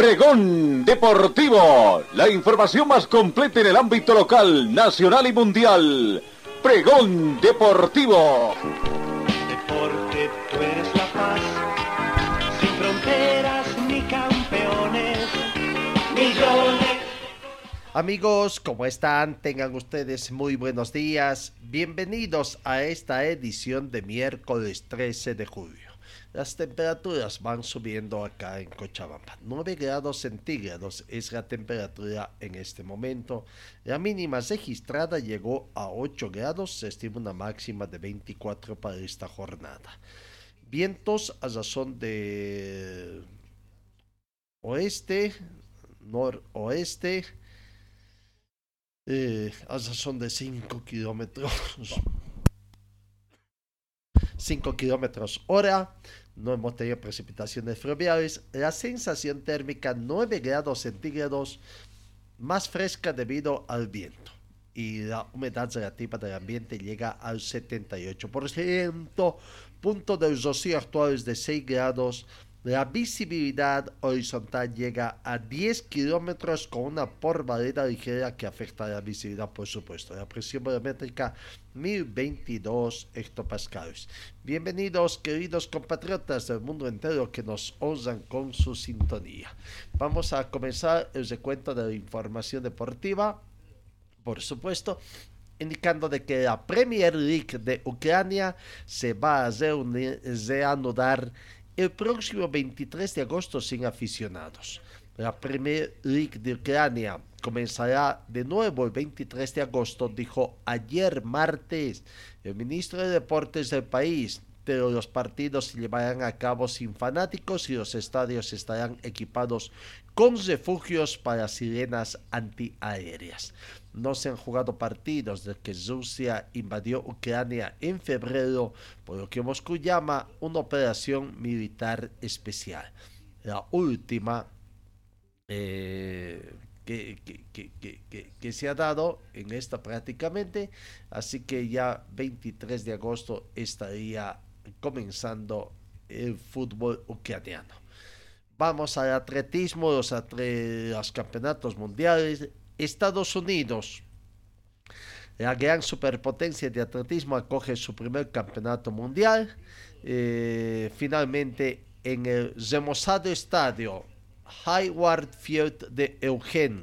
Pregón 0.00 0.82
Deportivo, 0.86 2.02
la 2.14 2.26
información 2.30 2.88
más 2.88 3.06
completa 3.06 3.60
en 3.60 3.66
el 3.66 3.76
ámbito 3.76 4.14
local, 4.14 4.74
nacional 4.74 5.26
y 5.26 5.32
mundial. 5.34 6.22
Pregón 6.62 7.38
Deportivo. 7.42 8.54
Deporte, 9.46 10.30
tú 10.50 10.56
eres 10.56 10.88
la 10.94 11.12
paz, 11.12 11.40
sin 12.62 12.70
fronteras 12.70 13.66
ni 13.88 14.00
campeones, 14.04 15.18
millones. 16.14 16.98
Amigos, 17.92 18.58
¿cómo 18.58 18.86
están? 18.86 19.42
Tengan 19.42 19.74
ustedes 19.74 20.32
muy 20.32 20.56
buenos 20.56 20.94
días. 20.94 21.52
Bienvenidos 21.60 22.58
a 22.64 22.84
esta 22.84 23.26
edición 23.26 23.90
de 23.90 24.00
miércoles 24.00 24.82
13 24.88 25.34
de 25.34 25.44
julio. 25.44 25.79
Las 26.32 26.54
temperaturas 26.54 27.42
van 27.42 27.64
subiendo 27.64 28.24
acá 28.24 28.60
en 28.60 28.70
Cochabamba. 28.70 29.36
9 29.42 29.74
grados 29.74 30.20
centígrados 30.20 31.04
es 31.08 31.32
la 31.32 31.48
temperatura 31.48 32.30
en 32.38 32.54
este 32.54 32.84
momento. 32.84 33.44
La 33.82 33.98
mínima 33.98 34.38
registrada 34.38 35.18
llegó 35.18 35.68
a 35.74 35.88
8 35.88 36.30
grados. 36.30 36.78
Se 36.78 36.86
estima 36.86 37.16
una 37.16 37.32
máxima 37.32 37.88
de 37.88 37.98
24 37.98 38.76
para 38.76 38.96
esta 38.98 39.26
jornada. 39.26 39.98
Vientos 40.70 41.36
a 41.40 41.48
razón 41.48 41.98
de 41.98 43.22
oeste, 44.60 45.34
noroeste, 46.00 47.24
eh, 49.06 49.52
a 49.66 49.72
razón 49.72 50.20
de 50.20 50.30
5 50.30 50.84
kilómetros 50.84 51.50
5 54.40 54.76
kilómetros 54.76 55.42
hora. 55.46 55.94
No 56.40 56.52
hemos 56.54 56.74
tenido 56.74 57.00
precipitaciones 57.00 57.78
fluviales. 57.78 58.42
La 58.52 58.72
sensación 58.72 59.42
térmica 59.42 59.94
9 59.94 60.40
grados 60.40 60.80
centígrados, 60.80 61.60
más 62.38 62.68
fresca 62.68 63.12
debido 63.12 63.66
al 63.68 63.88
viento. 63.88 64.32
Y 64.72 65.02
la 65.02 65.26
humedad 65.32 65.70
relativa 65.72 66.16
del 66.16 66.32
ambiente 66.32 66.78
llega 66.78 67.10
al 67.10 67.40
78%. 67.40 69.36
Punto 69.80 70.16
de 70.16 70.34
rocío 70.36 70.78
actual 70.78 71.14
es 71.14 71.24
de 71.24 71.34
6 71.34 71.66
grados. 71.66 72.26
La 72.62 72.84
visibilidad 72.84 73.90
horizontal 74.00 74.74
llega 74.74 75.16
a 75.24 75.38
10 75.38 75.80
kilómetros 75.84 76.68
con 76.68 76.82
una 76.82 77.08
porvalera 77.08 77.86
ligera 77.86 78.36
que 78.36 78.46
afecta 78.46 78.84
a 78.84 78.88
la 78.88 79.00
visibilidad, 79.00 79.48
por 79.48 79.66
supuesto. 79.66 80.14
La 80.14 80.28
presión 80.28 80.62
barométrica 80.62 81.32
1022 81.72 83.08
hectopascales. 83.14 84.10
Bienvenidos, 84.44 85.16
queridos 85.16 85.68
compatriotas 85.68 86.48
del 86.48 86.60
mundo 86.60 86.86
entero 86.86 87.32
que 87.32 87.42
nos 87.42 87.76
honran 87.78 88.18
con 88.28 88.52
su 88.52 88.74
sintonía. 88.74 89.56
Vamos 89.94 90.34
a 90.34 90.50
comenzar 90.50 91.10
el 91.14 91.26
recuento 91.26 91.74
de 91.74 91.84
la 91.84 91.92
información 91.94 92.62
deportiva, 92.62 93.40
por 94.22 94.42
supuesto 94.42 95.00
indicando 95.60 96.08
de 96.08 96.24
que 96.24 96.44
la 96.44 96.66
Premier 96.66 97.14
League 97.14 97.58
de 97.58 97.82
Ucrania 97.84 98.56
se 98.86 99.12
va 99.12 99.44
a 99.44 99.50
reanudar 99.50 101.30
el 101.76 101.90
próximo 101.90 102.48
23 102.48 103.14
de 103.14 103.22
agosto 103.22 103.60
sin 103.60 103.86
aficionados. 103.86 104.80
La 105.16 105.38
Premier 105.38 105.94
League 106.02 106.38
de 106.38 106.54
Ucrania 106.54 107.20
comenzará 107.42 108.22
de 108.28 108.44
nuevo 108.44 108.84
el 108.84 108.90
23 108.90 109.54
de 109.54 109.62
agosto, 109.62 110.08
dijo 110.08 110.58
ayer 110.64 111.24
martes 111.24 112.02
el 112.44 112.54
ministro 112.54 113.00
de 113.00 113.08
Deportes 113.08 113.70
del 113.70 113.84
país, 113.84 114.42
pero 114.64 114.90
los 114.90 115.06
partidos 115.06 115.66
se 115.66 115.80
llevarán 115.80 116.22
a 116.22 116.32
cabo 116.32 116.68
sin 116.68 116.94
fanáticos 116.94 117.68
y 117.70 117.74
los 117.74 117.94
estadios 117.94 118.52
estarán 118.52 118.98
equipados 119.02 119.72
con 120.14 120.36
refugios 120.36 121.18
para 121.18 121.48
sirenas 121.48 122.18
antiaéreas. 122.30 123.54
No 123.92 124.14
se 124.14 124.28
han 124.28 124.36
jugado 124.36 124.78
partidos 124.78 125.44
desde 125.44 125.60
que 125.60 125.72
Rusia 125.72 126.48
invadió 126.52 127.00
Ucrania 127.00 127.76
en 127.80 128.00
febrero, 128.00 128.72
por 129.04 129.16
lo 129.18 129.28
que 129.28 129.42
Moscú 129.42 129.76
llama 129.76 130.28
una 130.40 130.60
operación 130.60 131.40
militar 131.40 132.10
especial. 132.20 132.92
La 133.42 133.64
última 133.70 134.46
eh, 135.48 136.54
que, 136.84 138.52
se 138.52 138.68
ha 138.68 138.74
dado 138.74 139.20
en 139.32 139.52
esta 139.52 139.82
prácticamente, 139.82 140.70
así 141.10 141.40
que 141.40 141.68
ya 141.68 142.04
23 142.12 142.84
de 142.84 142.92
agosto 142.94 143.50
estaría 143.54 144.40
comenzando 144.80 145.72
el 146.08 146.36
fútbol 146.36 147.04
ucraniano. 147.06 147.79
Vamos 148.60 148.98
al 148.98 149.14
atletismo, 149.14 149.90
los, 149.90 150.12
los 150.12 151.12
campeonatos 151.12 151.78
mundiales. 151.78 152.50
Estados 152.76 153.34
Unidos, 153.34 154.02
la 155.38 155.54
gran 155.54 155.80
superpotencia 155.80 156.68
de 156.68 156.82
atletismo, 156.82 157.36
acoge 157.36 157.74
su 157.74 157.94
primer 157.94 158.30
campeonato 158.30 158.90
mundial. 158.90 159.56
Eh, 160.04 160.92
finalmente, 160.94 161.86
en 162.04 162.26
el 162.26 162.54
remozado 162.70 163.30
estadio 163.32 164.04
Hayward 164.66 165.30
Field 165.32 165.88
de 165.88 166.18
Eugene, 166.20 166.82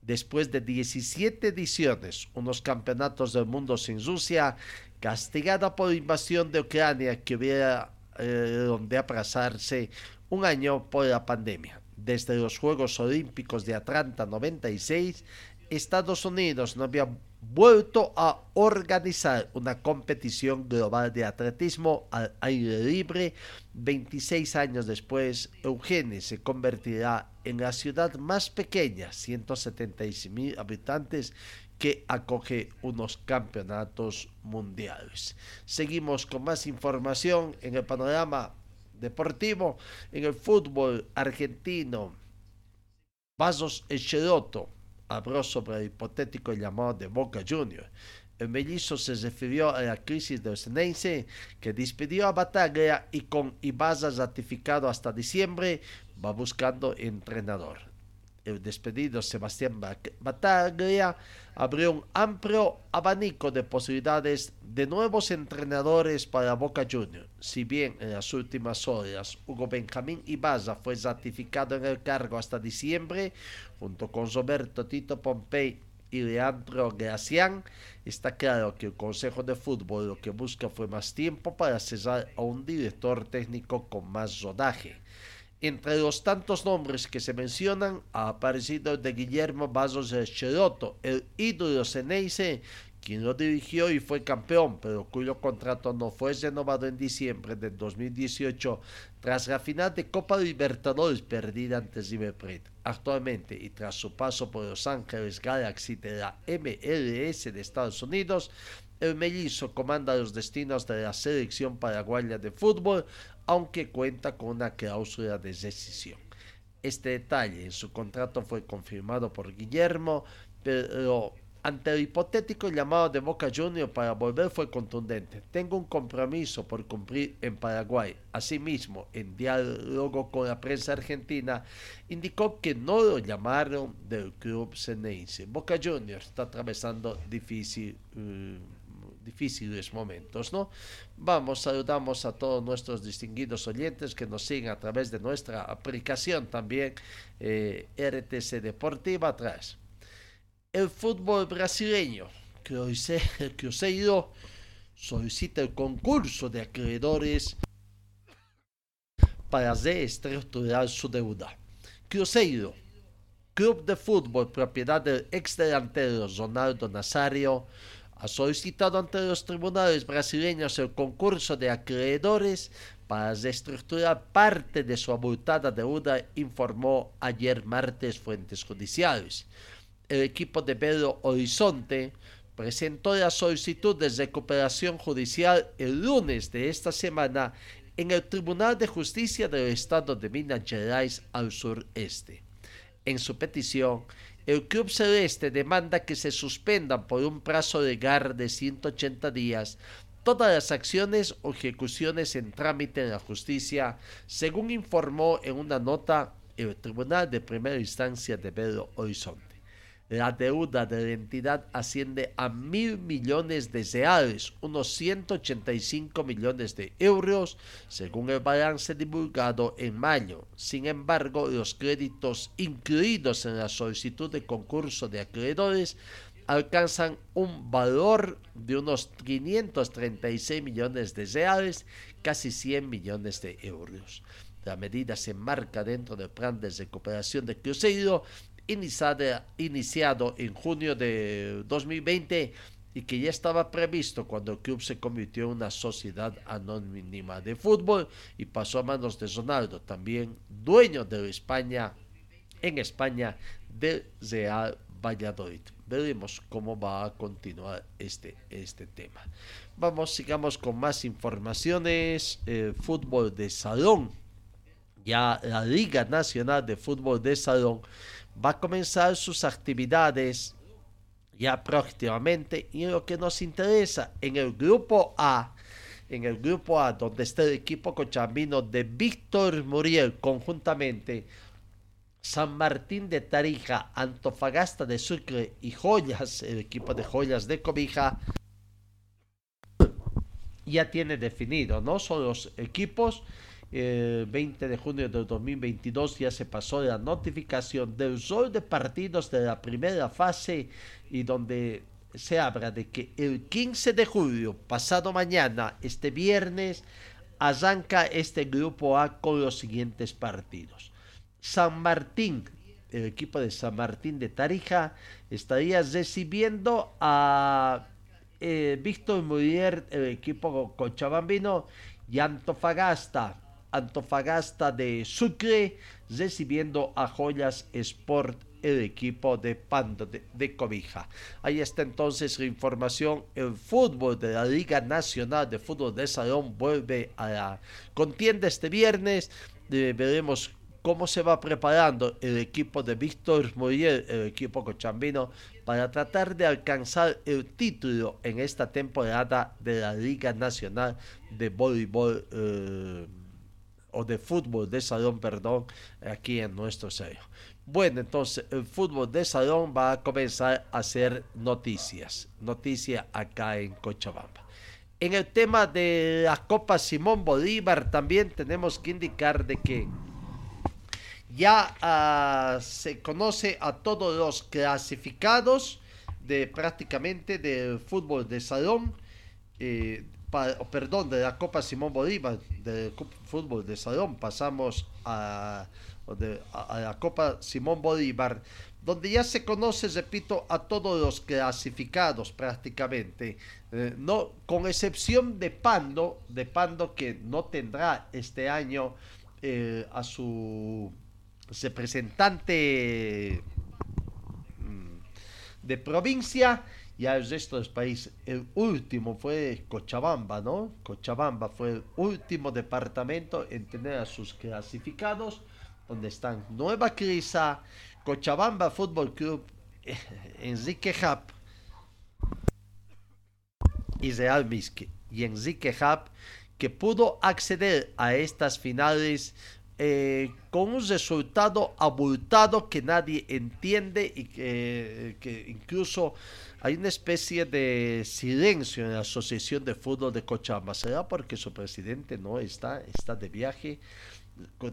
después 0.00 0.50
de 0.50 0.62
17 0.62 1.48
ediciones, 1.48 2.28
unos 2.32 2.62
campeonatos 2.62 3.34
del 3.34 3.44
mundo 3.44 3.76
sin 3.76 4.02
Rusia, 4.02 4.56
castigada 5.00 5.76
por 5.76 5.90
la 5.90 5.96
invasión 5.96 6.50
de 6.50 6.60
Ucrania 6.60 7.22
que 7.22 7.36
hubiera 7.36 7.90
eh, 8.16 8.64
donde 8.66 8.96
aplazarse 8.96 9.90
un 10.34 10.44
año 10.44 10.90
por 10.90 11.06
la 11.06 11.24
pandemia. 11.24 11.80
Desde 11.96 12.36
los 12.36 12.58
Juegos 12.58 12.98
Olímpicos 13.00 13.64
de 13.64 13.74
Atlanta 13.74 14.26
96, 14.26 15.24
Estados 15.70 16.24
Unidos 16.24 16.76
no 16.76 16.84
había 16.84 17.08
vuelto 17.40 18.12
a 18.16 18.42
organizar 18.54 19.50
una 19.54 19.80
competición 19.80 20.68
global 20.68 21.12
de 21.12 21.24
atletismo 21.24 22.08
al 22.10 22.34
aire 22.40 22.82
libre. 22.82 23.34
26 23.74 24.56
años 24.56 24.86
después, 24.86 25.50
Eugene 25.62 26.20
se 26.20 26.42
convertirá 26.42 27.30
en 27.44 27.58
la 27.58 27.72
ciudad 27.72 28.14
más 28.14 28.50
pequeña, 28.50 29.12
176 29.12 30.30
mil 30.30 30.58
habitantes, 30.58 31.32
que 31.78 32.04
acoge 32.08 32.70
unos 32.82 33.18
campeonatos 33.18 34.28
mundiales. 34.42 35.36
Seguimos 35.64 36.24
con 36.26 36.44
más 36.44 36.66
información 36.66 37.56
en 37.62 37.74
el 37.74 37.84
panorama 37.84 38.54
deportivo, 39.00 39.78
en 40.12 40.24
el 40.24 40.34
fútbol 40.34 41.06
argentino. 41.14 42.14
Vasos 43.38 43.84
Echeroto 43.88 44.68
habló 45.08 45.42
sobre 45.42 45.76
el 45.78 45.86
hipotético 45.86 46.52
llamado 46.52 46.94
de 46.94 47.06
Boca 47.06 47.44
Juniors. 47.46 47.88
El 48.38 48.48
mellizo 48.48 48.96
se 48.96 49.14
refirió 49.14 49.70
a 49.70 49.82
la 49.82 49.96
crisis 49.96 50.42
del 50.42 50.56
Senense, 50.56 51.26
que 51.60 51.72
despidió 51.72 52.26
a 52.26 52.32
Bataglia 52.32 53.08
y 53.12 53.22
con 53.22 53.54
Ibaza 53.60 54.10
ratificado 54.10 54.88
hasta 54.88 55.12
diciembre, 55.12 55.82
va 56.22 56.32
buscando 56.32 56.94
entrenador. 56.96 57.93
El 58.44 58.62
despedido 58.62 59.22
Sebastián 59.22 59.80
Bataglia 60.20 61.16
abrió 61.54 61.92
un 61.92 62.04
amplio 62.12 62.76
abanico 62.92 63.50
de 63.50 63.62
posibilidades 63.62 64.52
de 64.60 64.86
nuevos 64.86 65.30
entrenadores 65.30 66.26
para 66.26 66.52
Boca 66.52 66.86
Juniors. 66.90 67.28
Si 67.40 67.64
bien 67.64 67.96
en 68.00 68.12
las 68.12 68.34
últimas 68.34 68.86
horas 68.86 69.38
Hugo 69.46 69.66
Benjamín 69.66 70.22
Ibaza 70.26 70.76
fue 70.76 70.94
ratificado 70.94 71.76
en 71.76 71.86
el 71.86 72.02
cargo 72.02 72.36
hasta 72.36 72.58
diciembre, 72.58 73.32
junto 73.80 74.08
con 74.08 74.30
Roberto 74.30 74.84
Tito 74.86 75.22
Pompey 75.22 75.80
y 76.10 76.20
Leandro 76.20 76.90
Gracián, 76.90 77.64
está 78.04 78.36
claro 78.36 78.74
que 78.74 78.86
el 78.86 78.94
Consejo 78.94 79.42
de 79.42 79.56
Fútbol 79.56 80.08
lo 80.08 80.16
que 80.16 80.30
busca 80.30 80.68
fue 80.68 80.86
más 80.86 81.14
tiempo 81.14 81.56
para 81.56 81.80
cesar 81.80 82.28
a 82.36 82.42
un 82.42 82.66
director 82.66 83.24
técnico 83.24 83.88
con 83.88 84.06
más 84.12 84.42
rodaje. 84.42 85.03
Entre 85.66 85.96
los 85.96 86.22
tantos 86.22 86.66
nombres 86.66 87.06
que 87.06 87.20
se 87.20 87.32
mencionan 87.32 88.02
ha 88.12 88.28
aparecido 88.28 88.92
el 88.92 89.00
de 89.00 89.14
Guillermo 89.14 89.66
Vasos 89.66 90.12
Cheroto, 90.26 90.98
el 91.02 91.24
ídolo 91.38 91.86
Ceneice, 91.86 92.60
quien 93.00 93.24
lo 93.24 93.32
dirigió 93.32 93.90
y 93.90 93.98
fue 93.98 94.22
campeón, 94.22 94.78
pero 94.78 95.04
cuyo 95.04 95.40
contrato 95.40 95.94
no 95.94 96.10
fue 96.10 96.34
renovado 96.34 96.86
en 96.86 96.98
diciembre 96.98 97.56
del 97.56 97.78
2018 97.78 98.78
tras 99.20 99.48
la 99.48 99.58
final 99.58 99.94
de 99.94 100.10
Copa 100.10 100.36
Libertadores 100.36 101.22
perdida 101.22 101.78
ante 101.78 102.02
River 102.02 102.34
Plate. 102.34 102.64
Actualmente 102.82 103.56
y 103.58 103.70
tras 103.70 103.94
su 103.94 104.14
paso 104.14 104.50
por 104.50 104.66
Los 104.66 104.86
Ángeles 104.86 105.40
Galaxy 105.40 105.96
de 105.96 106.18
la 106.18 106.36
MLS 106.46 107.44
de 107.44 107.60
Estados 107.62 108.02
Unidos, 108.02 108.50
el 109.00 109.14
mellizo 109.14 109.74
comanda 109.74 110.14
los 110.14 110.32
destinos 110.32 110.86
de 110.86 111.02
la 111.02 111.12
selección 111.12 111.78
paraguaya 111.78 112.38
de 112.38 112.50
fútbol, 112.50 113.04
aunque 113.46 113.90
cuenta 113.90 114.36
con 114.36 114.48
una 114.50 114.74
cláusula 114.74 115.38
de 115.38 115.52
decisión. 115.52 116.18
Este 116.82 117.10
detalle 117.10 117.64
en 117.64 117.72
su 117.72 117.92
contrato 117.92 118.42
fue 118.42 118.64
confirmado 118.64 119.32
por 119.32 119.54
Guillermo, 119.54 120.24
pero 120.62 121.34
ante 121.64 121.92
el 121.92 122.00
hipotético 122.00 122.68
llamado 122.68 123.08
de 123.08 123.20
Boca 123.20 123.48
Junior 123.54 123.90
para 123.90 124.12
volver 124.12 124.50
fue 124.50 124.70
contundente. 124.70 125.42
Tengo 125.50 125.78
un 125.78 125.84
compromiso 125.84 126.68
por 126.68 126.84
cumplir 126.86 127.36
en 127.40 127.56
Paraguay. 127.56 128.14
Asimismo, 128.32 129.08
en 129.14 129.34
diálogo 129.34 130.30
con 130.30 130.46
la 130.46 130.60
prensa 130.60 130.92
argentina, 130.92 131.64
indicó 132.10 132.60
que 132.60 132.74
no 132.74 133.02
lo 133.02 133.18
llamaron 133.18 133.96
del 134.06 134.34
club 134.34 134.76
Ceneice. 134.76 135.46
Boca 135.46 135.76
Junior 135.82 136.20
está 136.20 136.42
atravesando 136.42 137.18
difícil, 137.30 137.96
uh, 138.14 138.73
difíciles 139.24 139.92
momentos, 139.92 140.52
¿no? 140.52 140.70
Vamos, 141.16 141.62
saludamos 141.62 142.24
a 142.24 142.32
todos 142.32 142.62
nuestros 142.62 143.02
distinguidos 143.02 143.66
oyentes 143.66 144.14
que 144.14 144.26
nos 144.26 144.42
siguen 144.44 144.70
a 144.70 144.78
través 144.78 145.10
de 145.10 145.18
nuestra 145.18 145.62
aplicación 145.62 146.46
también, 146.46 146.94
eh, 147.40 147.88
RTC 147.96 148.60
Deportiva 148.60 149.28
atrás 149.28 149.78
el 150.74 150.90
fútbol 150.90 151.46
brasileño. 151.46 152.28
El 152.68 153.56
Cruzeiro 153.56 154.32
solicita 154.94 155.60
el 155.62 155.72
concurso 155.72 156.50
de 156.50 156.62
acreedores 156.62 157.56
para 159.48 159.72
reestructurar 159.72 160.88
su 160.88 161.08
deuda. 161.08 161.56
Cruzeiro, 162.08 162.74
club 163.54 163.84
de 163.84 163.94
fútbol 163.94 164.50
propiedad 164.50 165.00
del 165.00 165.28
ex 165.30 165.56
delantero 165.56 166.26
Ronaldo 166.26 166.88
Nazario, 166.88 167.66
ha 168.24 168.28
solicitado 168.28 168.98
ante 168.98 169.20
los 169.20 169.44
tribunales 169.44 170.06
brasileños 170.06 170.78
el 170.78 170.92
concurso 170.92 171.56
de 171.56 171.68
acreedores 171.68 172.72
para 173.06 173.34
reestructurar 173.34 174.24
parte 174.32 174.82
de 174.82 174.96
su 174.96 175.12
abultada 175.12 175.70
deuda, 175.70 176.24
informó 176.34 177.12
ayer 177.20 177.64
martes 177.66 178.18
fuentes 178.18 178.64
judiciales 178.64 179.46
el 180.08 180.22
equipo 180.22 180.62
de 180.62 180.74
Belo 180.74 181.18
Horizonte 181.22 182.12
presentó 182.56 183.14
la 183.14 183.30
solicitud 183.30 183.96
de 183.96 184.08
recuperación 184.08 184.98
judicial 184.98 185.68
el 185.78 186.02
lunes 186.02 186.50
de 186.50 186.68
esta 186.68 186.92
semana 186.92 187.52
en 187.96 188.10
el 188.10 188.22
Tribunal 188.24 188.76
de 188.78 188.86
Justicia 188.86 189.48
del 189.48 189.68
Estado 189.68 190.14
de 190.14 190.28
Minas 190.28 190.62
Gerais 190.64 191.22
al 191.32 191.50
sureste. 191.50 192.42
En 193.04 193.18
su 193.18 193.36
petición, 193.36 194.04
el 194.46 194.68
Club 194.68 194.90
Celeste 194.90 195.50
demanda 195.50 196.00
que 196.00 196.16
se 196.16 196.30
suspendan 196.30 197.06
por 197.06 197.22
un 197.22 197.40
plazo 197.40 197.80
legal 197.80 198.36
de 198.36 198.48
180 198.48 199.30
días 199.30 199.78
todas 200.22 200.52
las 200.52 200.72
acciones 200.72 201.36
o 201.42 201.52
ejecuciones 201.52 202.34
en 202.34 202.50
trámite 202.50 203.02
en 203.02 203.10
la 203.10 203.18
justicia, 203.18 203.98
según 204.26 204.70
informó 204.70 205.38
en 205.44 205.56
una 205.56 205.78
nota 205.78 206.34
el 206.56 206.74
Tribunal 206.76 207.30
de 207.30 207.40
Primera 207.40 207.76
Instancia 207.76 208.36
de 208.36 208.50
Belo 208.50 208.90
Horizonte. 208.96 209.53
La 210.10 210.32
deuda 210.32 210.84
de 210.84 211.02
la 211.02 211.12
entidad 211.12 211.66
asciende 211.72 212.34
a 212.36 212.50
mil 212.50 212.98
millones 212.98 213.72
de 213.72 213.82
reales, 213.84 214.52
unos 214.60 214.92
185 214.94 216.24
millones 216.24 216.76
de 216.76 216.92
euros, 216.98 217.56
según 217.88 218.28
el 218.28 218.40
balance 218.40 218.94
divulgado 218.94 219.74
en 219.78 219.98
mayo. 219.98 220.46
Sin 220.56 220.84
embargo, 220.84 221.48
los 221.48 221.74
créditos 221.74 222.50
incluidos 222.58 223.46
en 223.46 223.56
la 223.56 223.70
solicitud 223.70 224.30
de 224.30 224.44
concurso 224.44 225.08
de 225.08 225.20
acreedores 225.20 225.96
alcanzan 226.46 227.16
un 227.32 227.70
valor 227.70 228.38
de 228.54 228.76
unos 228.76 229.10
536 229.24 230.62
millones 230.62 231.14
de 231.14 231.24
reales, 231.24 231.86
casi 232.20 232.50
100 232.50 232.90
millones 232.90 233.40
de 233.40 233.58
euros. 233.62 234.22
La 234.64 234.76
medida 234.76 235.14
se 235.16 235.32
enmarca 235.32 235.84
dentro 235.84 236.16
del 236.16 236.30
plan 236.30 236.58
de 236.60 236.70
recuperación 236.70 237.44
de 237.44 237.56
Cruzeiro 237.56 238.22
iniciado 238.66 240.34
en 240.38 240.54
junio 240.54 240.94
de 240.94 241.62
2020 241.66 242.52
y 242.94 243.02
que 243.02 243.18
ya 243.18 243.30
estaba 243.30 243.70
previsto 243.70 244.26
cuando 244.26 244.52
el 244.52 244.58
club 244.58 244.80
se 244.80 244.98
convirtió 244.98 245.44
en 245.44 245.50
una 245.50 245.70
sociedad 245.70 246.32
anónima 246.46 247.40
de 247.40 247.56
fútbol 247.56 248.08
y 248.38 248.44
pasó 248.44 248.78
a 248.78 248.82
manos 248.84 249.18
de 249.18 249.26
Ronaldo, 249.26 249.80
también 249.80 250.36
dueño 250.48 251.04
de 251.04 251.28
España, 251.28 251.92
en 252.62 252.78
España, 252.78 253.36
del 253.68 254.04
Real 254.20 254.78
Valladolid. 255.04 255.60
Veremos 255.86 256.40
cómo 256.48 256.78
va 256.78 257.04
a 257.04 257.12
continuar 257.12 257.84
este, 257.98 258.36
este 258.48 258.86
tema. 258.86 259.20
Vamos, 259.76 260.14
sigamos 260.14 260.56
con 260.56 260.76
más 260.76 261.04
informaciones. 261.04 262.40
fútbol 262.80 263.34
de 263.34 263.50
salón. 263.50 264.10
Ya 265.04 265.38
la 265.42 265.64
Liga 265.64 266.04
Nacional 266.04 266.64
de 266.64 266.76
Fútbol 266.76 267.22
de 267.22 267.36
Salón 267.36 267.82
va 268.42 268.50
a 268.50 268.60
comenzar 268.60 269.16
sus 269.16 269.44
actividades 269.44 270.54
ya 271.38 271.62
próximamente 271.62 272.68
y 272.72 272.86
lo 272.86 273.04
que 273.04 273.18
nos 273.18 273.42
interesa 273.42 274.12
en 274.20 274.36
el 274.36 274.52
grupo 274.52 275.14
A 275.18 275.54
en 276.08 276.24
el 276.24 276.38
grupo 276.38 276.80
A 276.80 276.92
donde 276.92 277.22
está 277.22 277.42
el 277.42 277.52
equipo 277.52 277.94
cochambino 277.94 278.62
de 278.62 278.84
Víctor 278.84 279.64
Muriel 279.64 280.18
conjuntamente 280.20 281.26
San 282.24 282.56
Martín 282.56 283.10
de 283.10 283.20
Tarija, 283.20 283.90
Antofagasta 283.94 284.86
de 284.86 284.98
Sucre 284.98 285.52
y 285.60 285.72
Joyas, 285.72 286.42
el 286.42 286.58
equipo 286.58 286.94
de 286.94 287.04
Joyas 287.04 287.46
de 287.46 287.60
Cobija, 287.60 288.18
ya 290.64 290.90
tiene 290.90 291.18
definido, 291.18 291.82
¿no? 291.82 291.98
Son 291.98 292.24
los 292.24 292.50
equipos 292.56 293.24
el 293.74 294.26
20 294.26 294.68
de 294.68 294.76
junio 294.76 295.08
del 295.08 295.26
2022 295.26 296.20
ya 296.20 296.30
se 296.30 296.44
pasó 296.44 296.80
la 296.80 296.96
notificación 296.96 297.96
del 297.96 298.22
rol 298.28 298.52
de 298.52 298.60
partidos 298.60 299.32
de 299.32 299.40
la 299.40 299.60
primera 299.60 300.08
fase 300.08 300.68
y 301.10 301.24
donde 301.24 301.82
se 302.14 302.38
habla 302.38 302.70
de 302.70 302.86
que 302.86 303.10
el 303.16 303.46
15 303.46 303.92
de 303.92 304.06
julio, 304.06 304.54
pasado 304.54 305.12
mañana, 305.12 305.76
este 305.82 306.12
viernes, 306.12 306.84
arranca 307.40 308.06
este 308.06 308.44
grupo 308.44 308.96
A 308.96 309.20
con 309.20 309.40
los 309.40 309.58
siguientes 309.58 310.12
partidos. 310.12 310.92
San 311.40 311.80
Martín, 311.80 312.44
el 312.90 313.06
equipo 313.06 313.40
de 313.40 313.50
San 313.50 313.74
Martín 313.74 314.20
de 314.20 314.28
Tarija, 314.28 314.94
estaría 315.30 315.82
recibiendo 315.82 316.94
a 317.00 317.88
eh, 318.40 318.78
Víctor 318.80 319.24
Murier, 319.24 319.84
el 319.90 320.04
equipo 320.04 320.74
cochabambino, 320.76 321.66
y 322.08 322.20
Antofagasta, 322.20 323.40
Antofagasta 323.74 324.70
de 324.70 325.04
Sucre 325.04 325.78
recibiendo 326.08 326.92
a 326.94 327.08
Joyas 327.08 327.66
Sport 327.72 328.40
el 328.62 328.80
equipo 328.80 329.36
de 329.36 329.56
Pando 329.56 330.06
de, 330.06 330.56
Cobija. 330.56 331.08
Ahí 331.42 331.60
está 331.60 331.82
entonces 331.82 332.38
la 332.38 332.46
información. 332.46 333.24
El 333.34 333.54
fútbol 333.54 334.18
de 334.18 334.32
la 334.32 334.44
Liga 334.44 334.80
Nacional 334.80 335.50
de 335.50 335.58
Fútbol 335.58 335.94
de 335.94 336.06
Salón 336.06 336.56
vuelve 336.56 337.10
a 337.16 337.28
la 337.28 337.60
contienda 337.92 338.48
este 338.48 338.68
viernes. 338.68 339.30
Eh, 339.70 339.92
veremos 339.94 340.50
cómo 340.80 341.06
se 341.06 341.22
va 341.22 341.40
preparando 341.40 342.16
el 342.20 342.38
equipo 342.38 342.82
de 342.82 342.94
Víctor 342.94 343.56
Muriel, 343.56 344.04
el 344.08 344.26
equipo 344.26 344.64
cochambino, 344.64 345.30
para 345.64 345.90
tratar 345.90 346.36
de 346.36 346.46
alcanzar 346.46 347.20
el 347.26 347.46
título 347.46 348.18
en 348.22 348.38
esta 348.38 348.70
temporada 348.70 349.56
de 349.60 349.80
la 349.80 349.94
Liga 349.94 350.32
Nacional 350.32 350.96
de 351.30 351.48
Voleibol. 351.48 352.26
Eh, 352.30 353.06
o 353.94 354.04
de 354.04 354.18
fútbol 354.18 354.68
de 354.68 354.80
salón, 354.80 355.18
perdón, 355.18 355.66
aquí 356.02 356.40
en 356.40 356.54
nuestro 356.54 356.90
sello. 356.90 357.20
Bueno, 357.66 358.00
entonces 358.00 358.44
el 358.50 358.64
fútbol 358.64 359.10
de 359.10 359.24
salón 359.24 359.72
va 359.74 359.92
a 359.92 360.02
comenzar 360.02 360.66
a 360.70 360.78
hacer 360.78 361.24
noticias, 361.34 362.28
noticia 362.40 363.06
acá 363.12 363.58
en 363.58 363.72
Cochabamba. 363.74 364.44
En 365.00 365.14
el 365.14 365.26
tema 365.26 365.66
de 365.66 366.22
la 366.26 366.36
Copa 366.36 366.78
Simón 366.78 367.24
Bolívar 367.24 367.90
también 367.90 368.30
tenemos 368.30 368.78
que 368.78 368.90
indicar 368.90 369.46
de 369.46 369.56
que 369.56 369.88
ya 371.34 371.74
ah, 371.82 372.58
se 372.60 373.00
conoce 373.00 373.58
a 373.60 373.76
todos 373.76 374.16
los 374.16 374.42
clasificados 374.42 375.80
de 376.20 376.46
prácticamente 376.46 377.38
del 377.38 377.78
fútbol 377.78 378.28
de 378.28 378.40
salón 378.40 378.94
eh, 379.58 380.04
perdón, 380.70 381.10
de 381.10 381.20
la 381.20 381.38
Copa 381.38 381.62
Simón 381.62 381.92
Bolívar, 381.92 382.38
del 382.62 382.92
fútbol 383.24 383.64
de 383.66 383.76
salón, 383.76 384.16
pasamos 384.16 384.86
a, 385.04 385.66
a, 386.52 386.80
la 386.80 386.98
Copa 386.98 387.38
Simón 387.40 387.80
Bolívar, 387.80 388.42
donde 388.82 389.10
ya 389.10 389.24
se 389.24 389.44
conoce, 389.44 389.88
repito, 389.88 390.44
a 390.48 390.58
todos 390.58 391.00
los 391.00 391.20
clasificados 391.20 392.32
prácticamente, 392.32 393.38
eh, 393.72 393.94
no, 393.96 394.32
con 394.46 394.66
excepción 394.66 395.38
de 395.38 395.50
Pando, 395.50 396.20
de 396.28 396.44
Pando 396.44 396.94
que 396.94 397.14
no 397.14 397.44
tendrá 397.44 398.08
este 398.12 398.48
año 398.48 398.94
eh, 399.42 399.86
a 399.92 400.02
su 400.02 400.92
representante 401.62 403.42
mm, 404.58 404.96
de 405.62 405.78
provincia 405.78 406.62
y 406.96 407.06
al 407.06 407.28
resto 407.28 407.56
del 407.56 407.70
país. 407.70 408.10
El 408.26 408.46
último 408.54 409.16
fue 409.16 409.64
Cochabamba, 409.68 410.40
¿no? 410.40 410.72
Cochabamba 410.82 411.48
fue 411.48 411.72
el 411.72 411.84
último 411.96 412.50
departamento 412.50 413.46
en 413.50 413.66
tener 413.66 413.94
a 413.94 414.06
sus 414.06 414.34
clasificados, 414.34 415.42
donde 415.88 416.08
están 416.08 416.46
Nueva 416.50 416.94
Crisa, 416.94 417.62
Cochabamba 418.04 418.70
Fútbol 418.70 419.14
Club, 419.14 419.44
eh, 419.84 419.96
Enrique 420.40 420.94
Hap 421.02 421.30
y 424.00 424.12
Real 424.12 424.44
Misque. 424.44 424.88
Y 425.10 425.24
Enrique 425.24 425.74
Hap 425.80 426.08
que 426.58 426.70
pudo 426.70 427.18
acceder 427.22 427.92
a 427.96 428.14
estas 428.14 428.58
finales 428.58 429.34
eh, 429.76 430.30
con 430.50 430.72
un 430.72 430.86
resultado 430.86 431.74
abultado 431.78 432.68
que 432.68 432.80
nadie 432.80 433.24
entiende 433.28 434.12
y 434.14 434.24
que, 434.24 435.16
que, 435.18 435.46
incluso 435.48 436.14
hay 436.64 436.76
una 436.76 436.88
especie 436.88 437.44
de 437.44 438.04
silencio 438.06 438.86
en 438.86 438.94
la 438.94 439.00
Asociación 439.00 439.66
de 439.66 439.74
Fútbol 439.74 440.10
de 440.14 440.24
Cochabamba. 440.24 440.72
¿Será 440.72 441.06
porque 441.06 441.36
su 441.36 441.52
presidente 441.52 442.16
no 442.16 442.38
está, 442.38 442.80
está 442.80 443.14
de 443.14 443.28
viaje? 443.28 443.78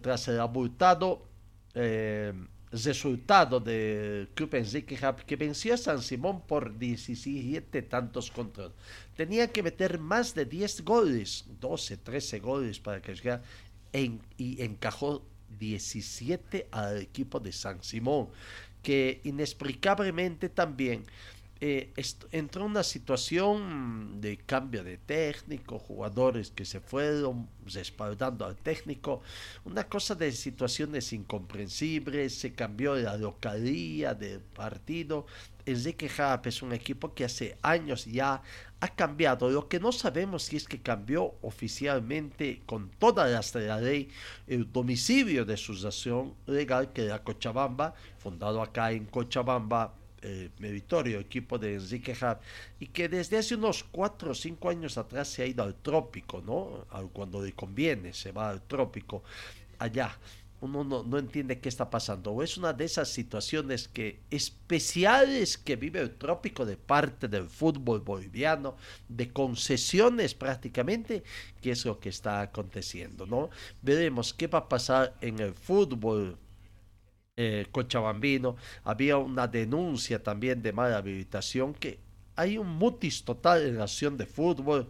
Tras 0.01 0.29
el 0.29 0.39
abultado 0.39 1.27
eh, 1.74 2.31
resultado 2.71 3.60
del 3.60 4.29
Club 4.29 4.55
Enrique 4.55 4.98
que 5.27 5.36
venció 5.36 5.74
a 5.74 5.77
San 5.77 6.01
Simón 6.01 6.43
por 6.48 6.79
17 6.79 7.81
tantos 7.81 8.31
contra. 8.31 8.69
Tenía 9.17 9.51
que 9.51 9.62
meter 9.62 10.00
más 10.00 10.33
de 10.33 10.45
10 10.45 10.86
goles, 10.86 11.43
12, 11.60 11.98
13 11.98 12.39
goles 12.39 12.79
para 12.79 13.01
que 13.01 13.13
llegara 13.13 13.43
y 13.91 14.63
encajó 14.63 15.25
17 15.60 16.69
al 16.71 17.01
equipo 17.01 17.41
de 17.41 17.51
San 17.51 17.83
Simón, 17.83 18.29
que 18.81 19.19
inexplicablemente 19.25 20.48
también 20.48 21.03
eh, 21.63 21.93
entró 22.31 22.65
una 22.65 22.81
situación 22.81 24.19
de 24.19 24.37
cambio 24.37 24.83
de 24.83 24.97
técnico, 24.97 25.77
jugadores 25.77 26.49
que 26.49 26.65
se 26.65 26.79
fueron 26.79 27.47
respaldando 27.71 28.45
al 28.47 28.55
técnico, 28.55 29.21
una 29.63 29.83
cosa 29.83 30.15
de 30.15 30.31
situaciones 30.31 31.13
incomprensibles, 31.13 32.33
se 32.33 32.53
cambió 32.53 32.95
la 32.95 33.15
localía 33.15 34.15
del 34.15 34.39
partido. 34.39 35.27
Enrique 35.67 36.09
Jarap 36.09 36.47
es 36.47 36.63
un 36.63 36.73
equipo 36.73 37.13
que 37.13 37.25
hace 37.25 37.55
años 37.61 38.05
ya 38.05 38.41
ha 38.79 38.87
cambiado. 38.87 39.51
Lo 39.51 39.67
que 39.67 39.79
no 39.79 39.91
sabemos 39.91 40.41
si 40.41 40.57
es 40.57 40.67
que 40.67 40.81
cambió 40.81 41.35
oficialmente 41.43 42.63
con 42.65 42.89
todas 42.97 43.29
las 43.31 43.53
de 43.53 43.67
la 43.67 43.79
ley 43.79 44.09
el 44.47 44.71
domicilio 44.71 45.45
de 45.45 45.57
su 45.57 45.73
asociación 45.73 46.33
legal 46.47 46.91
que 46.91 47.05
era 47.05 47.23
Cochabamba, 47.23 47.93
fundado 48.17 48.63
acá 48.63 48.91
en 48.91 49.05
Cochabamba 49.05 49.93
eh, 50.23 50.49
meritorio 50.59 51.19
equipo 51.19 51.57
de 51.57 51.75
Enrique 51.75 52.15
Hart 52.19 52.41
y 52.79 52.87
que 52.87 53.09
desde 53.09 53.37
hace 53.37 53.55
unos 53.55 53.83
4 53.83 54.31
o 54.31 54.35
5 54.35 54.69
años 54.69 54.97
atrás 54.97 55.27
se 55.27 55.41
ha 55.41 55.47
ido 55.47 55.63
al 55.63 55.75
trópico, 55.75 56.41
¿no? 56.41 56.85
Cuando 57.11 57.41
le 57.43 57.53
conviene, 57.53 58.13
se 58.13 58.31
va 58.31 58.49
al 58.49 58.61
trópico 58.61 59.23
allá. 59.79 60.17
Uno 60.59 60.83
no, 60.83 61.01
no 61.01 61.17
entiende 61.17 61.59
qué 61.59 61.69
está 61.69 61.89
pasando. 61.89 62.33
O 62.33 62.43
es 62.43 62.55
una 62.55 62.71
de 62.71 62.85
esas 62.85 63.09
situaciones 63.09 63.87
que 63.87 64.19
especiales 64.29 65.57
que 65.57 65.75
vive 65.75 65.99
el 65.99 66.11
trópico 66.15 66.67
de 66.67 66.77
parte 66.77 67.27
del 67.27 67.49
fútbol 67.49 68.01
boliviano, 68.01 68.75
de 69.09 69.33
concesiones 69.33 70.35
prácticamente, 70.35 71.23
que 71.61 71.71
es 71.71 71.83
lo 71.83 71.99
que 71.99 72.09
está 72.09 72.41
aconteciendo, 72.41 73.25
¿no? 73.25 73.49
Veremos 73.81 74.35
qué 74.35 74.45
va 74.45 74.59
a 74.59 74.69
pasar 74.69 75.15
en 75.21 75.39
el 75.39 75.55
fútbol 75.55 76.37
eh, 77.38 77.67
cochabambino, 77.71 78.57
había 78.83 79.17
una 79.17 79.47
denuncia 79.47 80.21
también 80.21 80.61
de 80.61 80.73
mala 80.73 80.97
habilitación, 80.97 81.73
que 81.73 82.00
hay 82.35 82.57
un 82.57 82.67
mutis 82.67 83.23
total 83.23 83.61
en 83.63 83.77
la 83.77 83.83
acción 83.83 84.17
de 84.17 84.25
fútbol. 84.25 84.89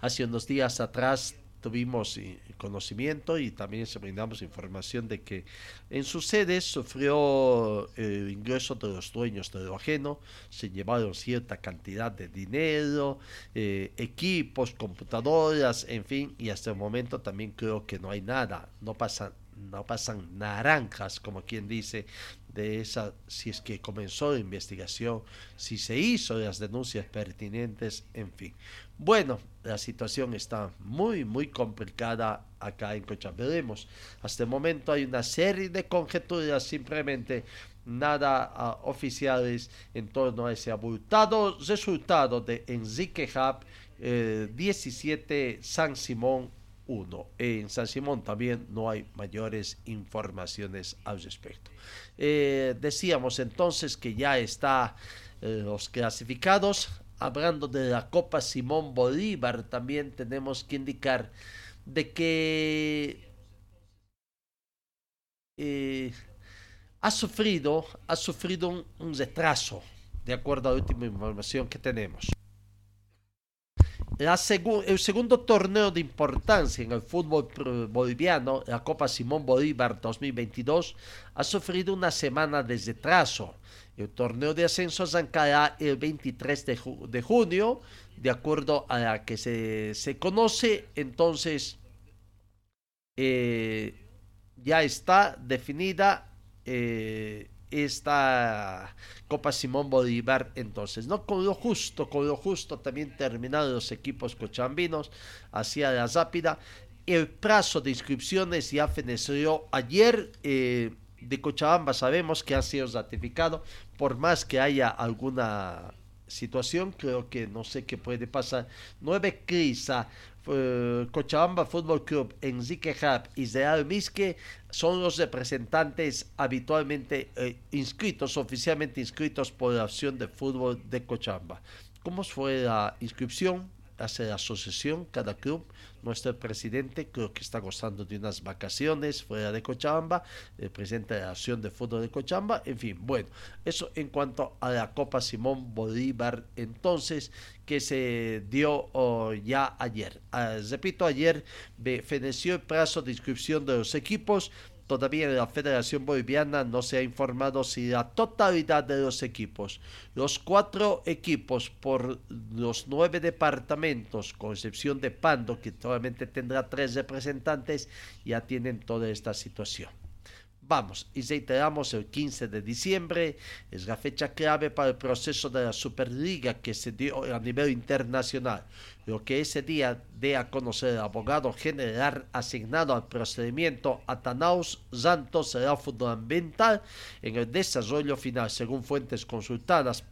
Hace 0.00 0.24
unos 0.24 0.46
días 0.46 0.80
atrás 0.80 1.34
tuvimos 1.60 2.16
eh, 2.16 2.38
conocimiento 2.56 3.38
y 3.38 3.50
también 3.50 3.86
se 3.86 3.98
brindamos 3.98 4.40
información 4.40 5.08
de 5.08 5.22
que 5.22 5.44
en 5.90 6.04
sus 6.04 6.26
sedes 6.26 6.64
sufrió 6.64 7.90
el 7.96 8.30
ingreso 8.30 8.74
de 8.74 8.88
los 8.88 9.12
dueños 9.12 9.52
de 9.52 9.64
lo 9.64 9.76
ajeno, 9.76 10.20
se 10.48 10.70
llevaron 10.70 11.14
cierta 11.14 11.58
cantidad 11.58 12.10
de 12.10 12.28
dinero, 12.28 13.18
eh, 13.54 13.92
equipos, 13.98 14.72
computadoras, 14.72 15.84
en 15.88 16.04
fin, 16.04 16.34
y 16.38 16.48
hasta 16.48 16.70
el 16.70 16.76
momento 16.76 17.20
también 17.20 17.50
creo 17.50 17.86
que 17.86 17.98
no 17.98 18.10
hay 18.10 18.22
nada, 18.22 18.70
no 18.80 18.94
pasa 18.94 19.32
no 19.56 19.84
pasan 19.84 20.38
naranjas, 20.38 21.20
como 21.20 21.42
quien 21.42 21.68
dice, 21.68 22.06
de 22.48 22.80
esa, 22.80 23.12
si 23.26 23.50
es 23.50 23.60
que 23.60 23.80
comenzó 23.80 24.32
la 24.32 24.38
investigación, 24.38 25.22
si 25.56 25.76
se 25.78 25.98
hizo 25.98 26.38
las 26.38 26.58
denuncias 26.58 27.06
pertinentes, 27.06 28.04
en 28.14 28.32
fin. 28.32 28.54
Bueno, 28.98 29.38
la 29.62 29.76
situación 29.76 30.32
está 30.34 30.70
muy, 30.78 31.24
muy 31.24 31.48
complicada 31.48 32.46
acá 32.58 32.94
en 32.94 33.02
Cochabamba. 33.02 33.44
Veremos. 33.44 33.88
Hasta 34.22 34.44
el 34.44 34.48
momento 34.48 34.92
hay 34.92 35.04
una 35.04 35.22
serie 35.22 35.68
de 35.68 35.84
conjeturas, 35.84 36.62
simplemente 36.62 37.44
nada 37.84 38.80
uh, 38.84 38.88
oficiales 38.88 39.70
en 39.94 40.08
torno 40.08 40.46
a 40.46 40.52
ese 40.52 40.70
abultado 40.70 41.56
resultado 41.60 42.40
de 42.40 42.64
Enrique 42.66 43.30
Hub 43.32 43.64
eh, 43.98 44.48
17 44.54 45.60
San 45.62 45.96
Simón 45.96 46.50
1. 46.86 47.26
En 47.38 47.70
San 47.70 47.86
Simón 47.86 48.22
también 48.22 48.66
no 48.70 48.90
hay 48.90 49.06
mayores 49.14 49.78
informaciones 49.86 50.96
al 51.04 51.22
respecto. 51.22 51.70
Eh, 52.18 52.74
decíamos 52.80 53.38
entonces 53.38 53.96
que 53.96 54.14
ya 54.14 54.38
está 54.38 54.96
eh, 55.40 55.62
los 55.64 55.88
clasificados. 55.88 56.88
Hablando 57.18 57.66
de 57.66 57.90
la 57.90 58.10
Copa 58.10 58.40
Simón 58.40 58.94
Bolívar, 58.94 59.62
también 59.62 60.12
tenemos 60.12 60.64
que 60.64 60.76
indicar 60.76 61.30
de 61.86 62.12
que 62.12 63.32
eh, 65.56 66.12
ha 67.00 67.10
sufrido, 67.10 67.86
ha 68.06 68.16
sufrido 68.16 68.68
un, 68.68 68.84
un 68.98 69.14
retraso, 69.14 69.82
de 70.24 70.34
acuerdo 70.34 70.68
a 70.68 70.72
la 70.72 70.78
última 70.78 71.06
información 71.06 71.68
que 71.68 71.78
tenemos. 71.78 72.35
La 74.18 74.36
segu 74.36 74.82
el 74.86 74.98
segundo 74.98 75.40
torneo 75.40 75.90
de 75.90 76.00
importancia 76.00 76.82
en 76.82 76.92
el 76.92 77.02
fútbol 77.02 77.48
boliviano, 77.90 78.62
la 78.66 78.82
Copa 78.82 79.08
Simón 79.08 79.44
Bolívar 79.44 80.00
2022, 80.00 80.96
ha 81.34 81.44
sufrido 81.44 81.92
una 81.92 82.10
semana 82.10 82.62
de 82.62 82.78
retraso. 82.78 83.54
El 83.96 84.08
torneo 84.08 84.54
de 84.54 84.64
ascenso 84.64 85.04
arrancará 85.04 85.76
el 85.78 85.96
23 85.96 86.66
de, 86.66 86.76
ju 86.76 87.06
de 87.08 87.20
junio, 87.20 87.80
de 88.16 88.30
acuerdo 88.30 88.86
a 88.88 88.98
la 88.98 89.24
que 89.24 89.36
se, 89.36 89.94
se 89.94 90.18
conoce. 90.18 90.86
Entonces, 90.94 91.78
eh, 93.16 93.94
ya 94.62 94.82
está 94.82 95.36
definida 95.40 96.30
eh, 96.64 97.48
esta 97.70 98.94
Copa 99.28 99.52
Simón 99.52 99.90
Bolívar 99.90 100.52
entonces, 100.54 101.06
¿no? 101.06 101.26
Con 101.26 101.44
lo 101.44 101.54
justo, 101.54 102.08
con 102.08 102.26
lo 102.26 102.36
justo 102.36 102.78
también 102.78 103.16
terminaron 103.16 103.72
los 103.72 103.92
equipos 103.92 104.36
cochambinos 104.36 105.10
hacia 105.52 105.90
la 105.92 106.06
rápida. 106.06 106.58
El 107.06 107.28
plazo 107.28 107.80
de 107.80 107.90
inscripciones 107.90 108.70
ya 108.70 108.88
feneció 108.88 109.66
ayer. 109.72 110.32
Eh, 110.42 110.94
de 111.20 111.40
Cochabamba 111.40 111.92
sabemos 111.92 112.44
que 112.44 112.54
ha 112.54 112.62
sido 112.62 112.86
ratificado, 112.86 113.64
por 113.96 114.16
más 114.16 114.44
que 114.44 114.60
haya 114.60 114.88
alguna 114.88 115.94
situación, 116.26 116.92
creo 116.92 117.28
que 117.28 117.46
no 117.46 117.64
sé 117.64 117.84
qué 117.84 117.96
puede 117.96 118.26
pasar. 118.26 118.68
Nueve 119.00 119.42
Crisa, 119.46 120.08
uh, 120.46 121.06
Cochabamba 121.10 121.66
Fútbol 121.66 122.04
Club, 122.04 122.34
Enrique 122.40 122.94
Hub 123.02 123.28
y 123.34 123.46
Real 123.46 123.84
Misque 123.84 124.36
son 124.70 125.00
los 125.02 125.16
representantes 125.16 126.30
habitualmente 126.36 127.30
eh, 127.36 127.56
inscritos, 127.72 128.36
oficialmente 128.36 129.00
inscritos 129.00 129.50
por 129.50 129.74
la 129.74 129.84
opción 129.84 130.18
de 130.18 130.28
fútbol 130.28 130.80
de 130.90 131.04
Cochabamba. 131.04 131.60
¿Cómo 132.02 132.22
fue 132.22 132.58
la 132.58 132.96
inscripción? 133.00 133.75
Hace 133.98 134.24
la 134.26 134.36
asociación, 134.36 135.06
cada 135.06 135.34
club. 135.34 135.64
Nuestro 136.02 136.38
presidente 136.38 137.08
creo 137.08 137.32
que 137.32 137.42
está 137.42 137.58
gozando 137.58 138.04
de 138.04 138.16
unas 138.16 138.42
vacaciones 138.42 139.24
fuera 139.24 139.50
de 139.50 139.62
Cochabamba, 139.62 140.22
el 140.58 140.70
presidente 140.70 141.14
de 141.14 141.20
la 141.20 141.32
Asociación 141.32 141.62
de 141.62 141.70
Fútbol 141.70 142.02
de 142.02 142.10
Cochabamba, 142.10 142.62
en 142.64 142.78
fin, 142.78 142.98
bueno, 143.00 143.28
eso 143.64 143.90
en 143.94 144.08
cuanto 144.08 144.56
a 144.60 144.70
la 144.70 144.94
Copa 144.94 145.20
Simón 145.20 145.74
Bolívar, 145.74 146.44
entonces, 146.54 147.32
que 147.64 147.80
se 147.80 148.44
dio 148.48 148.88
oh, 148.92 149.32
ya 149.32 149.74
ayer. 149.78 150.20
Ah, 150.30 150.58
repito, 150.70 151.04
ayer 151.04 151.44
feneció 152.04 152.54
el 152.54 152.62
plazo 152.62 153.02
de 153.02 153.10
inscripción 153.10 153.66
de 153.66 153.78
los 153.78 153.94
equipos 153.94 154.52
todavía 154.86 155.28
la 155.28 155.46
Federación 155.46 156.06
Boliviana 156.06 156.64
no 156.64 156.82
se 156.82 156.98
ha 156.98 157.02
informado 157.02 157.64
si 157.64 157.88
la 157.88 158.08
totalidad 158.10 158.84
de 158.84 159.00
los 159.00 159.22
equipos, 159.22 159.80
los 160.14 160.38
cuatro 160.38 161.02
equipos 161.06 161.70
por 161.70 162.18
los 162.54 162.86
nueve 162.88 163.20
departamentos, 163.20 164.32
con 164.32 164.52
excepción 164.52 165.00
de 165.00 165.10
Pando, 165.10 165.60
que 165.60 165.72
solamente 165.80 166.26
tendrá 166.26 166.68
tres 166.68 166.94
representantes, 166.94 167.88
ya 168.24 168.40
tienen 168.40 168.80
toda 168.80 169.08
esta 169.08 169.34
situación. 169.34 170.05
Vamos, 170.68 171.06
y 171.14 171.22
reiteramos 171.22 171.94
el 171.94 172.06
15 172.06 172.48
de 172.48 172.60
diciembre, 172.60 173.36
es 173.70 173.86
la 173.86 173.96
fecha 173.96 174.34
clave 174.34 174.68
para 174.68 174.88
el 174.88 174.96
proceso 174.96 175.48
de 175.48 175.64
la 175.64 175.72
Superliga 175.72 176.54
que 176.54 176.74
se 176.74 176.90
dio 176.90 177.22
a 177.22 177.38
nivel 177.38 177.70
internacional. 177.70 178.64
Lo 179.06 179.24
que 179.24 179.40
ese 179.40 179.62
día 179.62 180.02
dé 180.18 180.36
a 180.36 180.50
conocer 180.50 180.94
el 180.94 180.98
abogado 180.98 181.52
general 181.52 182.26
asignado 182.32 182.94
al 182.94 183.06
procedimiento 183.06 184.00
Atanaus 184.08 184.82
Santos 184.92 185.52
será 185.52 185.76
fundamental 185.76 186.82
en 187.22 187.36
el 187.36 187.52
desarrollo 187.52 188.16
final, 188.16 188.50
según 188.50 188.82
fuentes 188.82 189.24
consultadas. 189.24 190.02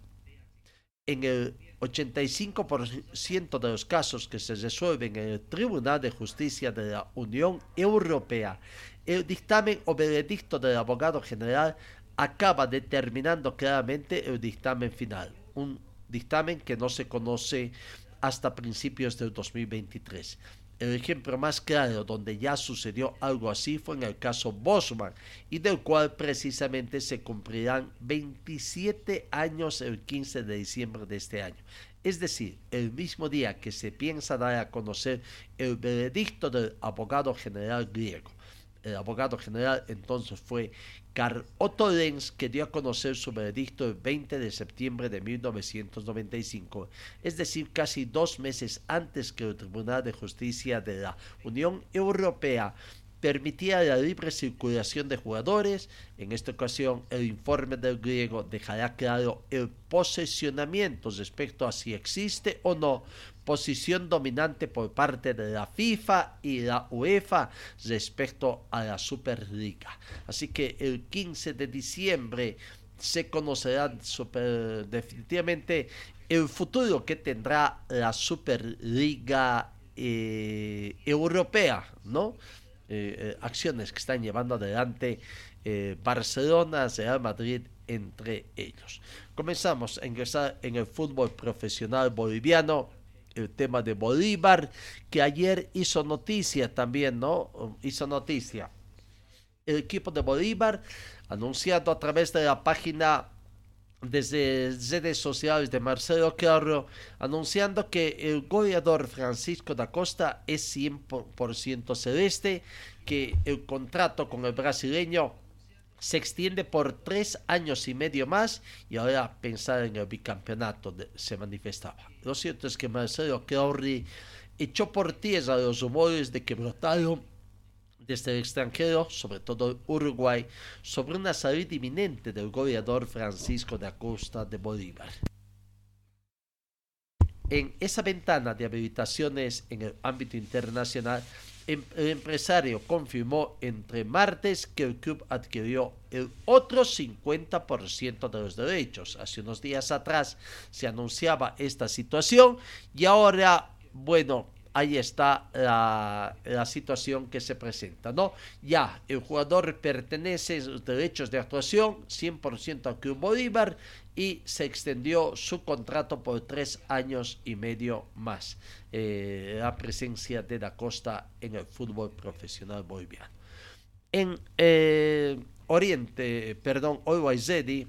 En 1.06 1.24
el 1.24 1.54
85% 1.80 3.58
de 3.58 3.68
los 3.68 3.84
casos 3.84 4.26
que 4.26 4.38
se 4.38 4.54
resuelven 4.54 5.16
en 5.16 5.28
el 5.30 5.40
Tribunal 5.40 6.00
de 6.00 6.10
Justicia 6.10 6.72
de 6.72 6.92
la 6.92 7.08
Unión 7.14 7.58
Europea 7.76 8.58
el 9.06 9.26
dictamen 9.26 9.80
o 9.84 9.94
veredicto 9.94 10.58
del 10.58 10.76
abogado 10.76 11.20
general 11.20 11.76
acaba 12.16 12.66
determinando 12.66 13.56
claramente 13.56 14.28
el 14.28 14.40
dictamen 14.40 14.90
final, 14.90 15.32
un 15.54 15.78
dictamen 16.08 16.60
que 16.60 16.76
no 16.76 16.88
se 16.88 17.06
conoce 17.06 17.72
hasta 18.20 18.54
principios 18.54 19.18
del 19.18 19.32
2023. 19.32 20.38
El 20.78 20.94
ejemplo 20.94 21.38
más 21.38 21.60
claro 21.60 22.02
donde 22.02 22.36
ya 22.36 22.56
sucedió 22.56 23.14
algo 23.20 23.50
así 23.50 23.78
fue 23.78 23.96
en 23.96 24.02
el 24.02 24.18
caso 24.18 24.50
Bosman 24.52 25.12
y 25.48 25.58
del 25.58 25.80
cual 25.80 26.14
precisamente 26.14 27.00
se 27.00 27.20
cumplirán 27.22 27.92
27 28.00 29.28
años 29.30 29.80
el 29.82 30.00
15 30.00 30.42
de 30.42 30.56
diciembre 30.56 31.06
de 31.06 31.16
este 31.16 31.42
año. 31.42 31.62
Es 32.02 32.18
decir, 32.20 32.58
el 32.70 32.92
mismo 32.92 33.28
día 33.28 33.60
que 33.60 33.70
se 33.70 33.92
piensa 33.92 34.36
dar 34.36 34.56
a 34.56 34.70
conocer 34.70 35.22
el 35.58 35.76
veredicto 35.76 36.50
del 36.50 36.74
abogado 36.80 37.34
general 37.34 37.88
griego 37.92 38.30
el 38.84 38.96
abogado 38.96 39.36
general 39.38 39.84
entonces 39.88 40.38
fue 40.38 40.70
Carl 41.12 41.44
Otto 41.58 41.90
Lenz, 41.90 42.30
que 42.30 42.48
dio 42.48 42.64
a 42.64 42.70
conocer 42.70 43.16
su 43.16 43.32
veredicto 43.32 43.86
el 43.86 43.94
20 43.94 44.38
de 44.38 44.50
septiembre 44.50 45.08
de 45.08 45.20
1995, 45.20 46.88
es 47.22 47.36
decir, 47.36 47.70
casi 47.72 48.04
dos 48.04 48.38
meses 48.38 48.82
antes 48.86 49.32
que 49.32 49.44
el 49.44 49.56
Tribunal 49.56 50.02
de 50.02 50.12
Justicia 50.12 50.80
de 50.80 51.00
la 51.00 51.16
Unión 51.44 51.84
Europea 51.92 52.74
permitía 53.24 53.82
la 53.82 53.96
libre 53.96 54.30
circulación 54.30 55.08
de 55.08 55.16
jugadores. 55.16 55.88
En 56.18 56.32
esta 56.32 56.50
ocasión, 56.50 57.04
el 57.08 57.24
informe 57.24 57.78
del 57.78 57.98
griego 57.98 58.42
dejará 58.42 58.96
claro 58.96 59.42
el 59.50 59.70
posicionamiento 59.70 61.08
respecto 61.08 61.66
a 61.66 61.72
si 61.72 61.94
existe 61.94 62.60
o 62.62 62.74
no 62.74 63.02
posición 63.44 64.08
dominante 64.08 64.68
por 64.68 64.92
parte 64.92 65.34
de 65.34 65.52
la 65.52 65.66
FIFA 65.66 66.38
y 66.42 66.60
la 66.60 66.86
UEFA 66.90 67.50
respecto 67.84 68.66
a 68.70 68.84
la 68.84 68.98
Superliga. 68.98 69.98
Así 70.26 70.48
que 70.48 70.76
el 70.80 71.04
15 71.04 71.54
de 71.54 71.66
diciembre 71.66 72.56
se 72.98 73.28
conocerá 73.28 73.88
definitivamente 73.88 75.88
el 76.28 76.48
futuro 76.48 77.04
que 77.04 77.16
tendrá 77.16 77.80
la 77.88 78.12
Superliga 78.12 79.72
eh, 79.96 80.96
Europea, 81.04 81.86
¿no? 82.04 82.36
Eh, 82.88 83.16
eh, 83.18 83.36
acciones 83.40 83.92
que 83.92 83.98
están 83.98 84.22
llevando 84.22 84.56
adelante 84.56 85.20
Barcelona, 86.02 86.88
Real 86.88 87.20
Madrid, 87.20 87.62
entre 87.86 88.44
ellos. 88.54 89.00
Comenzamos 89.34 89.96
a 89.96 90.06
ingresar 90.06 90.58
en 90.60 90.76
el 90.76 90.84
fútbol 90.84 91.30
profesional 91.30 92.10
boliviano, 92.10 92.90
el 93.34 93.50
tema 93.50 93.82
de 93.82 93.94
Bolívar, 93.94 94.70
que 95.10 95.22
ayer 95.22 95.70
hizo 95.74 96.04
noticia 96.04 96.74
también, 96.74 97.20
¿no? 97.20 97.78
Hizo 97.82 98.06
noticia. 98.06 98.70
El 99.66 99.76
equipo 99.76 100.10
de 100.10 100.20
Bolívar, 100.20 100.82
anunciado 101.28 101.90
a 101.90 101.98
través 101.98 102.32
de 102.32 102.44
la 102.44 102.62
página 102.62 103.28
desde 104.10 104.76
redes 104.90 105.18
sociales 105.18 105.70
de 105.70 105.80
Marcelo 105.80 106.36
Carro 106.36 106.86
anunciando 107.18 107.88
que 107.88 108.16
el 108.20 108.42
goleador 108.42 109.08
Francisco 109.08 109.74
da 109.74 109.90
Costa 109.90 110.42
es 110.46 110.76
100% 110.76 111.94
celeste, 111.94 112.62
que 113.06 113.36
el 113.44 113.64
contrato 113.64 114.28
con 114.28 114.44
el 114.44 114.52
brasileño 114.52 115.34
se 116.04 116.18
extiende 116.18 116.64
por 116.64 116.92
tres 116.92 117.38
años 117.46 117.88
y 117.88 117.94
medio 117.94 118.26
más 118.26 118.60
y 118.90 118.98
ahora 118.98 119.40
pensar 119.40 119.84
en 119.84 119.96
el 119.96 120.04
bicampeonato 120.04 120.94
se 121.14 121.38
manifestaba. 121.38 122.10
Lo 122.24 122.34
cierto 122.34 122.66
es 122.66 122.76
que 122.76 122.90
Marcelo 122.90 123.46
Clary 123.46 124.04
echó 124.58 124.92
por 124.92 125.14
tierra 125.14 125.56
los 125.56 125.80
rumores 125.80 126.30
de 126.30 126.44
que 126.44 126.56
brotaron 126.56 127.22
desde 127.98 128.32
el 128.32 128.40
extranjero, 128.40 129.08
sobre 129.08 129.40
todo 129.40 129.80
Uruguay, 129.86 130.46
sobre 130.82 131.16
una 131.16 131.32
salida 131.32 131.74
inminente 131.74 132.34
del 132.34 132.50
goleador 132.50 133.06
Francisco 133.06 133.78
de 133.78 133.86
Acosta 133.86 134.44
de 134.44 134.58
Bolívar. 134.58 135.08
En 137.48 137.74
esa 137.80 138.02
ventana 138.02 138.52
de 138.52 138.66
habilitaciones 138.66 139.64
en 139.70 139.80
el 139.80 139.94
ámbito 140.02 140.36
internacional, 140.36 141.24
el 141.66 141.84
empresario 141.96 142.80
confirmó 142.86 143.56
entre 143.60 144.04
martes 144.04 144.66
que 144.66 144.82
el 144.82 144.96
club 144.96 145.24
adquirió 145.28 145.92
el 146.10 146.30
otro 146.44 146.82
50% 146.82 148.30
de 148.30 148.40
los 148.40 148.56
derechos. 148.56 149.16
Hace 149.20 149.40
unos 149.40 149.60
días 149.60 149.90
atrás 149.90 150.36
se 150.70 150.86
anunciaba 150.86 151.54
esta 151.58 151.88
situación 151.88 152.58
y 152.94 153.06
ahora, 153.06 153.70
bueno, 153.92 154.46
ahí 154.74 154.98
está 154.98 155.48
la, 155.54 156.36
situación 156.66 157.28
que 157.28 157.40
se 157.40 157.54
presenta, 157.54 158.12
¿no? 158.12 158.34
Ya, 158.60 159.00
el 159.08 159.20
jugador 159.20 159.76
pertenece 159.78 160.58
a 160.58 160.64
los 160.64 160.84
derechos 160.84 161.30
de 161.30 161.38
actuación 161.38 162.04
100% 162.08 162.86
al 162.86 162.98
Club 162.98 163.18
Bolívar 163.18 163.76
y 164.16 164.42
se 164.44 164.64
extendió 164.64 165.36
su 165.36 165.64
contrato 165.64 166.22
por 166.22 166.40
tres 166.42 166.80
años 166.88 167.40
y 167.44 167.56
medio 167.56 168.06
más. 168.16 168.58
Eh, 168.92 169.56
la 169.60 169.76
presencia 169.76 170.42
de 170.42 170.58
Da 170.58 170.76
Costa 170.76 171.28
en 171.40 171.54
el 171.54 171.66
fútbol 171.66 172.10
profesional 172.10 172.82
boliviano. 172.82 173.32
En 174.12 174.38
eh, 174.58 175.38
Oriente, 175.66 176.56
perdón, 176.62 177.00
hoy 177.04 177.38
Zedi 177.38 177.86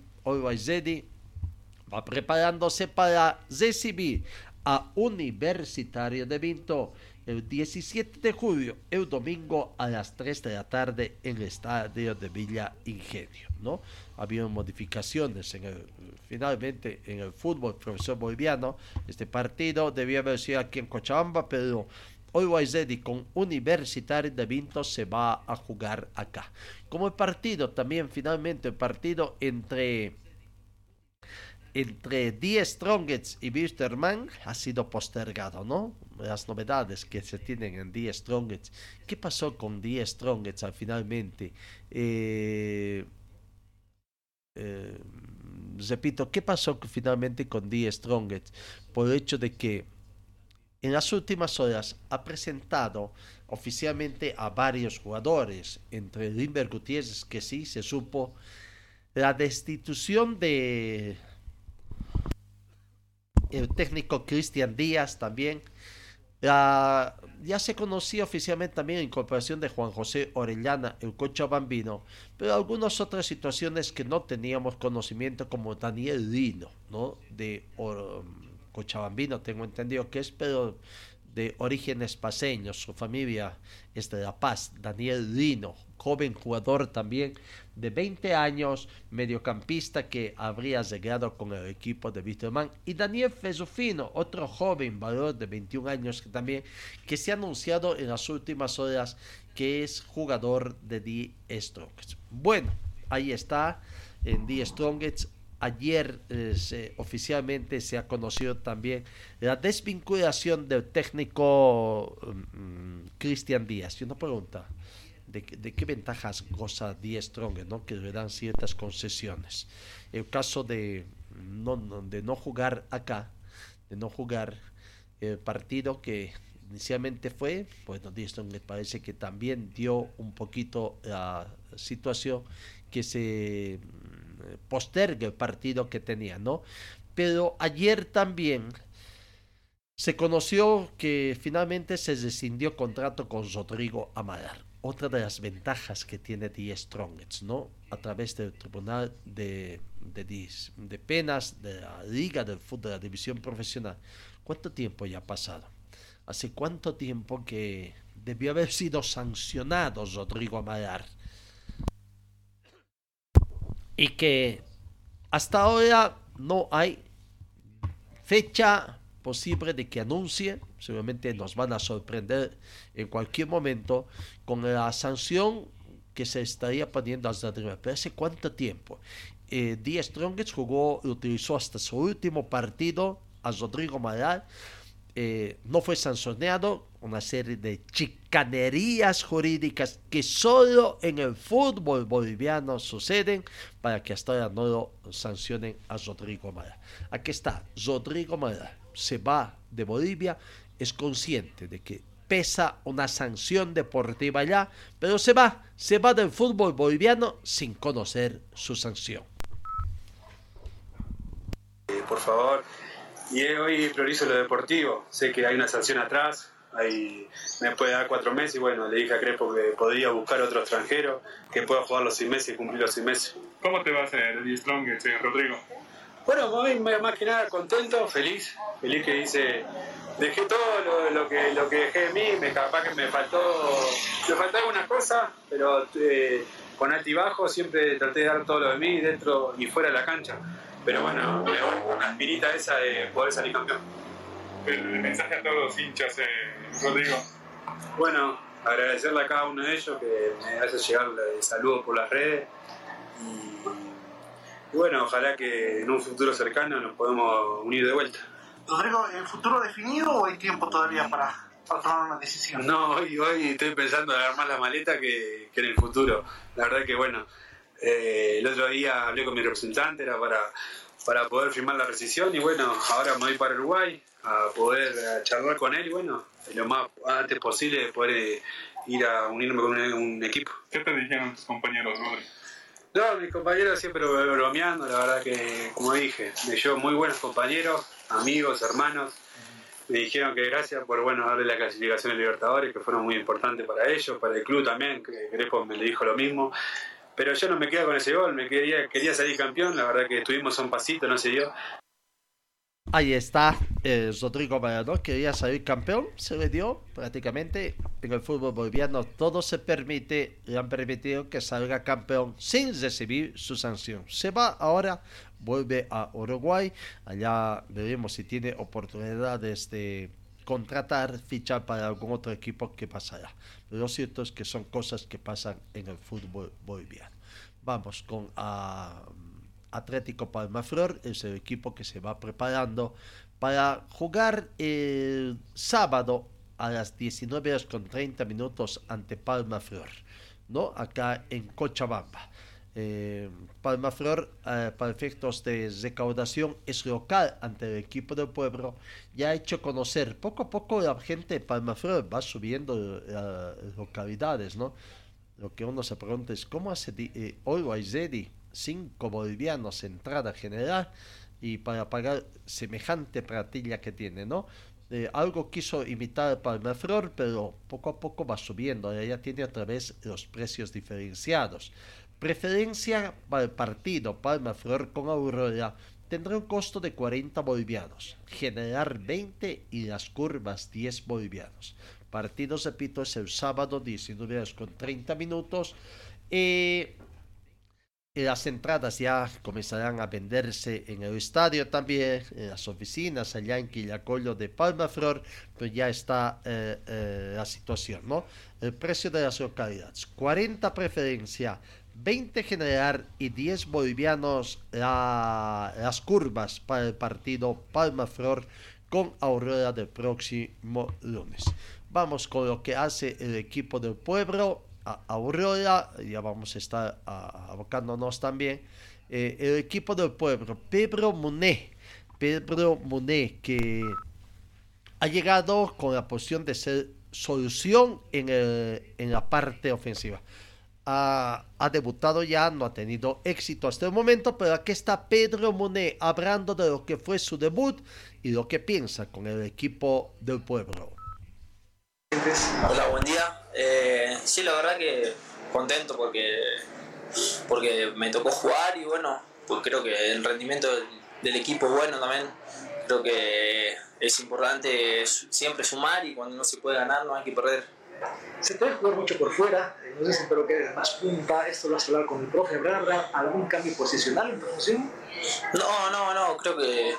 va 1.94 2.06
preparándose 2.06 2.88
para 2.88 3.40
recibir 3.50 4.24
a 4.66 4.92
Universitario 4.96 6.26
de 6.26 6.40
Vinto 6.40 6.94
el 7.26 7.48
17 7.50 8.20
de 8.20 8.32
julio, 8.32 8.78
el 8.92 9.10
domingo 9.10 9.74
a 9.78 9.88
las 9.88 10.16
3 10.16 10.44
de 10.44 10.54
la 10.54 10.64
tarde 10.64 11.18
en 11.24 11.38
el 11.38 11.44
estadio 11.44 12.14
de 12.14 12.30
Villa 12.30 12.74
Ingenio. 12.86 13.48
¿no? 13.62 13.82
Había 14.18 14.48
modificaciones 14.48 15.54
en 15.56 15.66
el, 15.66 15.86
finalmente 16.28 17.02
en 17.06 17.20
el 17.20 17.34
fútbol 17.34 17.78
profesor 17.78 18.18
boliviano. 18.18 18.78
Este 19.08 19.26
partido 19.26 19.90
debía 19.90 20.20
haber 20.20 20.38
sido 20.38 20.60
aquí 20.60 20.80
en 20.80 20.86
Cochabamba, 20.86 21.50
pero 21.50 21.88
hoy 22.32 22.46
Guayzedi 22.46 22.98
con 22.98 23.26
Universitario 23.34 24.30
de 24.30 24.46
Vinto 24.46 24.84
se 24.84 25.06
va 25.06 25.44
a 25.48 25.56
jugar 25.56 26.08
acá. 26.14 26.52
Como 26.90 27.08
el 27.08 27.14
partido 27.14 27.72
también 27.72 28.10
finalmente 28.10 28.68
el 28.68 28.76
partido 28.76 29.36
entre 29.40 30.16
entre 31.76 32.32
Die 32.32 32.64
Strongets 32.64 33.38
y 33.42 33.50
Wisterman 33.50 34.30
ha 34.46 34.54
sido 34.54 34.90
postergado, 34.90 35.66
¿no? 35.66 35.94
Las 36.18 36.48
novedades 36.48 37.04
que 37.04 37.22
se 37.22 37.38
tienen 37.38 37.76
en 37.76 37.92
Die 37.92 38.12
Strongets. 38.14 38.72
¿Qué 39.06 39.18
pasó 39.18 39.58
con 39.58 39.82
Die 39.82 40.04
Strongets 40.06 40.64
al 40.64 40.72
finalmente? 40.72 41.52
Eh, 41.92 43.04
eh, 44.56 44.98
repito, 45.90 46.32
¿qué 46.32 46.42
pasó 46.42 46.80
finalmente 46.90 47.46
con 47.50 47.70
Die 47.70 47.92
Strongets? 47.92 48.54
Por 48.94 49.08
el 49.08 49.18
hecho 49.18 49.38
de 49.38 49.52
que 49.52 49.84
en 50.82 50.94
las 50.94 51.12
últimas 51.12 51.60
horas 51.60 51.98
ha 52.10 52.24
presentado 52.24 53.12
oficialmente 53.48 54.34
a 54.38 54.50
varios 54.50 55.00
jugadores, 55.00 55.82
entre 55.92 56.32
Limber 56.32 56.70
Gutiérrez, 56.70 57.26
que 57.26 57.42
sí 57.42 57.66
se 57.66 57.84
supo, 57.84 58.34
la 59.14 59.34
destitución 59.34 60.40
de 60.40 61.18
el 63.52 63.70
técnico 63.70 64.26
Cristian 64.26 64.76
Díaz 64.76 65.20
también. 65.20 65.62
ya 66.42 67.60
se 67.60 67.76
conocía 67.76 68.24
oficialmente 68.24 68.76
también 68.76 69.00
la 69.00 69.04
incorporación 69.04 69.60
de 69.60 69.70
Juan 69.70 69.92
José 69.92 70.32
Orellana, 70.34 70.96
el 71.00 71.14
Cochabambino, 71.16 72.04
pero 72.38 72.54
algunas 72.54 73.02
otras 73.02 73.26
situaciones 73.26 73.92
que 73.92 74.04
no 74.04 74.22
teníamos 74.24 74.76
conocimiento, 74.76 75.50
como 75.50 75.76
Daniel 75.76 76.32
Lino, 76.32 76.70
¿no? 76.90 77.18
De 77.32 77.66
Cochabambino, 78.72 79.42
tengo 79.42 79.64
entendido 79.64 80.10
que 80.10 80.20
es, 80.20 80.32
pero 80.32 80.78
de 81.34 81.56
orígenes 81.58 82.16
paseños, 82.16 82.82
su 82.82 82.94
familia 82.94 83.58
es 83.94 84.10
de 84.10 84.22
La 84.22 84.40
Paz, 84.40 84.72
Daniel 84.82 85.36
Lino, 85.36 85.76
joven 85.98 86.34
jugador 86.34 86.88
también 86.88 87.34
de 87.76 87.90
20 87.90 88.34
años, 88.34 88.88
mediocampista 89.12 90.08
que 90.08 90.34
habría 90.38 90.82
llegado 90.82 91.38
con 91.38 91.54
el 91.54 91.68
equipo 91.68 92.12
de 92.12 92.22
Wisterman. 92.22 92.72
Y 92.86 92.94
Daniel 92.94 93.32
Fesufino, 93.32 94.12
otro 94.14 94.48
joven 94.48 95.00
valor 95.00 95.36
de 95.36 95.46
21 95.46 95.90
años 95.90 96.22
que 96.22 96.30
también, 96.30 96.64
que 97.06 97.18
se 97.18 97.32
ha 97.32 97.36
anunciado 97.36 97.98
en 97.98 98.08
las 98.08 98.30
últimas 98.30 98.80
horas 98.80 99.18
que 99.54 99.84
es 99.84 100.02
jugador 100.02 100.78
de 100.82 101.34
The 101.48 101.62
Strongest. 101.62 102.14
Bueno, 102.30 102.72
ahí 103.10 103.32
está 103.32 103.82
en 104.24 104.46
The 104.48 104.66
Strongest. 104.66 105.30
Ayer 105.60 106.20
eh, 106.30 106.94
oficialmente 106.98 107.80
se 107.80 107.98
ha 107.98 108.08
conocido 108.08 108.58
también 108.58 109.06
la 109.40 109.56
desvinculación 109.56 110.68
del 110.68 110.84
técnico 110.84 112.18
mm, 112.54 113.08
Cristian 113.18 113.66
Díaz. 113.66 114.00
Y 114.02 114.04
una 114.04 114.16
pregunta, 114.16 114.68
¿de, 115.28 115.44
qué 115.44 115.86
ventajas 115.86 116.44
goza 116.50 116.94
Die 116.94 117.22
Strong, 117.22 117.66
¿no? 117.68 117.86
que 117.86 117.96
le 117.96 118.12
dan 118.12 118.30
ciertas 118.30 118.76
concesiones? 118.76 119.68
El 120.12 120.28
caso 120.30 120.64
de 120.64 121.06
no, 121.36 121.78
de 121.78 122.22
no 122.22 122.36
jugar 122.36 122.86
acá, 122.90 123.32
de 123.90 123.96
no 123.96 124.10
jugar 124.10 124.58
el 125.22 125.38
partido 125.40 126.02
que 126.02 126.34
inicialmente 126.70 127.30
fue, 127.30 127.68
bueno, 127.86 128.12
Die 128.12 128.28
Strong 128.28 128.52
me 128.52 128.60
parece 128.60 129.02
que 129.02 129.14
también 129.14 129.72
dio 129.74 130.10
un 130.18 130.34
poquito 130.34 131.00
la 131.04 131.48
situación 131.76 132.44
que 132.90 133.04
se 133.04 133.80
postergue 134.68 135.26
el 135.28 135.34
partido 135.34 135.90
que 135.90 136.00
tenía, 136.00 136.40
¿no? 136.40 136.64
Pero 137.14 137.56
ayer 137.60 138.06
también 138.06 138.70
se 139.96 140.16
conoció 140.16 140.92
que 140.98 141.38
finalmente 141.40 141.98
se 141.98 142.16
rescindió 142.16 142.76
contrato 142.76 143.30
con 143.30 143.50
Rodrigo 143.52 144.12
Amaral. 144.16 144.65
Otra 144.88 145.10
de 145.10 145.22
las 145.22 145.40
ventajas 145.40 146.06
que 146.06 146.20
tiene 146.20 146.50
The 146.50 146.76
Strongest, 146.78 147.42
¿no? 147.42 147.72
A 147.90 147.98
través 147.98 148.36
del 148.36 148.54
Tribunal 148.54 149.14
de, 149.26 149.82
de, 150.00 150.24
de 150.78 151.00
Penas 151.00 151.62
de 151.62 151.82
la 151.82 152.04
Liga 152.04 152.44
del 152.44 152.60
Fútbol 152.60 152.92
de 152.92 152.98
la 152.98 153.00
División 153.00 153.38
Profesional. 153.40 153.98
¿Cuánto 154.44 154.72
tiempo 154.72 155.06
ya 155.06 155.18
ha 155.18 155.26
pasado? 155.26 155.68
¿Hace 156.28 156.52
cuánto 156.52 156.96
tiempo 156.96 157.44
que 157.44 157.96
debió 158.14 158.52
haber 158.52 158.72
sido 158.72 159.02
sancionado 159.02 160.06
Rodrigo 160.06 160.58
Amaral? 160.58 161.06
y 163.98 164.10
que 164.10 164.62
hasta 165.32 165.62
ahora 165.62 166.18
no 166.38 166.68
hay 166.72 167.04
fecha 168.24 169.00
posible 169.26 169.74
de 169.74 169.90
que 169.90 170.00
anuncie, 170.00 170.60
seguramente 170.78 171.34
nos 171.34 171.56
van 171.56 171.74
a 171.74 171.80
sorprender 171.80 172.56
en 172.94 173.08
cualquier 173.08 173.48
momento 173.48 174.06
con 174.46 174.62
la 174.62 174.92
sanción 174.94 175.66
que 176.14 176.28
se 176.28 176.42
estaría 176.42 176.92
poniendo 176.92 177.28
hasta 177.28 177.48
arriba. 177.48 177.76
Pero 177.82 177.96
hace 177.96 178.12
cuánto 178.12 178.52
tiempo? 178.52 179.00
Eh, 179.50 179.78
Díaz 179.82 180.06
Strongest 180.06 180.54
jugó, 180.54 181.02
utilizó 181.04 181.56
hasta 181.56 181.80
su 181.80 181.98
último 181.98 182.48
partido 182.48 183.20
a 183.42 183.50
Rodrigo 183.52 183.98
Maral 183.98 184.44
eh, 185.18 185.58
no 185.64 185.80
fue 185.80 185.96
sancionado, 185.96 186.88
una 187.00 187.22
serie 187.22 187.56
de 187.56 187.82
chicanerías 187.92 189.24
jurídicas 189.24 190.00
que 190.10 190.22
solo 190.22 191.00
en 191.02 191.18
el 191.20 191.36
fútbol 191.36 192.04
boliviano 192.06 192.78
suceden 192.80 193.44
para 193.82 194.04
que 194.04 194.12
hasta 194.12 194.34
ahora 194.34 194.50
no 194.54 194.66
lo 194.68 195.14
sancionen 195.14 195.78
a 195.88 195.96
Rodrigo 195.98 196.52
Mara. 196.52 196.78
Aquí 197.10 197.32
está, 197.32 197.64
Rodrigo 197.86 198.36
Mara 198.38 198.85
se 198.96 199.18
va 199.18 199.56
de 199.72 199.84
Bolivia, 199.84 200.38
es 200.80 200.94
consciente 200.94 201.68
de 201.68 201.80
que 201.80 202.02
pesa 202.28 202.78
una 202.86 203.08
sanción 203.08 203.74
deportiva 203.74 204.42
allá, 204.42 204.70
pero 205.00 205.20
se 205.20 205.34
va, 205.34 205.64
se 205.76 206.00
va 206.00 206.14
del 206.14 206.32
fútbol 206.32 206.74
boliviano 206.74 207.38
sin 207.44 207.74
conocer 207.76 208.42
su 208.54 208.76
sanción. 208.76 209.24
Eh, 211.88 212.02
por 212.08 212.20
favor, 212.20 212.64
y 213.32 213.44
hoy 213.44 213.90
priorizo 213.90 214.26
lo 214.26 214.36
deportivo. 214.36 215.06
Sé 215.10 215.32
que 215.32 215.46
hay 215.46 215.56
una 215.56 215.68
sanción 215.68 216.00
atrás, 216.00 216.52
ahí 216.74 217.28
me 217.62 217.76
puede 217.76 217.92
dar 217.92 218.08
cuatro 218.08 218.34
meses 218.34 218.56
y 218.56 218.60
bueno, 218.60 218.88
le 218.88 218.98
dije 218.98 219.14
a 219.14 219.20
Crespo 219.20 219.54
que 219.54 219.74
podría 219.78 220.10
buscar 220.10 220.42
otro 220.42 220.62
extranjero 220.62 221.22
que 221.52 221.64
pueda 221.64 221.84
jugar 221.84 222.04
los 222.04 222.16
seis 222.16 222.30
meses 222.30 222.50
y 222.50 222.58
cumplir 222.58 222.82
los 222.82 222.94
seis 222.94 223.06
meses. 223.06 223.36
¿Cómo 223.62 223.82
te 223.84 223.92
va 223.92 224.02
a 224.02 224.04
hacer 224.06 224.38
el 224.38 224.58
Strong, 224.58 225.00
señor 225.00 225.22
Rodrigo? 225.22 225.58
Bueno, 226.26 226.48
hoy 226.48 226.80
más 226.80 227.20
que 227.20 227.26
nada 227.26 227.48
contento, 227.50 228.08
feliz, 228.08 228.56
feliz 228.82 229.06
que 229.06 229.18
hice, 229.18 229.64
dejé 230.18 230.42
todo 230.46 231.10
lo, 231.12 231.30
que, 231.30 231.54
lo 231.54 231.70
que 231.70 231.76
dejé 231.76 232.08
de 232.08 232.14
mí, 232.14 232.40
me 232.40 232.52
capaz 232.52 232.84
que 232.84 232.96
me 232.96 233.08
faltó, 233.08 233.40
me 234.28 234.36
faltó 234.36 234.58
algunas 234.58 234.88
cosas, 234.88 235.30
pero 235.48 235.86
eh, 235.96 236.44
con 236.78 236.92
altibajo 236.92 237.48
siempre 237.48 237.98
traté 238.00 238.22
de 238.22 238.26
dar 238.26 238.44
todo 238.44 238.60
lo 238.60 238.72
de 238.72 238.78
mí 238.78 239.00
dentro 239.02 239.54
y 239.58 239.68
fuera 239.68 239.90
de 239.90 239.96
la 239.96 240.04
cancha. 240.06 240.36
Pero 240.84 241.02
bueno, 241.02 241.44
con 241.44 242.00
la 242.00 242.52
esa 242.54 242.78
de 242.78 243.08
poder 243.14 243.32
salir 243.32 243.54
campeón. 243.54 243.80
El 244.66 244.84
mensaje 245.00 245.36
a 245.36 245.44
todos 245.44 245.56
los 245.56 245.80
hinchas, 245.80 246.18
eh, 246.20 246.26
Rodrigo. 246.82 247.18
Bueno, 247.98 248.40
agradecerle 248.64 249.22
a 249.22 249.28
cada 249.28 249.46
uno 249.46 249.64
de 249.64 249.76
ellos 249.76 250.00
que 250.00 250.34
me 250.44 250.60
hace 250.60 250.78
llegar 250.78 251.08
el 251.36 251.44
saludo 251.44 251.84
por 251.84 251.96
las 251.96 252.10
redes. 252.10 252.48
Y, 253.22 253.95
bueno, 254.76 255.04
ojalá 255.04 255.36
que 255.36 255.82
en 255.82 255.90
un 255.90 256.02
futuro 256.02 256.34
cercano 256.34 256.80
nos 256.80 256.94
podamos 256.94 257.64
unir 257.64 257.86
de 257.86 257.94
vuelta. 257.94 258.20
Rodrigo, 258.68 259.08
¿el 259.08 259.28
futuro 259.28 259.62
definido 259.62 260.12
o 260.12 260.26
hay 260.26 260.38
tiempo 260.38 260.70
todavía 260.70 261.08
para, 261.10 261.34
tomar 261.68 262.12
una 262.12 262.20
decisión? 262.20 262.66
No, 262.66 262.92
hoy, 262.92 263.18
hoy 263.18 263.50
estoy 263.50 263.76
pensando 263.76 264.14
en 264.16 264.22
armar 264.22 264.48
la 264.48 264.58
maleta 264.58 265.00
que, 265.00 265.50
que 265.54 265.62
en 265.62 265.68
el 265.68 265.76
futuro. 265.76 266.24
La 266.56 266.66
verdad 266.66 266.86
que 266.86 266.96
bueno 266.96 267.26
eh, 267.82 268.40
el 268.40 268.48
otro 268.48 268.68
día 268.70 269.08
hablé 269.08 269.26
con 269.26 269.34
mi 269.34 269.42
representante, 269.42 270.04
era 270.04 270.20
para, 270.20 270.40
para 271.06 271.28
poder 271.28 271.52
firmar 271.52 271.76
la 271.76 271.86
rescisión 271.86 272.34
y 272.34 272.40
bueno, 272.40 272.74
ahora 272.92 273.14
me 273.16 273.26
voy 273.26 273.38
para 273.38 273.54
Uruguay 273.56 274.02
a 274.24 274.48
poder 274.56 275.24
charlar 275.24 275.58
con 275.58 275.76
él 275.76 275.88
y 275.88 275.90
bueno, 275.92 276.26
lo 276.54 276.66
más 276.66 276.88
antes 277.06 277.38
posible 277.40 277.92
poder 277.92 278.16
eh, 278.16 278.42
ir 278.88 279.06
a 279.06 279.28
unirme 279.28 279.62
con 279.62 279.78
un, 279.94 280.24
equipo. 280.24 280.52
¿Qué 280.72 280.80
te 280.80 280.96
dijeron 280.96 281.36
tus 281.36 281.46
compañeros, 281.46 282.00
Rodri? 282.00 282.26
No, 282.96 283.18
mis 283.20 283.30
compañeros 283.30 283.78
siempre 283.78 284.06
bromeando, 284.06 284.88
la 284.88 285.00
verdad 285.00 285.22
que, 285.22 285.70
como 285.74 285.92
dije, 285.92 286.32
me 286.48 286.56
llevo 286.56 286.78
muy 286.78 286.94
buenos 286.94 287.18
compañeros, 287.18 287.86
amigos, 288.08 288.62
hermanos. 288.62 289.14
Me 289.90 290.00
dijeron 290.00 290.34
que 290.34 290.46
gracias 290.46 290.82
por 290.86 291.02
bueno 291.02 291.26
darle 291.26 291.44
la 291.44 291.58
clasificación 291.58 292.14
de 292.14 292.20
Libertadores, 292.20 292.72
que 292.72 292.80
fueron 292.80 293.04
muy 293.04 293.16
importantes 293.16 293.68
para 293.68 293.90
ellos, 293.90 294.18
para 294.18 294.38
el 294.38 294.46
club 294.46 294.64
también, 294.64 295.04
que 295.04 295.28
Grepo 295.30 295.66
me 295.66 295.78
dijo 295.78 296.06
lo 296.06 296.16
mismo. 296.16 296.54
Pero 297.18 297.34
yo 297.34 297.50
no 297.50 297.60
me 297.60 297.68
quedo 297.68 297.88
con 297.88 297.98
ese 297.98 298.14
gol, 298.14 298.34
me 298.34 298.48
quería, 298.48 298.88
quería 298.88 299.14
salir 299.14 299.36
campeón, 299.36 299.76
la 299.76 299.84
verdad 299.88 300.08
que 300.08 300.20
estuvimos 300.20 300.58
a 300.58 300.62
un 300.62 300.70
pasito, 300.70 301.06
no 301.06 301.18
se 301.18 301.32
dio. 301.32 301.52
Ahí 302.96 303.12
está 303.12 303.60
eh, 303.84 304.14
Rodrigo 304.22 304.58
Maradona, 304.62 305.02
quería 305.02 305.34
salir 305.34 305.66
campeón, 305.66 306.08
se 306.16 306.38
le 306.38 306.48
dio 306.48 306.80
prácticamente. 306.94 307.76
En 308.02 308.14
el 308.14 308.22
fútbol 308.22 308.54
boliviano 308.54 309.04
todo 309.04 309.42
se 309.42 309.60
permite, 309.60 310.40
le 310.46 310.58
han 310.58 310.70
permitido 310.70 311.30
que 311.30 311.42
salga 311.42 311.84
campeón 311.84 312.36
sin 312.38 312.70
recibir 312.80 313.38
su 313.38 313.58
sanción. 313.58 314.06
Se 314.08 314.32
va 314.32 314.48
ahora, 314.48 315.04
vuelve 315.42 315.88
a 315.90 316.10
Uruguay, 316.14 316.72
allá 317.04 317.66
veremos 317.68 318.14
si 318.14 318.24
tiene 318.24 318.56
oportunidades 318.58 319.70
de 319.70 320.10
contratar, 320.46 321.20
fichar 321.20 321.66
para 321.66 321.88
algún 321.88 322.14
otro 322.14 322.32
equipo 322.32 322.78
que 322.78 322.88
pasará. 322.88 323.30
lo 323.72 323.90
cierto 323.90 324.22
es 324.22 324.32
que 324.32 324.46
son 324.46 324.64
cosas 324.64 325.06
que 325.06 325.20
pasan 325.20 325.58
en 325.74 325.90
el 325.90 325.98
fútbol 325.98 326.54
boliviano. 326.66 327.14
Vamos 327.62 328.04
con 328.04 328.30
ah, 328.38 329.02
Atlético 329.76 330.32
Palmaflor 330.32 331.02
es 331.04 331.24
el 331.24 331.36
equipo 331.36 331.76
que 331.76 331.84
se 331.84 332.00
va 332.00 332.20
preparando 332.20 332.96
para 333.40 333.86
jugar 333.90 334.50
el 334.58 335.38
sábado 335.54 336.28
a 336.58 336.70
las 336.70 336.98
19 336.98 337.50
horas 337.52 337.66
con 337.66 337.84
30 337.86 338.26
minutos 338.26 338.82
ante 338.88 339.18
Palmaflor, 339.18 339.90
¿no? 340.48 340.74
Acá 340.76 341.26
en 341.30 341.48
Cochabamba. 341.48 342.30
Eh, 342.78 343.30
Palmaflor, 343.62 344.30
eh, 344.46 344.72
para 344.78 344.92
efectos 344.92 345.44
de 345.44 345.72
recaudación, 345.82 346.58
es 346.66 346.86
local 346.86 347.38
ante 347.42 347.66
el 347.72 347.78
equipo 347.78 348.16
del 348.16 348.30
pueblo 348.30 348.76
y 349.16 349.24
ha 349.24 349.34
hecho 349.34 349.62
conocer. 349.62 350.18
Poco 350.18 350.44
a 350.44 350.50
poco 350.50 350.82
la 350.82 351.00
gente 351.00 351.36
de 351.36 351.40
Palmaflor 351.40 352.14
va 352.14 352.22
subiendo 352.22 352.98
eh, 352.98 353.04
las 353.08 353.78
localidades, 353.78 354.56
¿no? 354.58 354.74
Lo 355.38 355.54
que 355.54 355.66
uno 355.66 355.84
se 355.84 355.96
pregunta 355.96 356.34
es, 356.34 356.46
¿cómo 356.46 356.72
hace 356.72 356.94
eh, 356.98 357.38
always? 357.46 357.94
5 358.56 359.10
bolivianos 359.10 359.84
entrada 359.84 360.34
general 360.34 360.92
y 361.42 361.58
para 361.58 361.90
pagar 361.90 362.26
semejante 362.46 363.22
platilla 363.22 363.82
que 363.82 363.92
tiene, 363.92 364.26
¿no? 364.26 364.48
Eh, 364.92 365.10
algo 365.14 365.50
quiso 365.50 365.86
imitar 365.86 366.42
Palmaflor, 366.42 367.12
pero 367.16 367.56
poco 367.68 367.90
a 367.90 368.00
poco 368.00 368.26
va 368.26 368.38
subiendo, 368.38 368.94
ya 369.02 369.22
tiene 369.22 369.44
otra 369.44 369.66
vez 369.66 369.96
los 370.04 370.26
precios 370.26 370.72
diferenciados. 370.72 371.72
Preferencia 372.20 373.14
para 373.30 373.44
el 373.44 373.52
partido 373.52 374.22
Palmaflor 374.22 374.94
con 374.94 375.10
Aurora 375.10 375.76
tendrá 376.08 376.38
un 376.38 376.46
costo 376.46 376.80
de 376.80 376.94
40 376.94 377.42
bolivianos, 377.42 378.16
generar 378.28 379.00
20 379.00 379.66
y 379.72 379.86
las 379.86 380.10
curvas 380.10 380.72
10 380.72 381.08
bolivianos. 381.08 381.76
Partido, 382.12 382.56
repito, 382.64 383.02
es 383.02 383.18
el 383.18 383.28
sábado 383.28 383.80
19 383.80 384.38
horas 384.38 384.54
con 384.54 384.70
30 384.78 385.16
minutos. 385.16 385.76
Eh, 386.30 386.96
las 388.24 388.48
entradas 388.48 388.98
ya 388.98 389.30
comenzarán 389.42 390.00
a 390.00 390.08
venderse 390.08 390.86
en 390.88 391.04
el 391.04 391.18
estadio 391.18 391.68
también, 391.68 392.24
en 392.36 392.50
las 392.50 392.66
oficinas 392.68 393.36
allá 393.36 393.58
en 393.58 393.68
Quillacollo 393.68 394.36
de 394.36 394.48
Palmaflor, 394.48 395.22
pues 395.58 395.74
ya 395.74 395.90
está 395.90 396.40
eh, 396.46 396.80
eh, 396.88 397.34
la 397.36 397.46
situación, 397.46 398.02
¿no? 398.08 398.26
El 398.62 398.74
precio 398.74 399.12
de 399.12 399.22
las 399.22 399.42
localidades, 399.42 400.06
40 400.06 400.74
preferencia, 400.74 401.60
20 401.96 402.44
general 402.44 403.06
y 403.20 403.30
10 403.30 403.66
bolivianos 403.68 404.60
la, 404.72 405.74
las 405.78 406.00
curvas 406.00 406.62
para 406.62 406.88
el 406.88 406.96
partido 406.96 407.62
Palmaflor 407.74 408.48
con 408.90 409.14
Aurora 409.20 409.74
del 409.74 409.90
próximo 409.90 410.94
lunes. 411.02 411.44
Vamos 411.90 412.28
con 412.28 412.48
lo 412.48 412.64
que 412.64 412.76
hace 412.76 413.18
el 413.20 413.36
equipo 413.36 413.80
del 413.80 413.96
pueblo 413.96 414.65
Aurora, 415.08 415.90
ya 416.04 416.22
vamos 416.22 416.56
a 416.56 416.58
estar 416.60 417.00
abocándonos 417.06 418.20
también. 418.20 418.62
Eh, 419.10 419.38
el 419.40 419.58
equipo 419.58 419.96
del 419.96 420.12
pueblo, 420.12 420.58
Pedro 420.70 421.12
Muné, 421.12 421.72
Pedro 422.18 422.76
Muné, 422.76 423.40
que 423.42 423.84
ha 425.00 425.08
llegado 425.08 425.76
con 425.78 425.94
la 425.94 426.08
posición 426.08 426.46
de 426.46 426.56
ser 426.56 426.90
solución 427.12 428.02
en, 428.12 428.30
el, 428.30 428.94
en 428.98 429.12
la 429.12 429.30
parte 429.30 429.72
ofensiva. 429.72 430.22
Ha, 430.88 431.46
ha, 431.58 431.70
debutado 431.72 432.22
ya, 432.22 432.52
no 432.52 432.66
ha 432.66 432.74
tenido 432.74 433.22
éxito 433.24 433.68
hasta 433.68 433.88
el 433.88 433.92
momento, 433.92 434.38
pero 434.38 434.54
aquí 434.54 434.72
está 434.72 435.08
Pedro 435.10 435.52
Muné 435.52 435.98
hablando 436.00 436.54
de 436.54 436.70
lo 436.70 436.86
que 436.86 436.98
fue 436.98 437.18
su 437.18 437.38
debut 437.38 437.82
y 438.22 438.32
lo 438.32 438.48
que 438.48 438.60
piensa 438.60 439.08
con 439.08 439.26
el 439.26 439.42
equipo 439.44 440.14
del 440.20 440.42
pueblo. 440.42 440.94
Hola, 442.70 442.88
buen 442.92 443.04
día. 443.04 443.45
Eh, 443.56 444.18
sí, 444.24 444.44
la 444.44 444.54
verdad 444.54 444.78
que 444.78 445.14
contento 445.52 445.96
porque, 445.96 446.40
porque 447.48 447.94
me 447.96 448.10
tocó 448.10 448.30
jugar 448.30 448.78
y 448.78 448.84
bueno, 448.84 449.22
pues 449.48 449.62
creo 449.64 449.82
que 449.84 450.12
el 450.12 450.24
rendimiento 450.24 450.74
del, 450.74 450.86
del 451.22 451.36
equipo 451.38 451.66
es 451.68 451.72
bueno 451.72 452.00
también. 452.00 452.28
Creo 452.88 453.02
que 453.02 453.76
es 454.00 454.20
importante 454.20 455.06
siempre 455.06 455.64
sumar 455.64 456.06
y 456.06 456.14
cuando 456.14 456.36
no 456.36 456.44
se 456.44 456.58
puede 456.58 456.78
ganar 456.78 457.06
no 457.06 457.16
hay 457.16 457.24
que 457.24 457.32
perder. 457.32 457.66
Se 458.42 458.56
puede 458.56 458.74
jugar 458.74 458.96
mucho 458.96 459.18
por 459.18 459.34
fuera, 459.34 459.78
eh, 459.84 459.96
nos 459.98 460.08
dicen 460.10 460.28
pero 460.28 460.46
que 460.46 460.54
eres 460.54 460.76
más 460.76 460.92
punta, 460.96 461.48
esto 461.48 461.70
lo 461.70 461.78
has 461.78 461.88
hablado 461.88 462.08
con 462.08 462.22
el 462.22 462.28
profe, 462.28 462.56
¿habrá 462.56 463.10
algún 463.14 463.48
cambio 463.48 463.74
posicional 463.76 464.32
en 464.32 464.40
tu 464.40 464.46
función? 464.46 464.92
No, 465.54 465.90
no, 465.90 466.14
no, 466.14 466.38
creo 466.38 466.58
que 466.58 466.94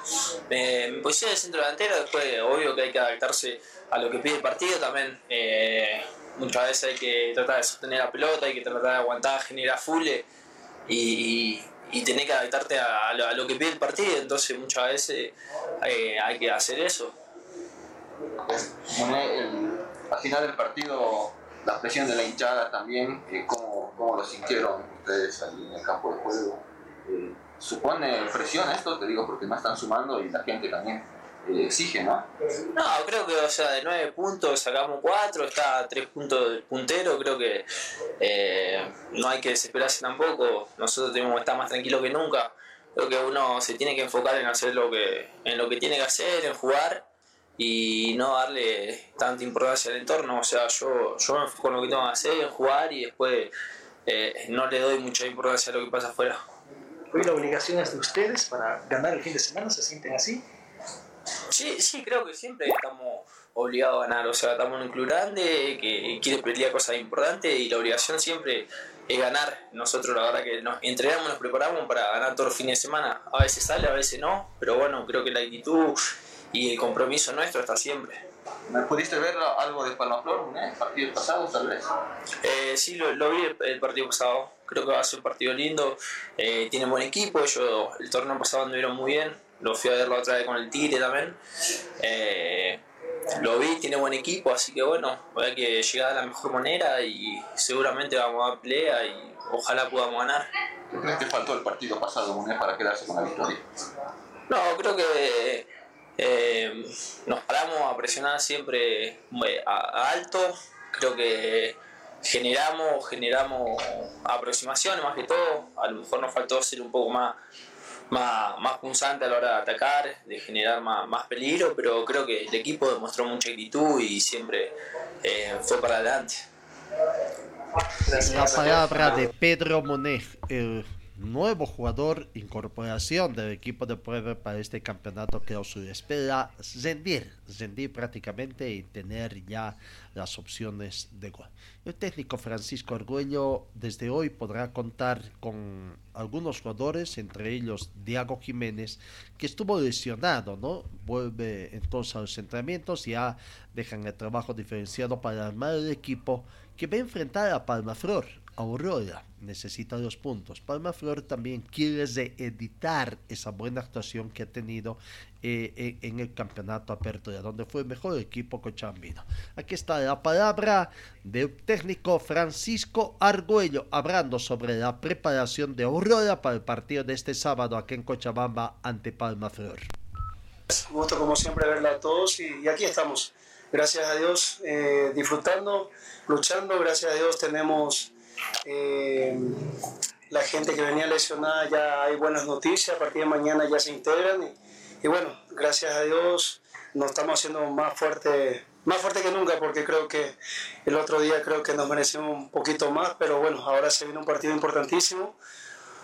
eh, 0.51 0.91
mi 0.91 1.03
posición 1.03 1.31
de 1.31 1.37
centro 1.37 1.61
delantero, 1.61 2.01
después 2.01 2.25
obvio 2.43 2.75
que 2.75 2.83
hay 2.83 2.93
que 2.93 2.99
adaptarse 2.99 3.61
a 3.91 3.99
lo 3.99 4.11
que 4.11 4.19
pide 4.19 4.37
el 4.37 4.41
partido 4.41 4.79
también. 4.79 5.21
Eh, 5.29 6.03
muchas 6.39 6.69
veces 6.69 6.85
hay 6.91 6.99
que 6.99 7.33
tratar 7.35 7.57
de 7.57 7.63
sostener 7.63 7.99
la 7.99 8.11
pelota, 8.11 8.47
hay 8.47 8.55
que 8.55 8.61
tratar 8.61 8.83
de 8.83 8.91
aguantar, 8.91 9.41
generar 9.43 9.79
full 9.79 10.07
y, 10.89 11.63
y 11.93 12.05
tener 12.05 12.27
que 12.27 12.33
adaptarte 12.33 12.79
a, 12.79 13.13
lo 13.35 13.47
que 13.47 13.55
pide 13.55 13.71
el 13.71 13.79
partido, 13.79 14.17
entonces 14.19 14.59
muchas 14.59 14.87
veces 14.89 15.33
eh, 15.85 16.19
hay 16.19 16.39
que 16.39 16.51
hacer 16.51 16.81
eso. 16.81 17.13
El, 18.49 19.79
al 20.11 20.19
final 20.19 20.43
del 20.43 20.57
partido, 20.57 21.33
la 21.65 21.81
presión 21.81 22.09
de 22.09 22.15
la 22.15 22.23
hinchada 22.23 22.71
también, 22.71 23.23
eh, 23.31 23.45
¿cómo, 23.47 23.93
¿cómo, 23.97 24.17
lo 24.17 24.25
sintieron 24.25 24.83
ustedes 25.01 25.43
ahí 25.43 25.67
en 25.67 25.73
el 25.73 25.83
campo 25.83 26.15
de 26.15 26.21
juego? 26.21 26.59
Eh, 27.09 27.35
¿Supone 27.59 28.27
presión 28.33 28.71
esto? 28.71 28.99
Te 28.99 29.07
digo, 29.07 29.27
porque 29.27 29.47
no 29.47 29.57
están 29.57 29.77
sumando 29.77 30.21
y 30.23 30.29
la 30.29 30.43
gente 30.43 30.69
también 30.69 31.03
exige, 31.55 32.03
¿no? 32.03 32.25
No, 32.75 32.85
creo 33.07 33.27
que, 33.27 33.37
o 33.37 33.49
sea, 33.49 33.71
de 33.73 33.83
nueve 33.83 34.13
puntos 34.13 34.61
sacamos 34.61 34.99
cuatro, 35.01 35.45
está 35.45 35.79
a 35.79 35.89
tres 35.89 36.07
puntos 36.07 36.51
del 36.51 36.63
puntero, 36.63 37.19
creo 37.19 37.39
que 37.39 37.65
eh, 38.21 38.93
no 39.13 39.29
hay 39.29 39.41
que 39.41 39.51
desesperarse 39.51 40.01
tampoco, 40.01 40.69
nosotros 40.79 41.13
tenemos 41.13 41.35
que 41.35 41.41
estar 41.41 41.57
más 41.57 41.69
tranquilos 41.69 42.03
que 42.03 42.11
nunca, 42.11 42.53
creo 42.95 43.09
que 43.09 43.19
uno 43.19 43.61
se 43.61 43.75
tiene 43.75 43.95
que 43.95 44.03
enfocar 44.03 44.37
en 44.37 44.47
hacer 44.47 44.75
lo 44.75 44.91
que, 44.91 45.29
en 45.45 45.59
lo 45.59 45.69
que 45.69 45.77
tiene 45.77 45.97
que 45.97 46.03
hacer, 46.03 46.45
en 46.45 46.55
jugar 46.55 47.07
y 47.59 48.15
no 48.19 48.35
darle 48.35 49.13
tanta 49.19 49.45
importancia 49.45 49.91
al 49.91 49.99
entorno, 49.99 50.41
o 50.41 50.45
sea, 50.45 50.67
yo, 50.69 51.17
yo 51.17 51.35
me 51.35 51.45
enfoco 51.45 51.69
en 51.69 51.75
lo 51.75 51.83
que 51.83 51.89
tengo 51.89 52.05
que 52.05 52.13
hacer, 52.13 52.41
en 52.41 52.51
jugar 52.51 52.93
y 52.93 53.05
después 53.05 53.51
eh, 54.07 54.47
no 54.49 54.67
le 54.67 54.81
doy 54.81 54.99
mucha 54.99 55.27
importancia 55.27 55.73
a 55.73 55.77
lo 55.77 55.85
que 55.85 55.91
pasa 55.91 56.09
afuera. 56.09 56.39
Hoy 57.15 57.23
la 57.23 57.33
obligación 57.33 57.79
es 57.79 57.93
de 57.93 57.99
ustedes 57.99 58.47
para 58.47 58.85
ganar 58.91 59.15
el 59.15 59.23
fin 59.23 59.33
de 59.33 59.39
semana, 59.39 59.71
¿se 59.71 59.81
sienten 59.81 60.15
así? 60.15 60.45
Sí, 61.51 61.81
sí, 61.81 62.03
creo 62.03 62.25
que 62.25 62.35
siempre 62.35 62.69
estamos 62.69 63.21
obligados 63.55 64.05
a 64.05 64.09
ganar. 64.09 64.27
O 64.27 64.35
sea, 64.35 64.53
estamos 64.53 64.81
en 64.81 64.87
un 64.87 64.93
club 64.93 65.07
grande 65.07 65.79
que 65.81 66.21
quiere 66.23 66.43
pelear 66.43 66.73
cosas 66.73 66.97
importantes 66.97 67.59
y 67.59 67.69
la 67.69 67.79
obligación 67.79 68.21
siempre 68.21 68.69
es 69.09 69.19
ganar. 69.19 69.69
Nosotros, 69.73 70.15
la 70.15 70.23
verdad, 70.23 70.45
que 70.45 70.63
nos 70.63 70.79
entrenamos, 70.83 71.29
nos 71.29 71.39
preparamos 71.39 71.87
para 71.87 72.11
ganar 72.13 72.35
todos 72.35 72.49
los 72.51 72.57
fines 72.57 72.79
de 72.79 72.83
semana. 72.83 73.23
A 73.33 73.43
veces 73.43 73.65
sale, 73.65 73.89
a 73.89 73.93
veces 73.93 74.21
no, 74.21 74.51
pero 74.61 74.77
bueno, 74.77 75.07
creo 75.07 75.25
que 75.25 75.31
la 75.31 75.41
actitud 75.41 75.95
y 76.53 76.73
el 76.73 76.79
compromiso 76.79 77.33
nuestro 77.33 77.61
está 77.61 77.77
siempre. 77.77 78.27
¿Me 78.71 78.83
pudiste 78.83 79.19
ver 79.19 79.37
algo 79.59 79.85
de 79.85 79.97
Palmaflor, 79.97 80.53
¿eh? 80.57 80.71
el 80.73 80.79
partido 80.79 81.15
pasado, 81.15 81.47
tal 81.49 81.69
vez? 81.69 81.85
Eh, 82.43 82.77
sí, 82.77 82.97
lo, 82.97 83.13
lo, 83.15 83.31
vi 83.31 83.45
el, 83.45 83.57
el, 83.61 83.81
partido 83.81 84.07
pasado. 84.07 84.51
Creo 84.67 84.85
que 84.85 84.93
va 84.93 85.01
a 85.01 85.05
ser 85.05 85.21
un 85.21 85.23
partido 85.25 85.53
lindo. 85.53 85.97
Eh, 86.37 86.69
tiene 86.71 86.87
buen 86.87 87.03
equipo. 87.03 87.41
Ellos 87.41 87.91
el 88.01 88.11
torneo 88.11 88.39
pasado 88.39 88.65
anduvieron 88.65 88.95
muy 88.95 89.13
bien 89.13 89.46
lo 89.61 89.75
fui 89.75 89.91
a 89.91 89.95
ver 89.95 90.09
la 90.09 90.17
otra 90.17 90.35
vez 90.35 90.45
con 90.45 90.57
el 90.57 90.71
Tigre 90.71 90.99
también. 90.99 91.37
Eh, 92.03 92.81
lo 93.41 93.59
vi, 93.59 93.77
tiene 93.81 93.97
buen 93.97 94.13
equipo, 94.13 94.53
así 94.53 94.73
que 94.73 94.83
bueno, 94.83 95.19
hay 95.37 95.55
que 95.55 95.83
llegar 95.83 96.11
de 96.11 96.21
la 96.21 96.27
mejor 96.27 96.53
manera 96.53 97.01
y 97.01 97.43
seguramente 97.55 98.17
vamos 98.17 98.53
a 98.53 98.61
pelea 98.61 99.05
y 99.05 99.35
ojalá 99.53 99.89
podamos 99.91 100.21
ganar. 100.21 100.47
¿Qué 100.91 101.01
crees 101.01 101.19
que 101.19 101.27
faltó 101.27 101.55
el 101.55 101.63
partido 101.63 101.99
pasado 101.99 102.45
para 102.59 102.77
quedarse 102.79 103.07
con 103.07 103.17
la 103.17 103.23
victoria? 103.23 103.59
No, 104.49 104.59
creo 104.79 104.95
que 104.95 105.67
eh, 106.19 106.85
nos 107.27 107.41
paramos 107.41 107.81
a 107.83 107.97
presionar 107.97 108.41
siempre 108.41 109.09
eh, 109.09 109.63
a, 109.67 109.77
a 109.77 110.11
alto. 110.11 110.39
Creo 110.93 111.17
que 111.17 111.77
generamos, 112.23 113.09
generamos 113.09 113.83
aproximaciones 114.25 115.03
más 115.03 115.15
que 115.15 115.25
todo. 115.25 115.69
A 115.77 115.89
lo 115.89 116.01
mejor 116.03 116.21
nos 116.21 116.33
faltó 116.33 116.63
ser 116.63 116.81
un 116.81 116.93
poco 116.93 117.11
más 117.11 117.35
más, 118.11 118.59
más 118.61 118.79
punzante 118.79 119.25
a 119.25 119.29
la 119.29 119.37
hora 119.39 119.57
de 119.57 119.63
atacar, 119.63 120.25
de 120.25 120.41
generar 120.41 120.81
más, 120.81 121.09
más 121.09 121.27
peligro, 121.27 121.75
pero 121.75 122.05
creo 122.05 122.27
que 122.27 122.45
el 122.45 122.55
equipo 122.55 122.91
demostró 122.91 123.25
mucha 123.25 123.51
actitud 123.51 124.01
y 124.01 124.21
siempre 124.21 124.73
eh, 125.23 125.57
fue 125.63 125.81
para 125.81 125.97
adelante. 125.97 126.35
La 128.33 128.45
palabra 128.47 129.11
de 129.11 129.29
Pedro 129.29 129.83
Monet, 129.83 130.23
el 130.49 130.85
nuevo 131.19 131.65
jugador, 131.65 132.29
incorporación 132.35 133.33
del 133.33 133.51
equipo 133.51 133.87
de 133.87 133.97
prueba 133.97 134.35
para 134.35 134.59
este 134.59 134.83
campeonato 134.83 135.41
que 135.43 135.57
os 135.57 135.75
espera 135.77 136.51
rendir, 136.83 137.33
rendir 137.59 137.93
prácticamente 137.93 138.71
y 138.71 138.83
tener 138.83 139.45
ya 139.47 139.77
las 140.15 140.39
opciones 140.39 141.09
de 141.19 141.31
gol. 141.31 141.47
El 141.85 141.95
técnico 141.95 142.37
Francisco 142.37 142.95
Argüello 142.95 143.67
desde 143.75 144.11
hoy 144.11 144.29
podrá 144.29 144.73
contar 144.73 145.23
con 145.41 145.97
algunos 146.13 146.61
jugadores, 146.61 147.17
entre 147.19 147.55
ellos 147.55 147.91
Diego 148.05 148.39
Jiménez, 148.41 148.99
que 149.39 149.47
estuvo 149.47 149.81
lesionado, 149.81 150.57
¿no? 150.57 150.85
Vuelve 151.07 151.75
entonces 151.75 152.17
a 152.17 152.21
los 152.21 152.37
entrenamientos 152.37 153.07
ya 153.07 153.39
dejan 153.75 154.07
el 154.07 154.15
trabajo 154.15 154.53
diferenciado 154.53 155.21
para 155.21 155.47
armar 155.47 155.75
el 155.75 155.91
equipo 155.91 156.45
que 156.77 156.87
va 156.87 156.97
a 156.97 157.01
enfrentar 157.01 157.53
a 157.53 157.65
Palmaflor, 157.65 158.27
Aurora 158.57 159.23
necesita 159.41 159.97
dos 159.97 160.17
puntos. 160.17 160.61
Palma 160.61 160.93
Flor 160.93 161.23
también 161.23 161.61
quiere 161.63 162.07
reeditar 162.07 163.19
esa 163.29 163.51
buena 163.51 163.81
actuación 163.81 164.31
que 164.31 164.45
ha 164.45 164.47
tenido 164.47 164.99
eh, 165.43 165.97
en 166.03 166.21
el 166.21 166.35
campeonato 166.35 166.93
Apertura, 166.93 167.41
donde 167.41 167.65
fue 167.65 167.83
el 167.83 167.87
mejor 167.87 168.19
equipo 168.19 168.61
cochambino. 168.61 169.25
Aquí 169.55 169.75
está 169.75 169.99
la 169.99 170.23
palabra 170.23 170.91
del 171.23 171.55
técnico 171.57 172.19
Francisco 172.19 173.17
Argüello, 173.21 173.87
hablando 173.91 174.39
sobre 174.39 174.77
la 174.77 175.01
preparación 175.01 175.77
de 175.77 175.85
Aurora 175.85 176.43
para 176.43 176.57
el 176.57 176.63
partido 176.63 177.05
de 177.05 177.15
este 177.15 177.35
sábado 177.35 177.77
aquí 177.77 177.95
en 177.95 178.03
Cochabamba 178.03 178.77
ante 178.83 179.13
Palma 179.13 179.51
Flor. 179.51 179.79
Un 180.91 180.97
gusto 180.97 181.19
como 181.19 181.37
siempre 181.37 181.69
verla 181.69 181.91
a 181.91 182.01
todos 182.01 182.41
y, 182.41 182.63
y 182.63 182.69
aquí 182.69 182.85
estamos. 182.85 183.33
Gracias 183.73 184.07
a 184.07 184.15
Dios 184.15 184.61
eh, 184.65 185.13
disfrutando, 185.15 185.91
luchando, 186.29 186.79
gracias 186.79 187.13
a 187.13 187.15
Dios 187.15 187.39
tenemos 187.39 188.13
eh, 188.65 189.39
la 190.31 190.43
gente 190.43 190.75
que 190.75 190.83
venía 190.83 191.07
lesionada 191.07 191.69
ya 191.69 192.03
hay 192.05 192.17
buenas 192.17 192.47
noticias, 192.47 192.97
a 192.97 192.99
partir 192.99 193.23
de 193.23 193.29
mañana 193.29 193.69
ya 193.69 193.79
se 193.79 193.93
integran 193.93 194.53
y, 195.03 195.09
bueno, 195.09 195.29
gracias 195.51 195.95
a 195.95 196.03
Dios 196.03 196.63
nos 196.95 197.11
estamos 197.11 197.39
haciendo 197.39 197.61
más 197.71 197.99
fuerte, 197.99 198.65
más 198.85 198.99
fuerte 198.99 199.23
que 199.23 199.31
nunca 199.31 199.59
porque 199.59 199.85
creo 199.85 200.09
que 200.09 200.35
el 200.85 200.97
otro 200.97 201.21
día 201.21 201.43
creo 201.43 201.63
que 201.63 201.75
nos 201.75 201.89
merecimos 201.89 202.31
un 202.31 202.51
poquito 202.51 202.91
más, 202.91 203.15
pero 203.19 203.39
bueno, 203.39 203.63
ahora 203.63 203.91
se 203.91 204.05
viene 204.05 204.19
un 204.19 204.27
partido 204.27 204.53
importantísimo 204.55 205.37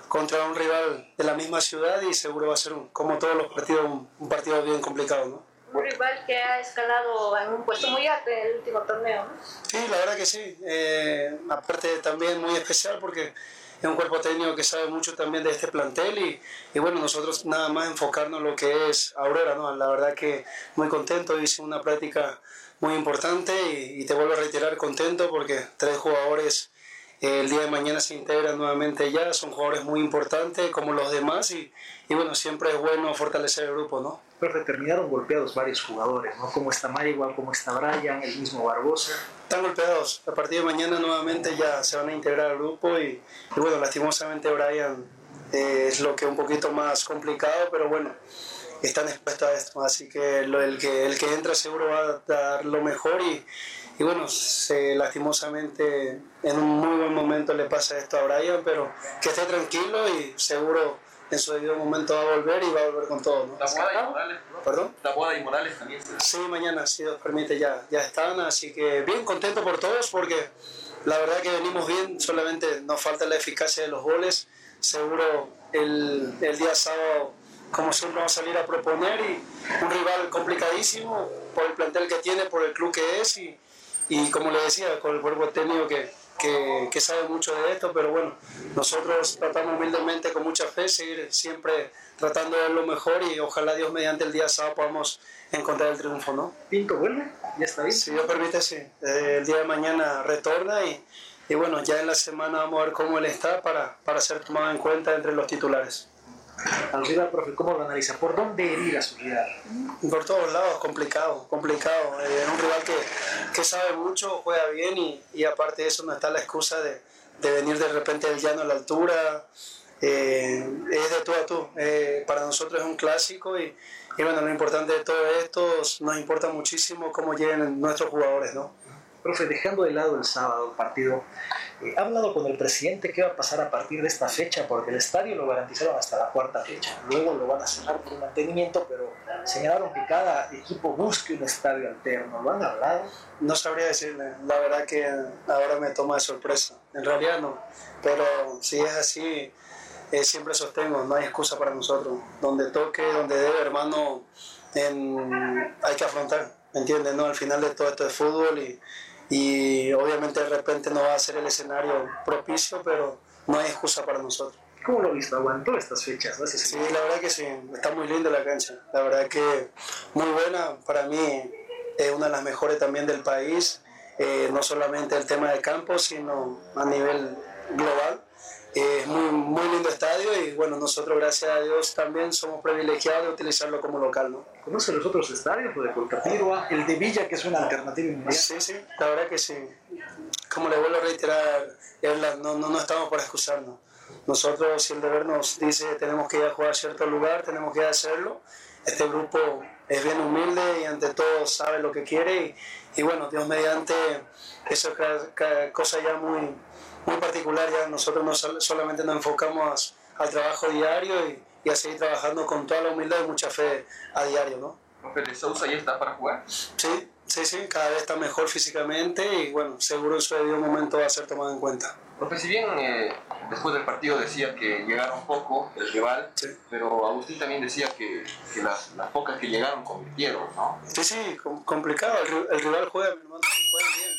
contra 0.09 0.45
un 0.45 0.55
rival 0.55 1.13
de 1.17 1.25
la 1.25 1.35
misma 1.35 1.61
ciudad 1.61 2.03
y 2.03 2.13
seguro 2.13 2.49
va 2.49 2.55
a 2.55 2.59
ser, 2.59 2.75
un, 2.75 2.89
como 2.89 3.19
todos 3.19 3.35
los 3.35 3.53
partidos, 3.53 3.85
un, 3.87 4.09
un 4.19 4.29
partido 4.29 4.63
bien 4.63 4.81
complicado, 4.81 5.27
¿no? 5.27 5.52
Un 5.73 5.83
rival 5.83 6.25
que 6.27 6.37
ha 6.37 6.61
escalado 6.61 7.37
en 7.39 7.49
un 7.55 7.65
puesto 7.65 7.89
muy 7.89 8.07
alto 8.07 8.31
en 8.31 8.47
el 8.47 8.57
último 8.59 8.81
torneo. 8.83 9.27
Sí, 9.67 9.79
la 9.91 9.97
verdad 9.99 10.17
que 10.17 10.27
sí. 10.27 10.59
Eh, 10.65 11.39
aparte 11.51 11.99
también 11.99 12.41
muy 12.41 12.55
especial 12.55 12.99
porque 13.01 13.33
es 13.81 13.89
un 13.89 13.97
cuerpo 13.97 14.21
técnico 14.21 14.55
que 14.55 14.63
sabe 14.63 14.87
mucho 14.87 15.15
también 15.15 15.43
de 15.43 15.51
este 15.51 15.69
plantel 15.69 16.19
y, 16.19 16.41
y 16.75 16.79
bueno, 16.79 17.01
nosotros 17.01 17.45
nada 17.47 17.69
más 17.69 17.89
enfocarnos 17.89 18.41
en 18.41 18.47
lo 18.47 18.57
que 18.57 18.91
es 18.91 19.15
Aurora, 19.17 19.55
¿no? 19.55 19.75
La 19.75 19.89
verdad 19.89 20.15
que 20.15 20.45
muy 20.77 20.89
contento, 20.89 21.39
hice 21.41 21.63
una 21.63 21.81
práctica 21.81 22.41
muy 22.81 22.95
importante 22.95 23.53
y, 23.73 24.03
y 24.03 24.07
te 24.07 24.15
vuelvo 24.15 24.35
a 24.35 24.37
reiterar 24.37 24.77
contento 24.77 25.29
porque 25.31 25.67
tres 25.77 25.97
jugadores 25.99 26.71
el 27.23 27.49
día 27.49 27.61
de 27.61 27.71
mañana 27.71 28.01
se 28.01 28.15
integran 28.17 28.59
nuevamente 28.59 29.13
ya, 29.13 29.33
son 29.33 29.53
jugadores 29.53 29.85
muy 29.85 30.01
importantes 30.01 30.71
como 30.71 30.93
los 30.93 31.13
demás 31.13 31.53
y, 31.53 31.73
y 32.09 32.15
bueno, 32.15 32.35
siempre 32.35 32.71
es 32.71 32.79
bueno 32.79 33.15
fortalecer 33.15 33.65
el 33.65 33.75
grupo, 33.75 34.01
¿no? 34.01 34.21
Pero 34.41 34.65
terminaron 34.65 35.09
golpeados 35.09 35.55
varios 35.55 35.81
jugadores, 35.83 36.37
¿no? 36.37 36.51
Como 36.51 36.71
está 36.71 36.93
igual 37.07 37.37
como 37.37 37.53
está 37.53 37.79
Brian, 37.79 38.21
el 38.25 38.37
mismo 38.39 38.65
Barbosa. 38.65 39.13
Están 39.45 39.63
golpeados. 39.63 40.23
A 40.27 40.35
partir 40.35 40.59
de 40.59 40.65
mañana 40.65 40.99
nuevamente 40.99 41.57
ya 41.57 41.85
se 41.85 41.97
van 41.97 42.09
a 42.09 42.13
integrar 42.13 42.51
al 42.51 42.59
grupo 42.59 42.99
y, 42.99 43.23
y 43.57 43.61
bueno, 43.61 43.79
lastimosamente 43.79 44.51
Brian 44.51 45.05
eh, 45.53 45.87
es 45.89 46.01
lo 46.01 46.17
que 46.17 46.25
es 46.25 46.31
un 46.31 46.37
poquito 46.37 46.73
más 46.73 47.05
complicado, 47.05 47.69
pero 47.71 47.89
bueno, 47.89 48.13
están 48.83 49.07
expuestos 49.09 49.49
a 49.49 49.53
esto. 49.53 49.81
Así 49.85 50.09
que 50.09 50.43
lo, 50.43 50.61
el, 50.61 50.79
que 50.79 51.07
el 51.07 51.17
que 51.17 51.33
entra 51.33 51.55
seguro 51.55 51.87
va 51.87 51.99
a 52.01 52.23
dar 52.27 52.65
lo 52.65 52.83
mejor 52.83 53.21
y, 53.21 53.45
y 54.03 54.05
bueno, 54.05 54.27
se, 54.27 54.97
lastimosamente 54.97 56.21
en 56.43 56.59
un 56.59 56.71
muy 56.81 56.99
buen 56.99 57.15
momento 57.15 57.55
le 57.55 57.67
pasa 57.67 57.97
esto 57.97 58.19
a 58.19 58.25
Brian, 58.25 58.63
pero 58.65 58.91
que 59.21 59.29
esté 59.29 59.43
tranquilo 59.43 60.09
y 60.09 60.35
seguro 60.35 60.99
en 61.31 61.39
su 61.39 61.53
debido 61.53 61.77
momento 61.77 62.17
va 62.17 62.23
a 62.23 62.37
volver 62.37 62.65
y 62.65 62.73
va 62.73 62.81
a 62.81 62.87
volver 62.87 63.07
con 63.07 63.23
todo. 63.23 63.47
¿no? 63.47 63.55
Taboada 63.59 63.93
y 63.93 64.05
Morales. 64.09 64.39
¿Perdón? 64.65 64.95
Taboada 65.03 65.39
y 65.39 65.45
Morales 65.45 65.79
también. 65.79 66.03
Sí, 66.19 66.39
mañana, 66.39 66.85
si 66.85 67.05
Dios 67.05 67.21
permite, 67.23 67.57
ya, 67.61 67.87
ya 67.93 68.01
están. 68.01 68.41
Así 68.41 68.73
que 68.73 69.03
bien 69.03 69.25
contento 69.25 69.63
por 69.63 69.79
todos 69.79 70.11
porque 70.11 70.51
la 71.05 71.19
verdad 71.19 71.41
que 71.41 71.53
venimos 71.53 71.87
bien, 71.87 72.21
solamente 72.21 72.81
nos 72.81 73.01
falta 73.01 73.25
la 73.27 73.37
eficacia 73.37 73.85
de 73.85 73.89
los 73.89 74.03
goles. 74.03 74.49
Seguro 74.81 75.49
el, 75.73 76.39
el 76.41 76.59
día 76.59 76.75
sábado, 76.75 77.35
como 77.71 77.93
siempre, 77.93 78.17
vamos 78.17 78.37
a 78.37 78.41
salir 78.41 78.59
a 78.59 78.67
proponer 78.67 79.21
y 79.21 79.45
un 79.85 79.91
rival 79.93 80.29
complicadísimo 80.29 81.31
por 81.55 81.67
el 81.67 81.75
plantel 81.75 82.09
que 82.09 82.17
tiene, 82.17 82.47
por 82.47 82.65
el 82.65 82.73
club 82.73 82.93
que 82.93 83.21
es 83.21 83.37
y, 83.37 83.57
y 84.09 84.31
como 84.31 84.51
le 84.51 84.61
decía, 84.63 85.01
con 85.01 85.15
el 85.15 85.21
cuerpo 85.21 85.49
técnico 85.49 85.87
que, 85.87 86.13
que, 86.39 86.89
que, 86.91 87.01
sabe 87.01 87.29
mucho 87.29 87.55
de 87.55 87.73
esto, 87.73 87.93
pero 87.93 88.11
bueno, 88.11 88.35
nosotros 88.75 89.37
tratamos 89.39 89.79
humildemente 89.79 90.33
con 90.33 90.43
mucha 90.43 90.67
fe, 90.67 90.89
seguir 90.89 91.29
siempre 91.31 91.91
tratando 92.17 92.57
de 92.57 92.69
lo 92.71 92.87
mejor 92.87 93.23
y 93.23 93.39
ojalá 93.41 93.75
Dios 93.75 93.93
mediante 93.93 94.25
el 94.25 94.33
día 94.33 94.49
sábado 94.49 94.75
podamos 94.75 95.21
encontrar 95.51 95.93
el 95.93 95.99
triunfo, 95.99 96.33
¿no? 96.33 96.55
¿Pinto 96.69 96.97
vuelve? 96.97 97.31
¿Ya 97.59 97.65
está 97.65 97.83
bien? 97.83 97.93
Si 97.93 98.11
Dios 98.11 98.25
permite, 98.27 98.61
sí. 98.61 98.77
Eh, 98.77 99.37
el 99.39 99.47
día 99.47 99.59
de 99.59 99.65
mañana 99.65 100.23
retorna 100.23 100.85
y, 100.85 101.05
y 101.49 101.55
bueno, 101.55 101.83
ya 101.83 102.01
en 102.01 102.07
la 102.07 102.15
semana 102.15 102.59
vamos 102.59 102.81
a 102.81 102.85
ver 102.85 102.93
cómo 102.93 103.19
él 103.19 103.27
está 103.27 103.63
para, 103.63 103.97
para 104.05 104.21
ser 104.21 104.41
tomado 104.41 104.71
en 104.71 104.79
cuenta 104.79 105.15
entre 105.15 105.33
los 105.33 105.47
titulares. 105.47 106.09
Al 106.93 107.05
rival, 107.05 107.31
profe, 107.31 107.55
¿cómo 107.55 107.73
lo 107.73 107.85
analiza? 107.85 108.19
¿Por 108.19 108.37
dónde 108.37 108.73
herir 108.73 108.97
a 108.99 109.03
su 109.03 109.17
rival? 109.17 109.49
Por 110.09 110.25
todos 110.25 110.53
lados, 110.53 110.79
complicado, 110.79 111.47
complicado. 111.49 112.21
Eh, 112.21 112.43
es 112.43 112.49
un 112.49 112.59
rival 112.59 112.83
que, 112.85 112.95
que 113.55 113.65
sabe 113.65 113.97
mucho, 113.97 114.41
juega 114.45 114.69
bien 114.69 114.97
y, 114.97 115.23
y, 115.35 115.45
aparte 115.45 115.83
de 115.83 115.89
eso 115.89 116.05
no 116.05 116.13
está 116.13 116.31
la 116.31 116.39
excusa 116.39 116.81
de, 116.81 117.01
de 117.41 117.51
venir 117.51 117.79
de 117.79 117.89
repente 117.89 118.29
del 118.29 118.39
llano 118.39 118.63
a 118.63 118.65
la 118.65 118.75
altura. 118.75 119.47
Eh, 120.01 120.69
es 120.91 121.11
de 121.11 121.21
tú 121.25 121.33
a 121.33 121.47
tú. 121.47 121.69
Eh, 121.77 122.25
para 122.27 122.43
nosotros 122.43 122.81
es 122.81 122.87
un 122.87 122.97
clásico 122.97 123.59
y, 123.59 123.75
y, 124.19 124.23
bueno, 124.23 124.41
lo 124.41 124.51
importante 124.51 124.93
de 124.93 125.05
todo 125.05 125.27
esto, 125.41 125.67
nos 126.01 126.19
importa 126.19 126.49
muchísimo 126.49 127.11
cómo 127.13 127.35
lleguen 127.35 127.81
nuestros 127.81 128.11
jugadores, 128.11 128.55
¿no? 128.55 128.73
Profe, 129.23 129.47
dejando 129.47 129.85
de 129.85 129.93
lado 129.93 130.17
el 130.17 130.25
sábado 130.25 130.71
el 130.71 130.77
partido, 130.77 131.23
eh, 131.81 131.95
¿ha 131.97 132.03
hablado 132.03 132.35
con 132.35 132.47
el 132.47 132.57
presidente 132.59 133.13
qué 133.13 133.23
va 133.23 133.29
a 133.29 133.37
pasar 133.37 133.61
a 133.61 133.71
partir 133.71 134.03
de 134.03 134.09
esta 134.09 134.29
fecha? 134.29 134.67
Porque 134.67 134.91
el 134.91 134.97
estadio 134.97 135.37
lo 135.37 135.47
garantizaron 135.47 135.97
hasta 135.97 136.19
la 136.19 136.31
cuarta 136.31 136.65
fecha. 136.65 136.99
Luego 137.09 137.35
lo 137.35 137.47
van 137.47 137.63
a 137.63 137.67
cerrar 137.67 137.99
por 137.99 138.19
mantenimiento, 138.19 138.87
pero 138.89 139.13
señalaron 139.45 139.93
que 139.93 140.05
cada 140.07 140.53
equipo 140.53 140.91
busque 140.91 141.35
un 141.35 141.45
estadio 141.45 141.89
alterno. 141.89 142.43
¿Lo 142.43 142.51
han 142.51 142.63
hablado? 142.63 143.05
No 143.41 143.55
sabría 143.55 143.87
decirle. 143.87 144.35
La 144.47 144.59
verdad 144.59 144.85
que 144.87 145.07
ahora 145.49 145.79
me 145.81 145.91
toma 145.91 146.15
de 146.15 146.21
sorpresa. 146.21 146.79
En 146.95 147.05
realidad 147.05 147.41
no. 147.41 147.59
Pero 148.03 148.25
si 148.61 148.81
es 148.81 148.93
así, 148.97 149.53
eh, 150.13 150.25
siempre 150.25 150.55
sostengo, 150.55 151.05
no 151.05 151.15
hay 151.15 151.25
excusa 151.25 151.59
para 151.59 151.75
nosotros. 151.75 152.19
Donde 152.41 152.71
toque, 152.71 153.03
donde 153.13 153.37
debe, 153.37 153.61
hermano, 153.61 154.23
en... 154.75 155.77
hay 155.83 155.97
que 155.97 156.05
afrontar. 156.05 156.53
¿Me 156.75 156.81
entiendes? 156.81 157.15
No? 157.15 157.27
Al 157.27 157.35
final 157.35 157.61
de 157.61 157.71
todo 157.71 157.89
esto 157.89 158.07
es 158.07 158.13
fútbol 158.15 158.59
y 158.59 158.81
y 159.33 159.91
obviamente 159.95 160.41
de 160.41 160.49
repente 160.51 160.91
no 160.91 161.01
va 161.01 161.15
a 161.15 161.19
ser 161.19 161.39
el 161.39 161.47
escenario 161.47 162.07
propicio, 162.27 162.83
pero 162.85 163.17
no 163.47 163.59
hay 163.59 163.65
excusa 163.65 164.05
para 164.05 164.19
nosotros. 164.19 164.61
¿Cómo 164.85 165.01
lo 165.01 165.13
viste? 165.15 165.35
¿Aguantó 165.35 165.75
estas 165.79 166.05
fechas? 166.05 166.39
¿no? 166.39 166.47
Sí, 166.47 166.77
la 166.93 167.01
verdad 167.01 167.19
que 167.19 167.31
sí, 167.31 167.47
está 167.73 167.93
muy 167.93 168.07
linda 168.09 168.29
la 168.29 168.45
cancha, 168.45 168.75
la 168.93 169.01
verdad 169.01 169.29
que 169.29 169.71
muy 170.13 170.29
buena, 170.33 170.77
para 170.85 171.07
mí 171.07 171.51
es 171.97 172.13
una 172.13 172.27
de 172.27 172.33
las 172.33 172.43
mejores 172.43 172.79
también 172.79 173.07
del 173.07 173.21
país, 173.23 173.81
eh, 174.19 174.51
no 174.53 174.63
solamente 174.63 175.17
el 175.17 175.25
tema 175.25 175.51
de 175.51 175.63
campo, 175.63 175.99
sino 175.99 176.61
a 176.77 176.85
nivel 176.85 177.35
global. 177.71 178.21
Es 178.75 179.07
muy, 179.07 179.31
muy 179.31 179.69
lindo 179.69 179.91
estadio 179.91 180.35
y 180.43 180.53
bueno, 180.53 180.79
nosotros 180.79 181.19
gracias 181.19 181.51
a 181.51 181.61
Dios 181.61 181.95
también 181.95 182.33
somos 182.33 182.63
privilegiados 182.63 183.27
de 183.27 183.33
utilizarlo 183.35 183.81
como 183.83 183.99
local. 183.99 184.33
¿no? 184.33 184.47
¿Conoce 184.65 184.93
los 184.93 185.05
otros 185.05 185.31
estadios? 185.31 185.75
De 185.75 185.93
Colcatirua, 185.93 186.69
el 186.71 186.87
de 186.87 186.95
Villa, 186.95 187.29
que 187.29 187.35
es 187.35 187.45
una 187.45 187.65
alternativa 187.65 188.09
inmediata. 188.09 188.33
Sí, 188.33 188.61
sí, 188.61 188.75
la 188.99 189.09
verdad 189.09 189.29
que 189.29 189.37
sí. 189.37 189.55
Como 190.53 190.71
le 190.71 190.79
vuelvo 190.79 190.97
a 190.97 191.01
reiterar, 191.01 191.69
no, 192.41 192.57
no, 192.57 192.69
no 192.71 192.79
estamos 192.79 193.11
para 193.11 193.23
excusarnos. 193.23 193.79
Nosotros, 194.27 194.83
si 194.83 194.95
el 194.95 195.03
deber 195.03 195.27
nos 195.27 195.59
dice 195.59 195.95
tenemos 195.97 196.27
que 196.29 196.39
ir 196.39 196.45
a 196.45 196.51
jugar 196.51 196.71
a 196.71 196.75
cierto 196.75 197.05
lugar, 197.07 197.43
tenemos 197.43 197.75
que 197.75 197.85
hacerlo. 197.85 198.41
Este 198.87 199.07
grupo 199.07 199.39
es 199.87 200.03
bien 200.03 200.19
humilde 200.19 200.81
y 200.81 200.85
ante 200.85 201.13
todo 201.13 201.47
sabe 201.47 201.79
lo 201.79 201.93
que 201.93 202.05
quiere 202.05 202.37
y, 202.97 203.01
y 203.01 203.03
bueno, 203.03 203.29
Dios 203.29 203.47
mediante, 203.47 203.95
eso 204.69 204.95
es 204.99 205.71
cosa 205.73 205.99
ya 206.03 206.17
muy 206.17 206.55
muy 207.07 207.17
particular, 207.17 207.69
ya 207.71 207.89
nosotros 207.89 208.25
no 208.25 208.35
solamente 208.61 209.05
nos 209.05 209.17
enfocamos 209.17 209.95
al 210.19 210.31
trabajo 210.31 210.69
diario 210.69 211.29
y, 211.29 211.43
y, 211.65 211.71
a 211.71 211.77
seguir 211.77 211.99
trabajando 211.99 212.47
con 212.47 212.67
toda 212.67 212.83
la 212.83 212.91
humildad 212.91 213.19
y 213.25 213.27
mucha 213.27 213.51
fe 213.51 213.87
a 214.15 214.25
diario, 214.25 214.59
¿no? 214.59 214.77
¿Profe 215.01 215.23
de 215.23 215.35
Sousa 215.35 215.67
ya 215.67 215.77
está 215.77 215.99
para 215.99 216.13
jugar? 216.15 216.45
Sí, 216.47 217.09
sí, 217.27 217.45
sí, 217.45 217.59
cada 217.69 217.91
vez 217.91 218.03
está 218.03 218.15
mejor 218.17 218.49
físicamente 218.49 219.27
y 219.43 219.53
bueno, 219.53 219.81
seguro 219.81 220.15
en 220.15 220.21
su 220.21 220.35
debido 220.35 220.59
momento 220.59 220.99
va 220.99 221.07
a 221.07 221.11
ser 221.11 221.27
tomado 221.27 221.51
en 221.51 221.59
cuenta. 221.59 221.97
Profe, 222.19 222.39
si 222.39 222.47
bien 222.47 222.67
eh, 222.79 223.13
después 223.51 223.75
del 223.75 223.85
partido 223.85 224.17
decía 224.17 224.55
que 224.55 224.85
llegaron 224.87 225.27
poco 225.27 225.73
el 225.75 225.93
rival, 225.93 226.31
sí. 226.37 226.47
pero 226.71 227.05
Agustín 227.05 227.37
también 227.39 227.63
decía 227.63 227.89
que, 227.99 228.25
que 228.55 228.63
las, 228.63 228.93
las, 228.97 229.11
pocas 229.11 229.41
que 229.41 229.49
llegaron 229.49 229.83
convirtieron, 229.83 230.45
¿no? 230.55 230.79
Sí, 230.87 231.03
sí, 231.03 231.37
complicado, 231.65 232.15
el, 232.25 232.47
el 232.53 232.61
rival 232.61 232.89
juega, 232.91 233.17
mi 233.17 233.23
hermano, 233.23 233.41
juega 233.73 233.89
bien 233.97 234.12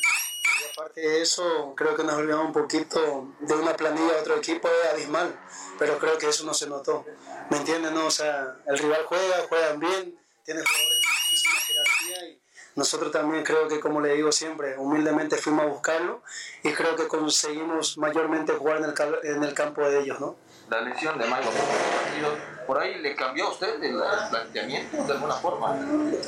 aparte 0.74 1.00
de 1.00 1.22
eso, 1.22 1.72
creo 1.76 1.94
que 1.94 2.02
nos 2.02 2.14
olvidamos 2.14 2.46
un 2.46 2.52
poquito 2.52 3.28
de 3.38 3.54
una 3.54 3.76
planilla 3.76 4.14
de 4.14 4.20
otro 4.20 4.36
equipo 4.36 4.68
abismal, 4.92 5.32
pero 5.78 5.98
creo 5.98 6.18
que 6.18 6.28
eso 6.28 6.44
no 6.44 6.52
se 6.52 6.66
notó. 6.66 7.04
¿Me 7.50 7.58
entiendes? 7.58 7.92
No? 7.92 8.06
O 8.06 8.10
sea, 8.10 8.56
el 8.66 8.78
rival 8.78 9.04
juega, 9.06 9.46
juegan 9.48 9.78
bien, 9.78 10.18
tiene 10.44 10.62
jugadores 10.62 11.00
de 11.00 11.08
muchísima 11.12 11.54
jerarquía 11.60 12.28
y 12.28 12.40
nosotros 12.74 13.12
también 13.12 13.44
creo 13.44 13.68
que, 13.68 13.78
como 13.78 14.00
le 14.00 14.14
digo 14.14 14.32
siempre, 14.32 14.76
humildemente 14.76 15.36
fuimos 15.36 15.64
a 15.64 15.68
buscarlo 15.68 16.22
y 16.64 16.72
creo 16.72 16.96
que 16.96 17.06
conseguimos 17.06 17.96
mayormente 17.96 18.52
jugar 18.54 18.78
en 18.78 18.84
el, 18.84 19.36
en 19.36 19.44
el 19.44 19.54
campo 19.54 19.88
de 19.88 20.00
ellos, 20.00 20.18
¿no? 20.18 20.36
La 20.70 20.80
lesión 20.80 21.18
de 21.18 21.26
Mayo 21.26 21.50
¿por 22.66 22.78
ahí 22.78 22.96
le 23.00 23.14
cambió 23.14 23.46
a 23.46 23.50
usted 23.50 23.82
el, 23.82 24.00
planteamiento 24.30 25.04
de 25.04 25.12
alguna 25.12 25.34
forma? 25.34 25.76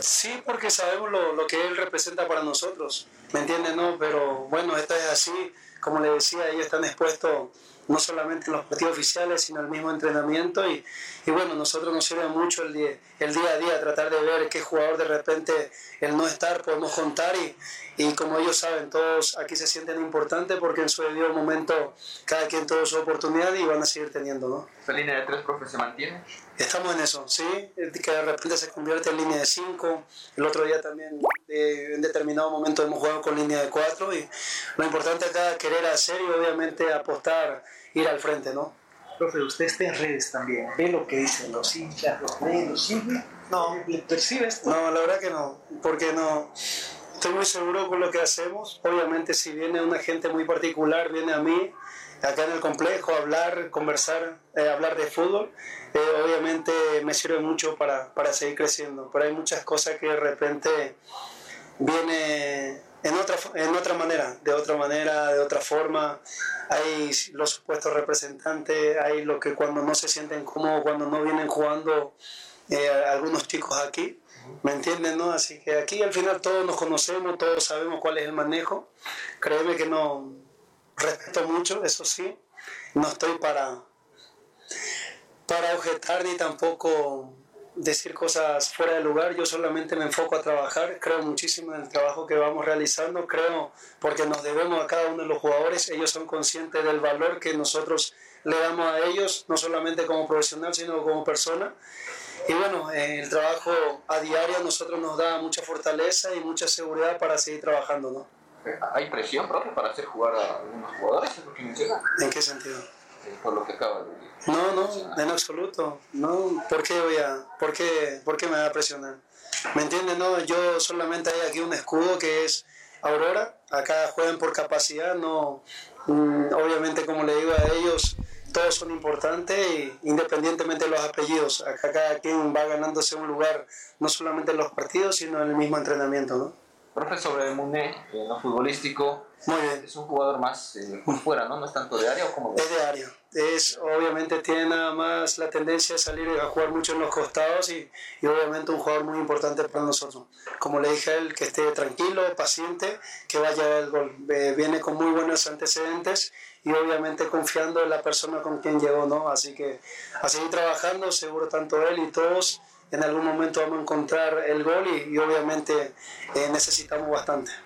Sí, 0.00 0.42
porque 0.44 0.70
sabemos 0.70 1.10
lo, 1.10 1.32
lo, 1.32 1.46
que 1.46 1.66
él 1.66 1.76
representa 1.76 2.28
para 2.28 2.42
nosotros, 2.42 3.06
¿me 3.32 3.40
entiende? 3.40 3.74
No, 3.74 3.96
pero 3.98 4.46
bueno, 4.50 4.76
esto 4.76 4.94
es 4.94 5.06
así, 5.10 5.54
como 5.80 6.00
le 6.00 6.10
decía, 6.10 6.48
ellos 6.48 6.66
están 6.66 6.84
expuestos 6.84 7.48
no 7.88 7.98
solamente 7.98 8.46
en 8.46 8.54
los 8.54 8.64
partidos 8.66 8.92
oficiales, 8.92 9.42
sino 9.42 9.60
el 9.60 9.68
mismo 9.68 9.90
entrenamiento. 9.90 10.68
Y, 10.68 10.84
y 11.24 11.30
bueno, 11.30 11.54
nosotros 11.54 11.92
nos 11.94 12.04
sirve 12.04 12.26
mucho 12.28 12.62
el 12.64 12.72
día, 12.72 12.98
el 13.20 13.34
día 13.34 13.50
a 13.50 13.58
día 13.58 13.80
tratar 13.80 14.10
de 14.10 14.20
ver 14.20 14.48
qué 14.48 14.60
jugador 14.60 14.96
de 14.96 15.04
repente 15.04 15.70
el 16.00 16.16
no 16.16 16.26
estar 16.26 16.62
podemos 16.62 16.92
contar 16.92 17.34
y, 17.36 17.56
y 17.96 18.12
como 18.14 18.38
ellos 18.38 18.56
saben, 18.56 18.90
todos 18.90 19.38
aquí 19.38 19.56
se 19.56 19.66
sienten 19.66 20.00
importantes 20.00 20.58
porque 20.58 20.82
en 20.82 20.88
su 20.88 21.02
debido 21.02 21.32
momento 21.32 21.94
cada 22.24 22.46
quien 22.48 22.66
tuvo 22.66 22.84
su 22.84 22.98
oportunidad 22.98 23.54
y 23.54 23.64
van 23.64 23.82
a 23.82 23.86
seguir 23.86 24.12
teniendo, 24.12 24.48
¿no? 24.48 24.68
¿Esa 24.82 24.92
línea 24.92 25.20
de 25.20 25.26
tres, 25.26 25.42
profe, 25.42 25.66
se 25.66 25.78
mantiene? 25.78 26.22
Estamos 26.58 26.94
en 26.94 27.02
eso, 27.02 27.28
sí, 27.28 27.44
que 27.74 28.10
de 28.10 28.22
repente 28.22 28.56
se 28.56 28.68
convierte 28.70 29.10
en 29.10 29.18
línea 29.18 29.38
de 29.38 29.46
cinco. 29.46 30.04
El 30.36 30.46
otro 30.46 30.64
día 30.64 30.80
también, 30.80 31.20
eh, 31.48 31.92
en 31.94 32.00
determinado 32.00 32.50
momento, 32.50 32.82
hemos 32.82 32.98
jugado 32.98 33.20
con 33.20 33.36
línea 33.36 33.60
de 33.62 33.68
cuatro 33.68 34.14
y 34.14 34.26
lo 34.76 34.84
importante 34.84 35.26
acá 35.26 35.52
es 35.52 35.56
querer 35.58 35.84
hacer 35.86 36.18
y 36.20 36.30
obviamente 36.30 36.90
apostar, 36.92 37.62
ir 37.92 38.08
al 38.08 38.18
frente, 38.18 38.54
¿no? 38.54 38.72
Profe, 39.18 39.40
usted 39.42 39.66
está 39.66 39.84
en 39.84 39.94
redes 39.94 40.30
también, 40.30 40.68
ve 40.76 40.88
lo 40.88 41.06
que 41.06 41.18
dicen 41.18 41.52
los 41.52 41.74
hinchas, 41.76 42.20
los 42.20 42.40
los 42.40 42.86
sigue. 42.86 43.22
No, 43.50 43.82
¿Le 43.86 43.98
percibe 43.98 44.46
esto? 44.46 44.70
no, 44.70 44.90
la 44.90 45.00
verdad 45.00 45.20
que 45.20 45.30
no, 45.30 45.60
porque 45.82 46.12
no. 46.12 46.52
Estoy 47.14 47.32
muy 47.32 47.46
seguro 47.46 47.88
con 47.88 47.98
lo 47.98 48.10
que 48.10 48.20
hacemos. 48.20 48.80
Obviamente, 48.84 49.32
si 49.32 49.52
viene 49.52 49.80
una 49.80 49.98
gente 49.98 50.28
muy 50.28 50.44
particular, 50.44 51.10
viene 51.10 51.32
a 51.32 51.38
mí, 51.38 51.72
acá 52.20 52.44
en 52.44 52.52
el 52.52 52.60
complejo, 52.60 53.12
a 53.12 53.18
hablar, 53.18 53.70
conversar, 53.70 54.38
eh, 54.54 54.68
hablar 54.68 54.98
de 54.98 55.06
fútbol, 55.06 55.50
obviamente 55.98 56.72
me 57.04 57.14
sirve 57.14 57.38
mucho 57.40 57.76
para, 57.76 58.12
para 58.14 58.32
seguir 58.32 58.56
creciendo. 58.56 59.10
Pero 59.12 59.24
hay 59.24 59.32
muchas 59.32 59.64
cosas 59.64 59.96
que 59.98 60.06
de 60.06 60.16
repente 60.16 60.96
viene 61.78 62.80
en 63.02 63.14
otra, 63.14 63.36
en 63.54 63.74
otra 63.74 63.94
manera, 63.94 64.36
de 64.42 64.52
otra 64.52 64.76
manera, 64.76 65.32
de 65.32 65.40
otra 65.40 65.60
forma. 65.60 66.20
Hay 66.68 67.10
los 67.32 67.50
supuestos 67.50 67.92
representantes, 67.92 68.96
hay 68.98 69.24
lo 69.24 69.38
que 69.38 69.54
cuando 69.54 69.82
no 69.82 69.94
se 69.94 70.08
sienten 70.08 70.44
cómodos, 70.44 70.82
cuando 70.82 71.06
no 71.06 71.22
vienen 71.22 71.46
jugando 71.46 72.14
eh, 72.68 72.88
algunos 72.88 73.46
chicos 73.46 73.78
aquí, 73.78 74.20
¿me 74.62 74.72
entienden? 74.72 75.16
No? 75.16 75.30
Así 75.30 75.60
que 75.60 75.78
aquí 75.78 76.02
al 76.02 76.12
final 76.12 76.40
todos 76.40 76.64
nos 76.66 76.76
conocemos, 76.76 77.38
todos 77.38 77.62
sabemos 77.62 78.00
cuál 78.00 78.18
es 78.18 78.24
el 78.24 78.32
manejo. 78.32 78.88
Créeme 79.38 79.76
que 79.76 79.86
no 79.86 80.32
respeto 80.96 81.46
mucho, 81.46 81.84
eso 81.84 82.04
sí, 82.04 82.36
no 82.94 83.06
estoy 83.06 83.38
para, 83.38 83.82
para 85.46 85.74
objetar 85.74 86.24
ni 86.24 86.36
tampoco 86.36 87.32
decir 87.76 88.14
cosas 88.14 88.72
fuera 88.74 88.94
de 88.94 89.00
lugar, 89.02 89.36
yo 89.36 89.44
solamente 89.44 89.96
me 89.96 90.04
enfoco 90.04 90.34
a 90.34 90.42
trabajar, 90.42 90.98
creo 90.98 91.22
muchísimo 91.22 91.74
en 91.74 91.82
el 91.82 91.88
trabajo 91.88 92.26
que 92.26 92.34
vamos 92.34 92.64
realizando, 92.64 93.26
creo 93.26 93.70
porque 94.00 94.24
nos 94.24 94.42
debemos 94.42 94.82
a 94.82 94.86
cada 94.86 95.08
uno 95.08 95.22
de 95.22 95.28
los 95.28 95.38
jugadores, 95.38 95.90
ellos 95.90 96.10
son 96.10 96.26
conscientes 96.26 96.82
del 96.82 97.00
valor 97.00 97.38
que 97.38 97.54
nosotros 97.54 98.14
le 98.44 98.58
damos 98.58 98.86
a 98.86 99.00
ellos, 99.00 99.44
no 99.48 99.56
solamente 99.56 100.06
como 100.06 100.26
profesional, 100.26 100.72
sino 100.72 101.02
como 101.02 101.22
persona. 101.22 101.74
Y 102.48 102.54
bueno, 102.54 102.92
eh, 102.92 103.20
el 103.20 103.28
trabajo 103.28 103.72
a 104.06 104.20
diario 104.20 104.56
a 104.56 104.60
nosotros 104.60 105.00
nos 105.00 105.18
da 105.18 105.38
mucha 105.38 105.62
fortaleza 105.62 106.34
y 106.34 106.40
mucha 106.40 106.68
seguridad 106.68 107.18
para 107.18 107.36
seguir 107.38 107.60
trabajando, 107.60 108.10
¿no? 108.10 108.26
¿Hay 108.94 109.10
presión, 109.10 109.48
profe, 109.48 109.70
para 109.70 109.90
hacer 109.90 110.04
jugar 110.06 110.34
a 110.34 110.58
algunos 110.58 110.96
jugadores? 110.96 111.32
¿En 112.20 112.30
qué 112.30 112.42
sentido? 112.42 112.95
Eh, 113.26 113.34
Por 113.42 113.54
lo 113.54 113.64
que 113.64 113.72
acaba 113.72 114.02
de 114.02 114.10
decir. 114.10 114.26
No, 114.46 114.72
no, 114.72 115.22
en 115.22 115.30
absoluto. 115.30 115.98
No, 116.12 116.62
¿por 116.68 116.82
qué 116.82 117.00
voy 117.00 117.16
a, 117.16 117.44
por 117.58 117.72
qué, 117.72 118.20
por 118.24 118.36
qué 118.36 118.46
me 118.46 118.56
va 118.56 118.66
a 118.66 118.72
presionar? 118.72 119.16
¿Me 119.74 119.82
entiendes? 119.82 120.16
No, 120.18 120.38
yo 120.40 120.78
solamente 120.80 121.30
hay 121.30 121.48
aquí 121.48 121.60
un 121.60 121.72
escudo 121.72 122.18
que 122.18 122.44
es 122.44 122.64
Aurora. 123.02 123.58
Acá 123.70 124.08
juegan 124.14 124.38
por 124.38 124.52
capacidad, 124.52 125.14
no, 125.14 125.62
mm, 126.06 126.54
obviamente 126.54 127.04
como 127.04 127.24
le 127.24 127.34
digo 127.34 127.52
a 127.52 127.72
ellos, 127.74 128.16
todos 128.52 128.74
son 128.74 128.90
importantes 128.90 129.58
y 129.58 129.98
independientemente 130.04 130.84
de 130.84 130.90
los 130.90 131.00
apellidos. 131.00 131.62
Acá 131.66 131.92
cada 131.92 132.18
quien 132.20 132.54
va 132.54 132.64
ganándose 132.64 133.16
un 133.16 133.26
lugar, 133.26 133.66
no 133.98 134.08
solamente 134.08 134.52
en 134.52 134.58
los 134.58 134.70
partidos, 134.72 135.16
sino 135.16 135.42
en 135.42 135.50
el 135.50 135.56
mismo 135.56 135.76
entrenamiento, 135.76 136.36
¿no? 136.36 136.52
Profe, 136.94 137.18
sobre 137.18 137.50
Muné, 137.54 137.94
en 138.12 138.28
lo 138.28 138.40
futbolístico, 138.40 139.25
Es 139.84 139.94
un 139.94 140.06
jugador 140.06 140.40
más 140.40 140.74
eh, 140.76 141.02
fuera, 141.22 141.46
¿no? 141.48 141.60
No 141.60 141.66
es 141.66 141.72
tanto 141.72 141.96
de 141.98 142.08
área 142.08 142.26
o 142.26 142.32
como. 142.32 142.54
Es 142.56 142.68
de 142.68 142.82
área. 142.82 143.12
Es, 143.32 143.78
obviamente 143.78 144.38
tiene 144.38 144.66
nada 144.66 144.92
más 144.92 145.38
la 145.38 145.50
tendencia 145.50 145.94
de 145.94 145.98
salir 145.98 146.28
a 146.40 146.46
jugar 146.46 146.70
mucho 146.70 146.94
en 146.94 147.00
los 147.00 147.10
costados 147.14 147.68
y, 147.70 147.88
obviamente 148.22 148.72
un 148.72 148.78
jugador 148.78 149.04
muy 149.04 149.18
importante 149.18 149.62
para 149.68 149.84
nosotros. 149.84 150.24
Como 150.58 150.80
le 150.80 150.90
dije 150.90 151.10
a 151.10 151.16
él, 151.16 151.34
que 151.34 151.44
esté 151.44 151.70
tranquilo, 151.72 152.22
paciente, 152.34 152.98
que 153.28 153.38
vaya 153.38 153.78
al 153.78 153.90
gol. 153.90 154.16
Eh, 154.30 154.54
viene 154.56 154.80
con 154.80 154.94
muy 154.94 155.12
buenos 155.12 155.46
antecedentes 155.46 156.32
y 156.64 156.72
obviamente 156.72 157.28
confiando 157.28 157.82
en 157.82 157.90
la 157.90 158.02
persona 158.02 158.42
con 158.42 158.60
quien 158.60 158.80
llegó, 158.80 159.06
¿no? 159.06 159.28
Así 159.28 159.54
que 159.54 159.80
a 160.22 160.28
seguir 160.28 160.50
trabajando, 160.50 161.12
seguro 161.12 161.48
tanto 161.48 161.86
él 161.86 161.98
y 162.00 162.10
todos 162.10 162.62
en 162.90 163.02
algún 163.02 163.24
momento 163.24 163.60
vamos 163.60 163.78
a 163.78 163.82
encontrar 163.82 164.38
el 164.46 164.64
gol 164.64 164.86
y, 164.86 165.14
y 165.14 165.18
obviamente 165.18 165.94
eh, 166.34 166.48
necesitamos 166.50 167.10
bastante. 167.10 167.65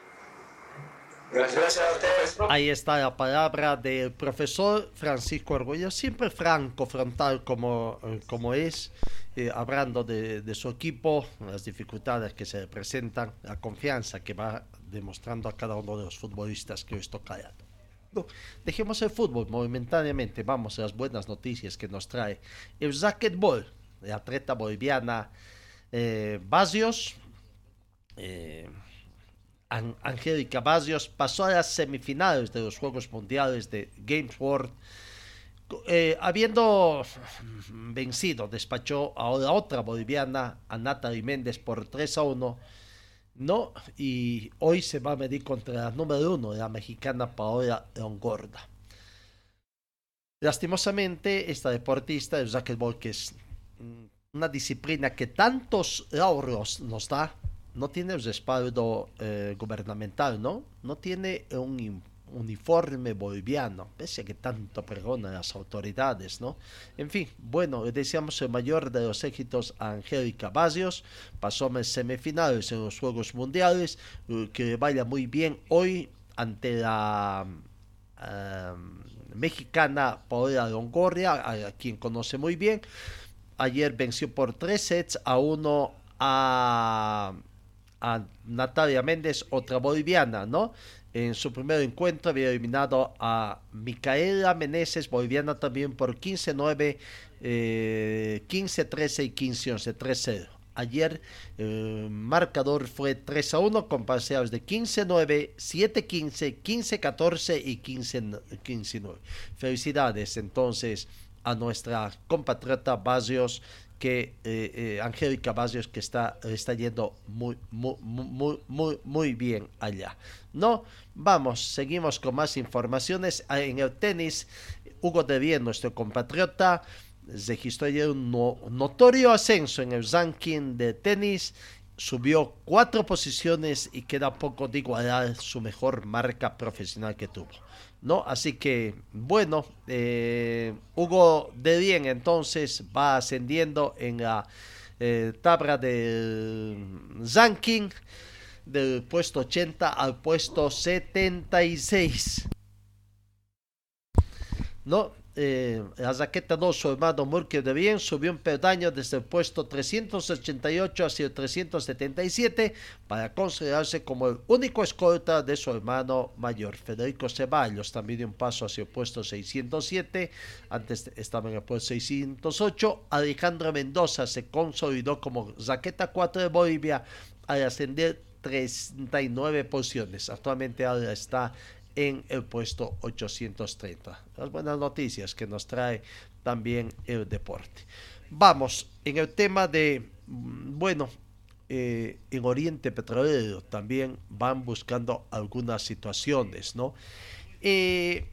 Gracias 1.33 1.79
a 1.79 1.93
ustedes. 1.93 2.39
Ahí 2.49 2.69
está 2.69 2.99
la 2.99 3.17
palabra 3.17 3.77
del 3.77 4.13
profesor 4.13 4.91
Francisco 4.95 5.55
Arguello, 5.55 5.91
siempre 5.91 6.31
franco, 6.31 6.87
frontal 6.87 7.45
como, 7.45 8.01
eh, 8.03 8.21
como 8.27 8.55
es, 8.55 8.93
eh, 9.37 9.51
hablando 9.55 10.03
de, 10.03 10.43
de, 10.43 10.55
su 10.55 10.69
equipo, 10.69 11.27
las 11.41 11.65
dificultades 11.65 12.35
que 12.35 12.45
se 12.45 12.61
le 12.61 12.67
presentan, 12.67 13.33
la 13.43 13.61
confianza 13.61 14.21
que 14.25 14.35
va 14.35 14.65
demostrando 14.91 15.49
a 15.49 15.57
cada 15.57 15.77
uno 15.77 15.97
de 15.97 16.05
los 16.05 16.19
futbolistas 16.19 16.85
que 16.85 16.97
hoy 16.97 17.01
está 17.01 17.19
callando. 17.21 17.65
No, 18.13 18.27
dejemos 18.65 19.01
el 19.03 19.11
fútbol 19.11 19.49
momentáneamente, 19.49 20.43
vamos 20.43 20.79
a 20.79 20.83
las 20.83 20.97
buenas 20.97 21.29
noticias 21.29 21.77
que 21.77 21.87
nos 21.87 22.09
trae 22.09 22.41
el 22.81 22.99
racquetball, 23.01 23.73
la 24.01 24.17
atleta 24.17 24.55
boliviana 24.55 25.31
eh, 25.93 26.41
Basios. 26.43 27.15
Eh, 28.17 28.69
Angélica 29.71 30.61
Basios 30.61 31.09
pasó 31.09 31.45
a 31.45 31.53
las 31.53 31.73
semifinales 31.73 32.53
de 32.53 32.61
los 32.61 32.79
Juegos 32.79 33.11
Mundiales 33.13 33.71
de 33.71 33.91
Games 33.99 34.35
World, 34.39 34.73
eh, 35.87 36.19
habiendo 36.21 37.03
vencido, 37.71 38.49
despachó 38.49 39.17
a 39.17 39.31
otra 39.31 39.81
boliviana, 39.81 40.59
a 40.69 40.77
Natalie 40.77 41.23
Méndez, 41.23 41.59
por 41.59 41.87
3 41.87 42.19
a 42.19 42.23
1. 42.23 42.59
No, 43.37 43.73
y 43.97 44.51
hoy 44.59 44.83
se 44.83 44.99
va 44.99 45.13
a 45.13 45.17
medir 45.17 45.45
contra 45.45 45.75
la 45.75 45.91
número 45.93 46.35
uno, 46.35 46.53
la 46.53 46.69
mexicana 46.69 47.35
Paola 47.35 47.87
Longorda. 47.95 48.69
Lastimosamente, 50.43 51.51
esta 51.51 51.71
deportista, 51.71 52.41
el 52.41 52.51
racquetball, 52.51 52.99
que 52.99 53.11
es 53.11 53.35
una 54.33 54.49
disciplina 54.49 55.15
que 55.15 55.27
tantos 55.29 56.07
lauros 56.11 56.81
nos 56.81 57.09
da, 57.09 57.35
no 57.75 57.89
tiene 57.89 58.17
respaldo 58.17 59.09
eh, 59.19 59.55
gubernamental, 59.59 60.41
¿no? 60.41 60.65
No 60.83 60.97
tiene 60.97 61.45
un 61.53 62.03
uniforme 62.33 63.13
boliviano, 63.13 63.89
pese 63.97 64.21
a 64.21 64.25
que 64.25 64.35
tanto 64.35 64.87
pregonan 64.87 65.35
las 65.35 65.55
autoridades, 65.57 66.41
¿no? 66.41 66.57
En 66.97 67.11
fin, 67.11 67.29
bueno, 67.39 67.85
le 67.85 67.93
deseamos 67.93 68.41
el 68.43 68.51
mayor 68.51 68.91
de 68.91 69.01
los 69.01 69.25
éxitos 69.25 69.75
a 69.79 69.93
Angélica 69.93 70.51
Basios, 70.51 71.03
pasó 71.41 71.67
en 71.77 71.85
semifinales 71.85 72.71
en 72.71 72.85
los 72.85 73.01
Juegos 73.01 73.35
Mundiales, 73.35 73.99
que 74.53 74.65
le 74.65 74.77
vaya 74.77 75.05
muy 75.05 75.27
bien 75.27 75.59
hoy 75.69 76.09
ante 76.37 76.77
la 76.77 77.47
uh, 78.17 79.35
mexicana 79.35 80.21
Paola 80.29 80.69
Longoria, 80.69 81.33
a, 81.33 81.69
a 81.69 81.73
quien 81.73 81.97
conoce 81.97 82.39
muy 82.39 82.55
bien. 82.55 82.81
Ayer 83.59 83.93
venció 83.93 84.33
por 84.33 84.55
tres 84.55 84.83
sets 84.83 85.19
a 85.25 85.37
uno 85.39 85.93
a 86.19 87.33
a 88.01 88.25
Natalia 88.47 89.03
Méndez, 89.03 89.45
otra 89.51 89.79
boliviana, 89.79 90.47
¿no? 90.47 90.73
En 91.13 91.35
su 91.35 91.53
primer 91.53 91.81
encuentro 91.83 92.31
había 92.31 92.51
eliminado 92.51 93.15
a 93.19 93.61
Micaela 93.73 94.55
Meneses, 94.55 95.11
boliviana 95.11 95.59
también 95.59 95.93
por 95.93 96.19
15-9, 96.19 96.99
eh, 97.41 98.45
15-13 98.49 99.25
y 99.25 99.31
15-11, 99.31 99.97
3-0. 99.97 100.49
Ayer 100.77 101.21
el 101.59 102.07
eh, 102.07 102.09
marcador 102.11 102.87
fue 102.87 103.17
3 103.17 103.55
a 103.55 103.59
1 103.59 103.89
con 103.89 104.07
paseos 104.07 104.53
de 104.53 104.65
15-9, 104.65 105.57
7-15, 105.57 106.63
15-14 106.63 107.61
y 107.65 107.83
15-9. 107.83 109.17
Felicidades 109.57 110.37
entonces 110.37 111.09
a 111.43 111.55
nuestra 111.55 112.13
compatriota 112.29 112.97
Basios 112.97 113.63
que 114.01 114.33
eh, 114.45 114.73
eh, 114.75 115.01
Angélica 115.03 115.55
que 115.93 116.01
está, 116.01 116.39
está 116.43 116.73
yendo 116.73 117.15
muy, 117.29 117.59
muy, 117.71 117.97
muy, 118.01 118.59
muy, 118.67 118.99
muy 119.05 119.35
bien 119.35 119.69
allá. 119.79 120.17
No, 120.55 120.85
vamos, 121.15 121.63
seguimos 121.63 122.19
con 122.19 122.35
más 122.35 122.57
informaciones. 122.57 123.45
En 123.51 123.79
el 123.79 123.93
tenis, 123.93 124.49
Hugo 125.03 125.23
de 125.23 125.39
Bien, 125.39 125.63
nuestro 125.63 125.95
compatriota, 125.95 126.83
registró 127.47 127.89
un 128.11 128.31
no, 128.31 128.57
notorio 128.71 129.33
ascenso 129.33 129.83
en 129.83 129.93
el 129.93 130.11
ranking 130.11 130.79
de 130.79 130.95
tenis. 130.95 131.53
Subió 131.99 132.55
cuatro 132.65 133.05
posiciones 133.05 133.91
y 133.93 134.01
queda 134.01 134.33
poco 134.33 134.67
de 134.67 134.79
igualar 134.79 135.37
su 135.37 135.61
mejor 135.61 136.07
marca 136.07 136.57
profesional 136.57 137.17
que 137.17 137.29
tuvo. 137.29 137.51
¿No? 138.03 138.25
Así 138.27 138.55
que, 138.55 138.95
bueno, 139.13 139.67
eh, 139.87 140.75
Hugo 140.95 141.53
de 141.55 141.79
Bien 141.79 142.07
entonces 142.07 142.85
va 142.97 143.17
ascendiendo 143.17 143.95
en 143.99 144.19
la 144.19 144.47
eh, 144.99 145.33
tabla 145.41 145.79
del 145.79 146.85
ranking 147.35 147.91
del 148.65 149.03
puesto 149.03 149.41
80 149.41 149.89
al 149.89 150.21
puesto 150.21 150.71
76. 150.71 152.49
¿No? 154.91 155.13
eh, 155.37 155.83
la 155.97 156.13
Zaqueta 156.13 156.57
2, 156.57 156.77
su 156.77 156.91
hermano 156.91 157.25
Murque 157.25 157.63
de 157.63 157.73
Bien, 157.73 158.01
subió 158.01 158.33
un 158.33 158.39
peldaño 158.39 158.91
desde 158.91 159.19
el 159.19 159.23
puesto 159.23 159.65
388 159.67 161.07
hacia 161.07 161.27
el 161.27 161.33
377 161.33 162.75
para 163.07 163.33
considerarse 163.33 164.03
como 164.03 164.29
el 164.29 164.39
único 164.49 164.83
escolta 164.83 165.43
de 165.43 165.57
su 165.57 165.71
hermano 165.71 166.33
mayor. 166.37 166.77
Federico 166.77 167.29
Ceballos 167.29 167.93
también 167.93 168.19
dio 168.19 168.27
un 168.27 168.35
paso 168.35 168.67
hacia 168.67 168.83
el 168.83 168.89
puesto 168.89 169.23
607, 169.23 170.33
antes 170.69 171.11
estaba 171.15 171.49
en 171.49 171.57
el 171.57 171.63
puesto 171.63 171.89
608. 171.89 173.05
Alejandro 173.11 173.73
Mendoza 173.73 174.27
se 174.27 174.47
consolidó 174.47 175.21
como 175.21 175.55
Zaqueta 175.61 176.09
4 176.09 176.43
de 176.43 176.49
Bolivia 176.49 177.05
al 177.47 177.63
ascender 177.63 178.21
39 178.41 179.65
posiciones. 179.65 180.29
Actualmente 180.29 180.85
ahora 180.85 181.13
está 181.13 181.53
en 182.01 182.25
el 182.31 182.45
puesto 182.45 182.97
830. 183.03 184.25
Las 184.39 184.51
buenas 184.51 184.79
noticias 184.79 185.35
que 185.35 185.47
nos 185.47 185.67
trae 185.67 186.01
también 186.43 186.89
el 187.05 187.29
deporte. 187.29 187.83
Vamos, 188.31 188.87
en 189.05 189.19
el 189.19 189.29
tema 189.29 189.69
de, 189.69 190.09
mm, 190.27 190.79
bueno, 190.79 191.11
eh, 191.69 192.19
en 192.31 192.45
Oriente 192.47 192.91
Petrolero 192.91 193.61
también 193.61 194.17
van 194.31 194.65
buscando 194.65 195.27
algunas 195.31 195.83
situaciones, 195.83 196.75
¿no? 196.75 196.95
Eh, 197.61 198.25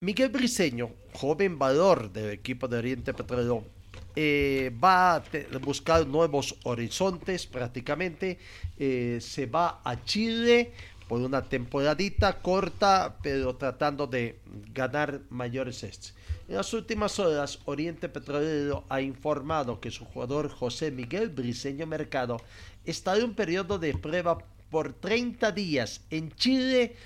Miguel 0.00 0.28
Briseño, 0.28 0.92
joven 1.14 1.58
valor 1.58 2.12
del 2.12 2.30
equipo 2.30 2.68
de 2.68 2.78
Oriente 2.78 3.12
Petrolero, 3.12 3.64
eh, 4.14 4.70
va 4.82 5.16
a 5.16 5.24
buscar 5.60 6.06
nuevos 6.06 6.54
horizontes 6.62 7.46
prácticamente, 7.46 8.38
se 8.78 9.46
va 9.46 9.80
a 9.82 10.04
Chile 10.04 10.72
por 11.08 11.20
una 11.20 11.42
temporadita 11.42 12.40
corta, 12.40 13.16
pero 13.22 13.56
tratando 13.56 14.06
de 14.06 14.40
ganar 14.72 15.20
mayores 15.30 15.78
sets. 15.78 16.14
En 16.48 16.56
las 16.56 16.72
últimas 16.72 17.18
horas, 17.18 17.58
Oriente 17.64 18.08
Petrolero 18.08 18.84
ha 18.88 19.00
informado 19.00 19.80
que 19.80 19.90
su 19.90 20.04
jugador 20.04 20.48
José 20.48 20.90
Miguel 20.90 21.28
Briseño 21.30 21.86
Mercado 21.86 22.38
está 22.84 23.16
en 23.16 23.24
un 23.24 23.34
periodo 23.34 23.78
de 23.78 23.94
prueba 23.94 24.38
por 24.70 24.92
30 24.92 25.52
días 25.52 26.02
en 26.10 26.32
Chile 26.32 26.96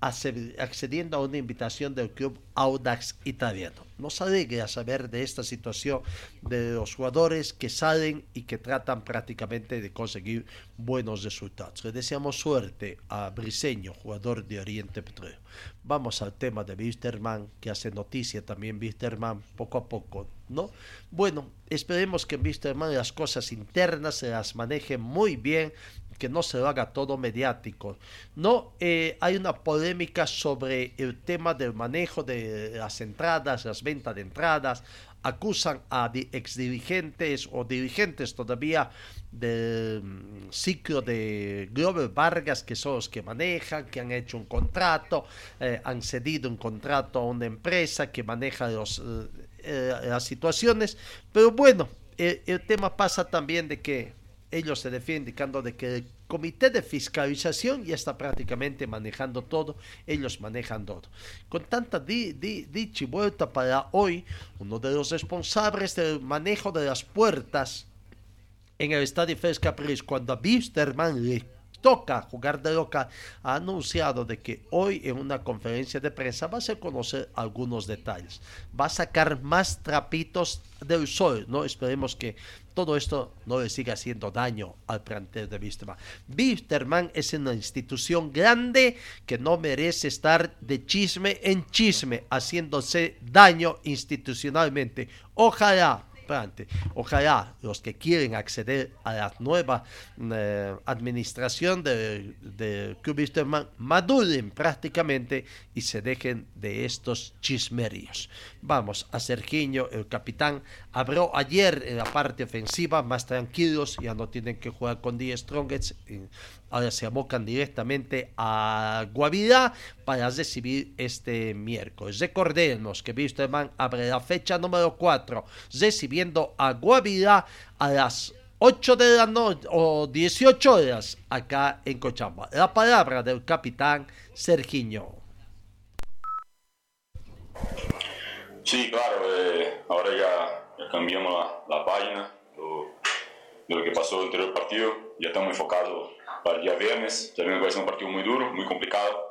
accediendo 0.00 1.16
a 1.16 1.20
una 1.20 1.38
invitación 1.38 1.94
del 1.94 2.10
club 2.10 2.38
Audax 2.54 3.16
italiano. 3.24 3.86
Nos 3.98 4.20
alegra 4.20 4.68
saber 4.68 5.10
de 5.10 5.24
esta 5.24 5.42
situación 5.42 6.02
de 6.42 6.72
los 6.72 6.94
jugadores 6.94 7.52
que 7.52 7.68
salen 7.68 8.24
y 8.32 8.42
que 8.42 8.58
tratan 8.58 9.04
prácticamente 9.04 9.80
de 9.80 9.92
conseguir 9.92 10.46
buenos 10.76 11.24
resultados. 11.24 11.84
Le 11.84 11.90
deseamos 11.90 12.38
suerte 12.38 12.98
a 13.08 13.30
Briseño, 13.30 13.92
jugador 13.94 14.46
de 14.46 14.60
Oriente 14.60 15.02
Petróleo. 15.02 15.38
Vamos 15.82 16.22
al 16.22 16.32
tema 16.32 16.62
de 16.62 16.74
Wisterman, 16.74 17.48
que 17.60 17.70
hace 17.70 17.90
noticia 17.90 18.44
también 18.44 18.78
Wisterman 18.78 19.42
poco 19.56 19.78
a 19.78 19.88
poco, 19.88 20.28
¿no? 20.48 20.70
Bueno, 21.10 21.50
esperemos 21.70 22.24
que 22.24 22.36
Wisterman 22.36 22.94
las 22.94 23.12
cosas 23.12 23.50
internas 23.50 24.14
se 24.16 24.30
las 24.30 24.54
maneje 24.54 24.96
muy 24.96 25.34
bien 25.34 25.72
que 26.18 26.28
no 26.28 26.42
se 26.42 26.58
lo 26.58 26.68
haga 26.68 26.92
todo 26.92 27.16
mediático. 27.16 27.96
No 28.34 28.72
eh, 28.80 29.16
hay 29.20 29.36
una 29.36 29.54
polémica 29.54 30.26
sobre 30.26 30.92
el 30.98 31.16
tema 31.20 31.54
del 31.54 31.72
manejo 31.72 32.22
de 32.22 32.72
las 32.76 33.00
entradas, 33.00 33.64
las 33.64 33.82
ventas 33.82 34.14
de 34.14 34.22
entradas. 34.22 34.82
Acusan 35.22 35.80
a 35.90 36.12
exdirigentes 36.14 37.48
o 37.50 37.64
dirigentes 37.64 38.34
todavía 38.34 38.90
del 39.32 40.02
ciclo 40.50 41.02
de 41.02 41.68
Glover 41.72 42.08
Vargas, 42.08 42.62
que 42.62 42.76
son 42.76 42.94
los 42.94 43.08
que 43.08 43.22
manejan, 43.22 43.86
que 43.86 44.00
han 44.00 44.12
hecho 44.12 44.36
un 44.38 44.46
contrato, 44.46 45.26
eh, 45.60 45.80
han 45.84 46.02
cedido 46.02 46.48
un 46.48 46.56
contrato 46.56 47.18
a 47.18 47.24
una 47.26 47.46
empresa 47.46 48.10
que 48.10 48.22
maneja 48.22 48.68
los, 48.68 49.02
eh, 49.58 49.92
las 50.04 50.24
situaciones. 50.24 50.96
Pero 51.32 51.50
bueno, 51.50 51.88
el 52.16 52.60
tema 52.66 52.96
pasa 52.96 53.24
también 53.24 53.68
de 53.68 53.80
que 53.80 54.17
ellos 54.50 54.80
se 54.80 54.90
defienden 54.90 55.28
indicando 55.28 55.62
de 55.62 55.74
que 55.74 55.96
el 55.96 56.06
comité 56.26 56.70
de 56.70 56.82
fiscalización 56.82 57.84
ya 57.84 57.94
está 57.94 58.16
prácticamente 58.16 58.86
manejando 58.86 59.42
todo, 59.42 59.76
ellos 60.06 60.40
manejan 60.40 60.86
todo. 60.86 61.02
Con 61.48 61.64
tanta 61.64 61.98
di, 61.98 62.32
dicha 62.32 63.04
y 63.04 63.06
vuelta 63.06 63.52
para 63.52 63.88
hoy, 63.92 64.24
uno 64.58 64.78
de 64.78 64.92
los 64.92 65.10
responsables 65.10 65.94
del 65.96 66.20
manejo 66.20 66.72
de 66.72 66.86
las 66.86 67.02
puertas 67.02 67.86
en 68.78 68.92
el 68.92 69.02
estadio 69.02 69.36
Fes 69.36 69.58
Capriz, 69.58 70.02
cuando 70.02 70.32
a 70.32 70.36
Bisterman 70.36 71.26
le 71.28 71.44
toca 71.80 72.22
jugar 72.22 72.62
de 72.62 72.72
local, 72.72 73.08
ha 73.42 73.54
anunciado 73.56 74.24
de 74.24 74.38
que 74.38 74.64
hoy 74.70 75.00
en 75.04 75.18
una 75.18 75.42
conferencia 75.42 76.00
de 76.00 76.10
prensa 76.10 76.46
va 76.46 76.56
a 76.56 76.58
hacer 76.58 76.78
conocer 76.78 77.30
algunos 77.34 77.86
detalles. 77.86 78.40
Va 78.78 78.86
a 78.86 78.90
sacar 78.90 79.42
más 79.42 79.82
trapitos 79.82 80.62
del 80.84 81.06
sol, 81.06 81.46
¿no? 81.48 81.64
Esperemos 81.64 82.14
que 82.16 82.36
todo 82.74 82.96
esto 82.96 83.34
no 83.44 83.60
le 83.60 83.68
siga 83.70 83.94
haciendo 83.94 84.30
daño 84.30 84.76
al 84.86 85.02
plantel 85.02 85.48
de 85.48 85.56
Wisterman. 85.56 85.96
Wisterman 86.28 87.10
es 87.12 87.32
una 87.32 87.52
institución 87.52 88.32
grande 88.32 88.96
que 89.26 89.36
no 89.36 89.58
merece 89.58 90.06
estar 90.06 90.56
de 90.60 90.86
chisme 90.86 91.40
en 91.42 91.66
chisme, 91.66 92.24
haciéndose 92.30 93.18
daño 93.20 93.78
institucionalmente. 93.82 95.08
Ojalá 95.34 96.07
Ojalá 96.94 97.54
los 97.62 97.80
que 97.80 97.94
quieren 97.94 98.34
acceder 98.34 98.92
a 99.04 99.14
la 99.14 99.34
nueva 99.38 99.84
eh, 100.20 100.76
administración 100.84 101.82
del 101.82 102.36
de 102.40 102.96
Club 103.02 103.18
maduren 103.78 104.50
prácticamente 104.50 105.44
y 105.74 105.80
se 105.80 106.02
dejen 106.02 106.46
de 106.54 106.84
estos 106.84 107.34
chismeríos. 107.40 108.28
Vamos 108.62 109.06
a 109.10 109.20
Sergiño, 109.20 109.88
el 109.90 110.06
capitán, 110.06 110.62
abrió 110.92 111.34
ayer 111.36 111.84
en 111.86 111.96
la 111.96 112.04
parte 112.04 112.44
ofensiva 112.44 113.02
más 113.02 113.26
tranquilos, 113.26 113.96
ya 114.00 114.14
no 114.14 114.28
tienen 114.28 114.58
que 114.58 114.70
jugar 114.70 115.00
con 115.00 115.18
10 115.18 115.40
Strongets 115.40 115.94
ahora 116.70 116.90
se 116.90 117.06
abocan 117.06 117.44
directamente 117.44 118.32
a 118.36 119.06
Guavirá 119.12 119.72
para 120.04 120.30
recibir 120.30 120.94
este 120.96 121.54
miércoles. 121.54 122.18
Recordemos 122.18 123.02
que 123.02 123.12
Wisterman 123.12 123.70
abre 123.76 124.08
la 124.08 124.20
fecha 124.20 124.58
número 124.58 124.96
4, 124.96 125.44
recibiendo 125.80 126.54
a 126.58 126.72
Guavirá 126.72 127.46
a 127.78 127.88
las 127.90 128.34
8 128.58 128.96
de 128.96 129.16
la 129.16 129.26
noche 129.26 129.68
o 129.70 130.06
18 130.06 130.74
horas 130.74 131.16
acá 131.30 131.80
en 131.84 131.98
Cochabamba. 131.98 132.48
La 132.52 132.72
palabra 132.72 133.22
del 133.22 133.44
capitán 133.44 134.06
Sergiño. 134.34 135.06
Sí, 138.64 138.90
claro, 138.90 139.22
eh, 139.34 139.82
ahora 139.88 140.10
ya, 140.16 140.88
cambiamos 140.90 141.32
la, 141.68 141.84
página 141.84 142.34
de 143.66 143.74
lo 143.74 143.84
que 143.84 143.92
pasó 143.92 144.16
en 144.16 144.20
el 144.20 144.26
anterior 144.26 144.54
partido, 144.54 144.92
ya 145.18 145.28
estamos 145.28 145.50
enfocados 145.50 146.17
para 146.42 146.56
el 146.56 146.62
día 146.62 146.74
viernes. 146.74 147.32
También 147.36 147.62
va 147.62 147.66
a 147.66 147.70
ser 147.70 147.80
un 147.80 147.86
partido 147.86 148.10
muy 148.10 148.22
duro, 148.22 148.52
muy 148.52 148.64
complicado. 148.64 149.30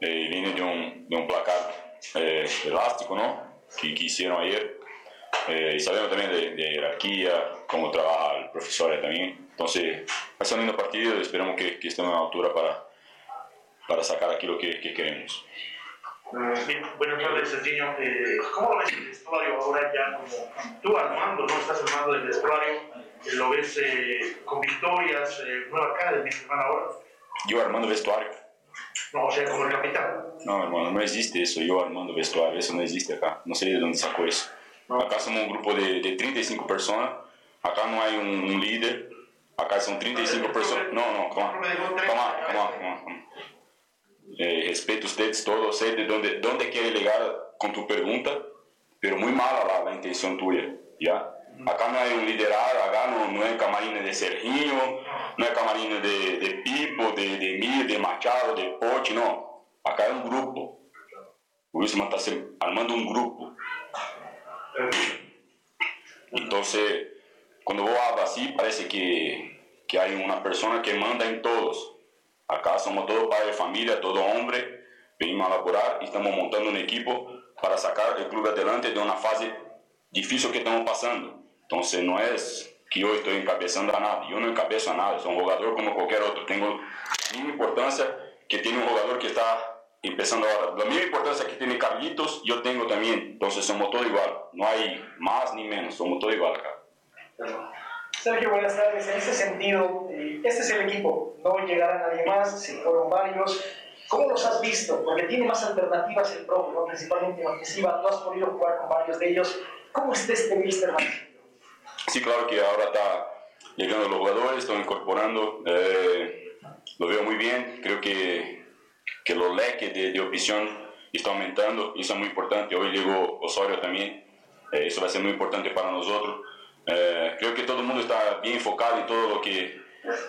Eh, 0.00 0.28
viene 0.30 0.52
de 0.52 0.62
un, 0.62 1.08
de 1.08 1.16
un 1.16 1.26
placar 1.26 1.72
eh, 2.14 2.46
elástico, 2.64 3.16
¿no? 3.16 3.64
Que, 3.80 3.88
hicieron 3.88 4.40
ayer. 4.40 4.80
Eh, 5.48 5.80
sabemos 5.80 6.10
también 6.10 6.30
de, 6.30 6.50
de, 6.50 6.70
jerarquía, 6.72 7.52
cómo 7.66 7.90
trabaja 7.90 8.38
el 8.38 8.50
profesor 8.50 9.00
también. 9.00 9.48
Entonces, 9.50 10.02
va 10.06 10.40
a 10.40 10.44
ser 10.44 10.58
un 10.58 10.66
lindo 10.66 10.76
partido 10.76 11.16
y 11.16 11.22
esperamos 11.22 11.56
que, 11.56 11.78
que 11.78 11.88
estemos 11.88 12.12
a 12.12 12.16
la 12.16 12.24
altura 12.24 12.52
para, 12.52 12.84
para 13.88 14.02
sacar 14.02 14.30
aquello 14.30 14.58
que, 14.58 14.80
que 14.80 14.92
queremos. 14.92 15.44
Bien, 16.32 16.82
buenas 16.96 17.22
tardes, 17.22 17.48
Serginho. 17.50 17.94
Eh, 17.98 18.38
¿Cómo 18.54 18.78
ves 18.78 18.90
el 18.92 19.06
vestuario 19.06 19.60
ahora 19.60 19.92
ya 19.92 20.16
como 20.16 20.80
tú 20.82 20.96
Armando, 20.96 21.44
no 21.46 21.54
estás 21.54 21.82
armando 21.82 22.14
el 22.14 22.26
vestuario? 22.26 22.80
lo 23.34 23.50
ves 23.50 23.78
eh, 23.84 24.38
con 24.44 24.60
victorias, 24.60 25.42
eh, 25.46 25.66
nueva 25.70 25.94
cara 25.94 26.18
de 26.18 26.24
mi 26.24 26.30
hermano 26.30 26.62
ahora. 26.62 26.86
Yo 27.46 27.60
armando 27.60 27.86
vestuario. 27.86 28.30
No, 29.12 29.26
o 29.26 29.30
sea, 29.30 29.44
como 29.44 29.66
el 29.66 29.72
capitán. 29.72 30.24
No, 30.46 30.62
hermano, 30.62 30.90
no 30.90 31.00
existe 31.02 31.42
eso, 31.42 31.60
yo 31.60 31.84
armando 31.84 32.14
vestuario, 32.14 32.58
eso 32.58 32.74
no 32.74 32.82
existe 32.82 33.14
acá. 33.14 33.42
No 33.44 33.54
sé 33.54 33.66
de 33.66 33.78
dónde 33.78 33.98
sacó 33.98 34.24
eso. 34.24 34.50
Acá 34.88 35.18
somos 35.18 35.42
un 35.42 35.50
grupo 35.50 35.74
de, 35.74 36.00
de 36.00 36.12
35 36.16 36.66
personas, 36.66 37.10
acá 37.62 37.86
no 37.86 38.02
hay 38.02 38.16
un, 38.16 38.28
un 38.28 38.60
líder, 38.60 39.10
acá 39.56 39.80
son 39.80 39.98
35 39.98 40.50
personas. 40.50 40.86
No, 40.92 41.12
no, 41.12 41.34
calma, 41.34 41.60
calma, 41.60 42.36
calma, 42.46 42.70
calma. 42.70 43.26
Eh, 44.38 44.68
a 45.06 45.06
ustedes 45.06 45.44
todos, 45.44 45.78
sé 45.78 45.94
de 45.94 46.06
dónde, 46.06 46.40
dónde 46.40 46.70
quiere 46.70 46.90
llegar 46.90 47.54
con 47.58 47.72
tu 47.72 47.86
pregunta, 47.86 48.30
pero 49.00 49.16
muy 49.16 49.32
mala 49.32 49.64
la, 49.66 49.84
la 49.84 49.94
intención 49.94 50.38
tuya, 50.38 50.74
¿ya? 51.00 51.32
Acá 51.66 51.88
no 51.88 51.98
hay 51.98 52.12
un 52.14 52.26
liderado, 52.26 52.82
acá 52.82 53.08
no, 53.08 53.30
no 53.30 53.44
hay 53.44 53.56
de 54.02 54.14
Serginho, 54.14 55.00
no 55.36 55.44
hay 55.44 55.52
camarina 55.52 56.00
de, 56.00 56.38
de 56.38 56.50
Pipo, 56.64 57.12
de, 57.12 57.38
de 57.38 57.58
Mir, 57.58 57.86
de 57.86 57.98
Machado, 57.98 58.54
de 58.54 58.76
Poche, 58.80 59.14
no. 59.14 59.66
Acá 59.84 60.04
hay 60.04 60.12
un 60.12 60.28
grupo. 60.28 60.80
Wilson 61.72 62.02
está 62.02 62.16
armando 62.60 62.94
un 62.94 63.06
grupo. 63.06 63.54
Entonces, 66.32 67.08
cuando 67.64 67.84
vos 67.84 67.96
hablas 67.96 68.30
así, 68.30 68.48
parece 68.56 68.88
que, 68.88 69.84
que 69.86 69.98
hay 69.98 70.14
una 70.14 70.42
persona 70.42 70.82
que 70.82 70.94
manda 70.94 71.26
en 71.26 71.42
todos. 71.42 71.96
Acá 72.52 72.78
somos 72.78 73.06
todos 73.06 73.28
padres 73.28 73.46
de 73.46 73.52
familia, 73.54 74.00
todos 74.00 74.18
hombres, 74.18 74.62
venimos 75.18 75.46
a 75.46 75.50
laborar 75.56 75.98
y 76.02 76.04
estamos 76.04 76.36
montando 76.36 76.68
un 76.68 76.76
equipo 76.76 77.26
para 77.62 77.78
sacar 77.78 78.18
el 78.18 78.28
club 78.28 78.46
adelante 78.46 78.90
de 78.90 78.98
una 78.98 79.14
fase 79.14 79.54
difícil 80.10 80.52
que 80.52 80.58
estamos 80.58 80.82
pasando. 80.82 81.42
Entonces 81.62 82.02
no 82.02 82.18
es 82.18 82.78
que 82.90 83.00
yo 83.00 83.14
estoy 83.14 83.36
encabezando 83.36 83.96
a 83.96 84.00
nada, 84.00 84.28
yo 84.28 84.38
no 84.38 84.48
encabezo 84.48 84.90
a 84.90 84.94
nada, 84.94 85.18
soy 85.18 85.32
un 85.32 85.40
jugador 85.40 85.74
como 85.74 85.94
cualquier 85.94 86.20
otro, 86.20 86.44
tengo 86.44 86.66
la 86.68 87.38
misma 87.38 87.52
importancia 87.52 88.04
que 88.46 88.58
tiene 88.58 88.78
un 88.78 88.86
jugador 88.86 89.18
que 89.18 89.28
está 89.28 89.80
empezando 90.02 90.46
ahora, 90.46 90.76
la 90.76 90.84
misma 90.84 91.04
importancia 91.04 91.46
que 91.46 91.54
tiene 91.54 91.78
Carlitos, 91.78 92.42
yo 92.44 92.60
tengo 92.60 92.86
también, 92.86 93.18
entonces 93.32 93.64
somos 93.64 93.90
todos 93.90 94.04
igual, 94.04 94.42
no 94.52 94.66
hay 94.66 95.02
más 95.18 95.54
ni 95.54 95.64
menos, 95.64 95.94
somos 95.94 96.18
todos 96.18 96.34
igual 96.34 96.54
acá. 96.54 96.82
Sergio, 98.22 98.50
buenas 98.50 98.76
tardes. 98.76 99.08
En 99.08 99.18
ese 99.18 99.34
sentido, 99.34 100.06
eh, 100.12 100.40
este 100.44 100.60
es 100.60 100.70
el 100.70 100.88
equipo, 100.88 101.34
no 101.42 101.66
llegará 101.66 102.06
nadie 102.06 102.24
más, 102.24 102.62
se 102.62 102.80
fueron 102.80 103.10
varios. 103.10 103.64
¿Cómo 104.06 104.30
los 104.30 104.46
has 104.46 104.60
visto? 104.60 105.02
Porque 105.02 105.24
tiene 105.24 105.44
más 105.44 105.64
alternativas 105.64 106.36
el 106.36 106.46
propio, 106.46 106.72
¿no? 106.72 106.86
principalmente 106.86 107.40
en 107.40 107.48
ofensiva. 107.48 108.00
Tú 108.00 108.06
has 108.06 108.16
podido 108.18 108.46
jugar 108.46 108.78
con 108.78 108.90
varios 108.90 109.18
de 109.18 109.28
ellos. 109.28 109.60
¿Cómo 109.90 110.12
está 110.12 110.34
este 110.34 110.54
Mister 110.54 110.90
Sí, 112.06 112.22
claro 112.22 112.46
que 112.46 112.60
ahora 112.60 112.84
está 112.84 113.26
llegando 113.74 114.08
los 114.08 114.18
jugadores, 114.18 114.58
están 114.58 114.78
incorporando. 114.78 115.64
Eh, 115.66 116.58
lo 117.00 117.08
veo 117.08 117.24
muy 117.24 117.34
bien. 117.34 117.80
Creo 117.82 118.00
que, 118.00 118.66
que 119.24 119.34
los 119.34 119.52
leques 119.56 119.92
de, 119.94 120.12
de 120.12 120.20
opción 120.20 120.68
están 121.12 121.34
aumentando. 121.34 121.94
Eso 121.96 122.12
es 122.12 122.18
muy 122.20 122.28
importante. 122.28 122.76
Hoy 122.76 122.92
llegó 122.92 123.40
Osorio 123.40 123.80
también. 123.80 124.24
Eh, 124.70 124.86
eso 124.86 125.00
va 125.00 125.08
a 125.08 125.10
ser 125.10 125.22
muy 125.22 125.32
importante 125.32 125.70
para 125.70 125.90
nosotros. 125.90 126.40
Eh, 126.86 127.36
creo 127.38 127.54
que 127.54 127.62
todo 127.62 127.80
el 127.80 127.86
mundo 127.86 128.02
está 128.02 128.40
bien 128.42 128.56
enfocado 128.56 128.98
en 128.98 129.06
todo 129.06 129.28
lo 129.28 129.40
que, 129.40 129.80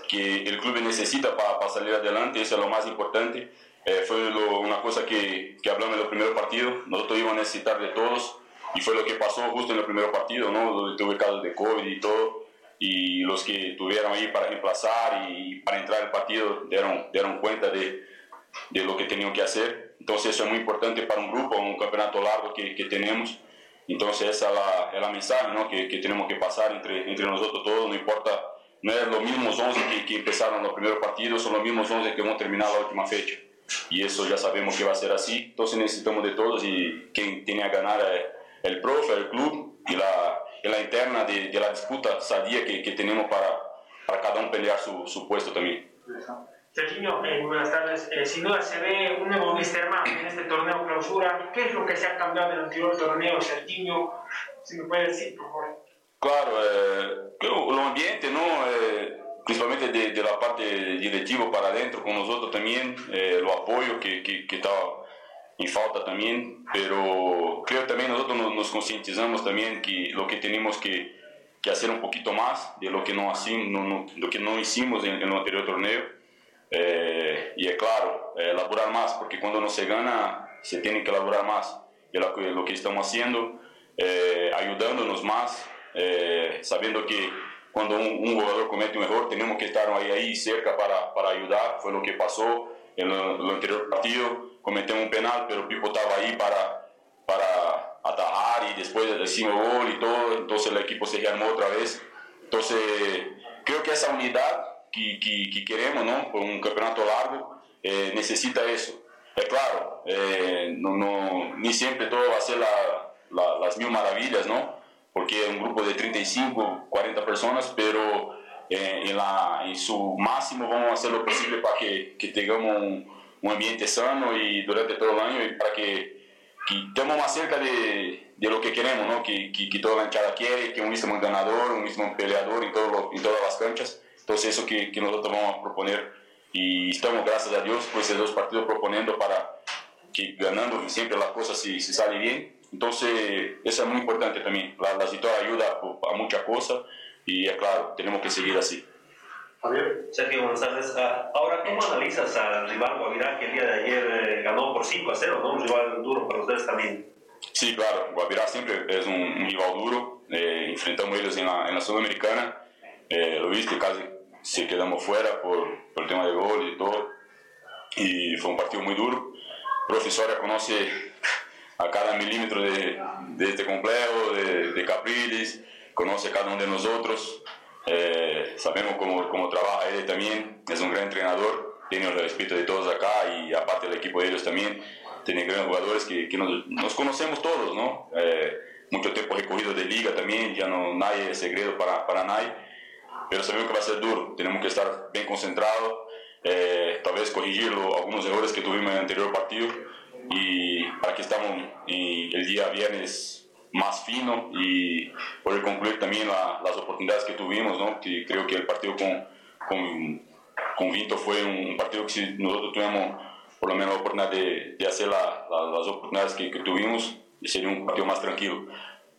que 0.08 0.44
el 0.44 0.60
club 0.60 0.80
necesita 0.82 1.36
para, 1.36 1.60
para 1.60 1.72
salir 1.72 1.94
adelante. 1.94 2.42
Eso 2.42 2.56
es 2.56 2.62
lo 2.62 2.70
más 2.70 2.86
importante. 2.88 3.52
Eh, 3.86 4.04
fue 4.08 4.30
lo, 4.30 4.60
una 4.60 4.82
cosa 4.82 5.06
que, 5.06 5.58
que 5.62 5.70
hablamos 5.70 5.98
en 5.98 6.04
el 6.04 6.10
primer 6.10 6.34
partido. 6.34 6.84
Nosotros 6.86 7.20
íbamos 7.20 7.38
a 7.38 7.40
necesitar 7.40 7.80
de 7.82 7.90
todos 7.90 8.38
y 8.76 8.82
fue 8.82 8.96
lo 8.96 9.04
que 9.04 9.16
pasó 9.16 9.42
justo 9.50 9.74
en 9.74 9.80
el 9.80 9.86
primer 9.86 10.12
partido, 10.12 10.52
¿no? 10.52 10.74
Donde 10.74 10.98
tuve 10.98 11.18
casos 11.18 11.44
de 11.44 11.54
COVID 11.54 11.86
y 11.86 12.00
todo. 12.00 12.44
Y 12.80 13.24
los 13.24 13.44
que 13.44 13.76
tuvieron 13.78 14.12
ahí 14.12 14.28
para 14.28 14.48
reemplazar 14.48 15.30
y 15.30 15.60
para 15.60 15.80
entrar 15.80 16.02
al 16.02 16.12
partido 16.12 16.66
dieron, 16.70 17.08
dieron 17.14 17.40
cuenta 17.40 17.70
de, 17.70 18.04
de 18.70 18.84
lo 18.84 18.98
que 18.98 19.06
tenían 19.06 19.32
que 19.32 19.42
hacer. 19.42 19.96
Entonces 20.00 20.36
eso 20.36 20.44
es 20.44 20.50
muy 20.50 20.60
importante 20.60 21.04
para 21.04 21.22
un 21.22 21.32
grupo, 21.32 21.58
un 21.58 21.78
campeonato 21.78 22.22
largo 22.22 22.54
que, 22.54 22.76
que 22.76 22.86
tenemos. 22.86 23.40
Entonces 23.88 24.30
esa 24.30 24.50
es 24.50 24.56
la, 24.56 24.92
es 24.94 25.02
la 25.02 25.10
mensaje 25.10 25.54
¿no? 25.54 25.68
que, 25.68 25.88
que, 25.88 25.98
tenemos 25.98 26.28
que 26.28 26.36
pasar 26.36 26.72
entre, 26.72 27.10
entre 27.10 27.26
nosotros 27.26 27.64
todos, 27.64 27.90
no 27.90 27.96
importa, 27.96 28.32
no 28.82 28.92
es 28.92 29.08
los 29.08 29.22
mismos 29.22 29.60
11 29.60 29.80
que, 29.90 30.06
que 30.06 30.16
empezaron 30.18 30.64
los 30.64 30.74
primeros 30.74 31.00
partidos, 31.00 31.42
son 31.42 31.54
los 31.54 31.64
mismos 31.64 31.90
11 31.90 32.16
que 32.16 32.22
vamos 32.22 32.36
a 32.36 32.38
terminar 32.38 32.70
la 32.72 32.80
última 32.80 33.06
fecha. 33.06 33.40
Y 33.90 34.04
eso 34.04 34.28
ya 34.28 34.38
sabemos 34.38 34.78
que 34.78 34.84
va 34.84 34.92
a 34.92 34.96
ser 34.96 35.12
así, 35.12 35.48
entonces 35.52 35.78
necesitamos 35.78 36.24
de 36.24 36.32
todos 36.32 36.64
y 36.64 37.10
quien 37.14 37.44
tiene 37.46 37.64
a 37.64 37.70
ganar 37.70 38.00
es 38.02 38.26
el 38.64 38.82
profe, 38.82 39.14
el 39.14 39.30
club 39.30 39.80
y 39.88 39.96
la, 39.96 40.40
y 40.64 40.70
la 40.70 40.80
interna 40.80 41.26
de, 41.26 41.50
de, 41.50 41.60
la 41.60 41.70
disputa 41.70 42.20
sadía 42.22 42.66
que, 42.66 42.82
que 42.82 42.92
tenemos 42.92 43.30
para, 43.30 43.60
para 44.06 44.22
cada 44.22 44.40
uno 44.40 44.52
pelear 44.52 44.80
su, 44.80 45.06
su 45.08 45.28
puesto 45.28 45.52
también. 45.52 45.92
Serginho, 46.74 47.24
eh, 47.24 47.46
buenas 47.46 47.72
tardes. 47.72 48.10
Eh, 48.12 48.26
sin 48.26 48.44
duda 48.44 48.60
se 48.60 48.80
ve 48.80 49.20
un 49.22 49.30
nuevo 49.30 49.54
Misterman 49.54 50.08
en 50.08 50.26
este 50.26 50.46
torneo 50.46 50.88
clausura. 50.88 51.52
¿Qué 51.54 51.66
es 51.68 51.74
lo 51.76 51.86
que 51.86 51.96
se 51.96 52.08
ha 52.08 52.18
cambiado 52.18 52.50
del 52.50 52.62
anterior 52.62 52.98
torneo, 52.98 53.40
Serginho? 53.40 54.12
Si 54.64 54.80
me 54.80 54.86
puede 54.86 55.10
decir, 55.10 55.36
por 55.38 55.46
favor. 55.46 55.86
Claro, 56.20 56.52
eh, 56.64 57.70
el 57.70 57.80
ambiente, 57.80 58.32
¿no? 58.32 58.40
Eh, 58.40 59.22
principalmente 59.46 59.90
de, 59.90 60.14
de, 60.14 60.24
la 60.24 60.40
parte 60.40 60.64
directiva 60.98 61.52
para 61.52 61.68
adentro, 61.68 62.02
con 62.02 62.16
nosotros 62.16 62.50
también, 62.50 62.96
eh, 63.12 63.38
lo 63.40 63.54
apoyo 63.54 64.00
que, 64.00 64.24
que, 64.24 64.48
que 64.48 64.56
estaba 64.56 65.06
en 65.60 65.68
falta 65.68 66.04
también, 66.04 66.66
pero 66.74 67.62
creo 67.68 67.86
también 67.86 68.10
nosotros 68.10 68.36
nos, 68.36 68.56
nos 68.56 68.72
concientizamos 68.72 69.44
también 69.44 69.80
que 69.84 70.10
lo 70.14 70.26
que 70.26 70.38
tenemos 70.38 70.78
que, 70.78 71.22
que, 71.62 71.70
hacer 71.70 71.92
un 71.92 72.02
poquito 72.02 72.34
más 72.34 72.74
de 72.80 72.90
lo 72.90 73.04
que 73.04 73.14
no, 73.14 73.30
así, 73.30 73.70
no, 73.70 73.84
no 73.84 74.08
lo 74.18 74.30
que 74.32 74.40
no 74.40 74.58
hicimos 74.58 75.04
en, 75.04 75.22
en 75.22 75.32
el 75.32 75.38
anterior 75.38 75.68
torneo. 75.68 76.13
Eh, 76.76 77.54
y 77.56 77.68
es 77.68 77.76
claro, 77.76 78.34
eh, 78.36 78.50
elaborar 78.50 78.92
más, 78.92 79.14
porque 79.14 79.40
cuando 79.40 79.62
no 79.62 79.70
se 79.70 79.86
gana, 79.86 80.58
se 80.64 80.80
tiene 80.80 81.04
que 81.04 81.12
elaborar 81.12 81.46
más. 81.46 81.80
Y 82.12 82.18
lo, 82.18 82.36
lo 82.36 82.66
que 82.66 82.74
estamos 82.74 83.08
haciendo, 83.08 83.60
eh, 83.96 84.52
ayudándonos 84.56 85.24
más, 85.24 85.70
sabiendo 86.62 87.06
que 87.06 87.30
cuando 87.72 87.96
un, 87.96 88.28
un, 88.28 88.40
jugador 88.40 88.68
comete 88.70 88.98
un 88.98 89.04
error, 89.04 89.30
tenemos 89.30 89.58
que 89.58 89.66
estar 89.66 89.88
ahí, 89.92 90.10
ahí 90.10 90.36
cerca 90.36 90.76
para, 90.76 91.14
para 91.14 91.30
ayudar. 91.30 91.78
Fue 91.80 91.92
lo 91.92 92.02
que 92.02 92.14
pasó 92.14 92.72
en 92.96 93.12
el 93.12 93.50
anterior 93.50 93.90
partido. 93.90 94.60
Cometemos 94.64 95.04
un 95.04 95.10
penal, 95.12 95.46
pero 95.48 95.68
Pipo 95.68 95.88
estaba 95.88 96.16
ahí 96.16 96.36
para, 96.36 96.88
para 97.28 98.00
atajar 98.04 98.72
y 98.72 98.80
después 98.80 99.20
decimos 99.20 99.54
gol 99.54 99.90
y 99.90 100.00
todo. 100.00 100.38
Entonces 100.38 100.72
el 100.72 100.78
equipo 100.80 101.06
se 101.06 101.28
armó 101.28 101.50
otra 101.50 101.68
vez. 101.70 102.02
Entonces 102.44 102.80
creo 103.64 103.84
que 103.84 103.92
esa 103.92 104.14
unidad 104.14 104.73
que, 104.94 105.20
que, 105.20 105.50
que, 105.52 105.66
queremos, 105.66 106.06
¿no? 106.06 106.32
Por 106.32 106.42
un 106.42 106.62
campeonato 106.62 107.04
largo, 107.04 107.62
eh, 107.82 108.12
necesita 108.14 108.64
eso. 108.66 109.04
Es 109.36 109.46
claro, 109.46 110.04
eh, 110.06 110.76
no, 110.78 110.96
no, 110.96 111.56
ni 111.58 111.74
siempre 111.74 112.06
todo 112.06 112.30
va 112.30 112.38
a 112.38 112.42
ser 112.42 112.60
la, 112.60 113.14
la, 113.32 113.58
las 113.60 113.78
mil 113.78 113.90
maravillas, 113.90 114.46
¿no? 114.46 114.78
Porque 115.12 115.44
es 115.44 115.50
un 115.50 115.64
grupo 115.64 115.82
de 115.82 115.96
35, 115.96 116.86
40 116.90 117.26
personas, 117.26 117.74
pero 117.76 118.38
eh, 118.70 119.06
en, 119.06 119.18
la, 119.18 119.64
en 119.66 119.76
su 119.76 120.16
máximo 120.20 120.70
vamos 120.70 120.92
a 120.92 120.94
hacer 120.94 121.12
lo 121.12 121.26
posible 121.26 121.58
para 121.58 121.76
que, 121.78 122.16
que 122.18 122.28
tengamos 122.28 122.78
un, 122.78 123.12
un, 123.42 123.52
ambiente 123.52 123.88
sano 123.88 124.38
y 124.38 124.62
durante 124.62 124.94
todo 124.96 125.12
el 125.12 125.20
año 125.20 125.44
y 125.44 125.56
para 125.56 125.74
que, 125.74 126.28
que 126.68 126.76
estemos 126.90 127.18
más 127.18 127.34
cerca 127.34 127.58
de, 127.58 128.34
de 128.38 128.50
lo 128.50 128.62
que 128.62 128.72
queremos, 128.72 129.08
¿no? 129.08 129.24
Que, 129.24 129.52
que, 129.52 129.68
que 129.68 129.80
toda 129.80 129.96
la 129.96 130.04
hinchada 130.04 130.36
quiere, 130.36 130.72
que 130.74 130.82
un 130.82 130.90
mismo 130.90 131.20
ganador, 131.20 131.72
un 131.72 131.84
mismo 131.84 132.16
peleador 132.16 132.64
en, 132.64 132.72
todo 132.72 132.88
lo, 132.90 133.10
en 133.14 133.24
todas 133.24 133.42
las 133.42 133.58
canchas. 133.58 134.03
Entonces 134.24 134.58
eso 134.58 134.66
que, 134.66 134.92
que, 134.92 135.02
nosotros 135.02 135.34
vamos 135.34 135.58
a 135.58 135.62
proponer 135.62 136.14
y 136.54 136.92
estamos, 136.92 137.26
gracias 137.26 137.54
a 137.54 137.62
Dios, 137.62 137.86
por 137.88 138.02
esos 138.02 138.18
dos 138.18 138.32
partidos 138.32 138.66
proponiendo 138.66 139.18
para 139.18 139.60
que 140.14 140.36
ganando 140.40 140.88
siempre 140.88 141.18
las 141.18 141.30
cosas 141.30 141.58
si, 141.58 141.82
si 141.82 141.94
sale 141.94 142.20
bien. 142.20 142.56
Entonces 142.72 143.58
eso 143.64 143.84
es 143.84 143.90
muy 143.90 144.00
importante 144.00 144.40
también. 144.40 144.76
La, 144.80 144.96
la 144.96 145.08
situación 145.08 145.46
ayuda 145.46 145.66
a, 145.82 146.14
a 146.14 146.16
muchas 146.16 146.44
cosas 146.44 146.84
y 147.26 147.48
es 147.48 147.58
claro, 147.58 147.94
tenemos 147.98 148.22
que 148.22 148.30
seguir 148.30 148.58
así. 148.58 148.86
Javier. 149.62 150.08
Sergio, 150.12 150.42
buenas 150.42 150.60
tardes. 150.60 150.94
Uh, 150.94 151.38
ahora, 151.38 151.64
¿cómo 151.64 151.82
analizas 151.82 152.36
al 152.36 152.70
rival 152.70 153.00
Guavirá 153.00 153.40
que 153.40 153.46
el 153.46 153.54
día 153.54 153.64
de 153.64 153.74
ayer 153.74 154.08
eh, 154.12 154.42
ganó 154.44 154.74
por 154.74 154.84
5 154.84 155.10
a 155.10 155.16
0? 155.16 155.40
¿no? 155.42 155.54
Un 155.54 155.64
rival 155.66 156.04
duro 156.04 156.28
para 156.28 156.42
ustedes 156.42 156.66
también. 156.66 157.08
Sí, 157.54 157.74
claro. 157.76 158.10
Guavirá 158.14 158.46
siempre 158.46 158.86
es 158.90 159.08
un, 159.08 159.14
un 159.14 159.50
rival 159.50 159.74
duro. 159.74 160.22
Eh, 160.30 160.68
enfrentamos 160.72 161.18
ellos 161.18 161.38
en 161.38 161.46
la, 161.46 161.70
en 161.70 161.76
la 161.76 161.82
Sudamericana. 161.82 162.58
Eh, 163.10 163.38
lo 163.40 163.50
viste, 163.50 163.78
casi 163.78 164.02
se 164.44 164.68
quedamos 164.68 165.04
fuera 165.04 165.42
por, 165.42 165.94
por, 165.94 166.04
el 166.04 166.10
tema 166.10 166.28
de 166.28 166.34
gol 166.34 166.70
y 166.74 166.78
todo. 166.78 167.10
Y 167.96 168.36
fue 168.38 168.52
un 168.52 168.58
partido 168.58 168.84
muy 168.84 168.94
duro. 168.94 169.32
Profesora 169.88 170.38
conoce 170.38 170.90
a 171.78 171.90
cada 171.90 172.18
milímetro 172.18 172.62
de, 172.62 173.02
de 173.30 173.50
este 173.50 173.66
complejo, 173.66 174.34
de, 174.34 174.74
de, 174.74 174.86
Capriles, 174.86 175.62
conoce 175.94 176.28
a 176.28 176.32
cada 176.32 176.48
uno 176.48 176.62
de 176.62 176.68
nosotros. 176.68 177.42
Eh, 177.86 178.54
sabemos 178.58 178.96
cómo, 178.98 179.30
cómo 179.30 179.50
trabaja 179.50 179.90
él 179.90 180.06
también, 180.06 180.62
es 180.70 180.80
un 180.80 180.92
gran 180.92 181.06
entrenador, 181.06 181.82
tiene 181.90 182.08
el 182.08 182.14
respeto 182.14 182.56
de 182.56 182.64
todos 182.64 182.94
acá 182.94 183.12
y 183.44 183.54
aparte 183.54 183.88
del 183.88 183.98
equipo 183.98 184.22
de 184.22 184.30
ellos 184.30 184.44
también, 184.44 184.82
tiene 185.26 185.44
grandes 185.44 185.68
jugadores 185.68 186.06
que, 186.06 186.30
que 186.30 186.38
nos, 186.38 186.68
nos, 186.68 186.94
conocemos 186.96 187.42
todos, 187.42 187.76
¿no? 187.76 188.10
Eh, 188.16 188.58
mucho 188.92 189.12
tiempo 189.12 189.36
recogido 189.36 189.74
de 189.74 189.86
liga 189.86 190.14
también, 190.16 190.56
ya 190.56 190.68
no 190.68 190.94
nadie 190.94 191.32
es 191.32 191.40
secreto 191.40 191.78
para, 191.78 192.06
para 192.08 192.24
nadie 192.24 192.54
pero 193.30 193.44
sabemos 193.44 193.68
que 193.68 193.74
va 193.74 193.80
a 193.80 193.84
ser 193.84 194.00
duro, 194.00 194.34
tenemos 194.36 194.62
que 194.62 194.68
estar 194.68 195.10
bien 195.14 195.26
concentrados, 195.26 196.00
eh, 196.44 197.00
tal 197.04 197.16
vez 197.16 197.32
corregir 197.32 197.72
algunos 197.72 198.26
errores 198.26 198.52
que 198.52 198.62
tuvimos 198.62 198.92
en 198.92 198.98
el 198.98 199.02
anterior 199.02 199.32
partido 199.32 199.68
y 200.30 200.84
para 201.02 201.16
que 201.16 201.22
estamos 201.22 201.52
el 201.88 202.46
día 202.46 202.70
viernes 202.70 203.50
más 203.74 204.06
fino 204.06 204.52
y 204.54 205.12
poder 205.44 205.62
concluir 205.64 206.00
también 206.00 206.28
la, 206.28 206.62
las 206.64 206.78
oportunidades 206.78 207.24
que 207.26 207.34
tuvimos, 207.34 207.80
¿no? 207.80 208.00
creo 208.02 208.46
que 208.46 208.56
el 208.56 208.66
partido 208.66 208.96
con, 208.96 209.28
con, 209.68 210.22
con 210.78 210.92
Vinto 210.92 211.18
fue 211.18 211.44
un 211.44 211.76
partido 211.76 212.06
que 212.06 212.14
si 212.14 212.34
nosotros 212.38 212.74
tuvimos 212.74 213.22
por 213.60 213.70
lo 213.70 213.76
menos 213.76 213.94
la 213.94 214.00
oportunidad 214.02 214.30
de, 214.30 214.78
hacer 214.86 215.08
la, 215.08 215.48
las 215.50 215.88
oportunidades 215.88 216.34
que, 216.34 216.52
que 216.52 216.60
tuvimos, 216.60 217.18
sería 217.42 217.70
un 217.70 217.86
partido 217.86 218.06
más 218.06 218.22
tranquilo. 218.22 218.68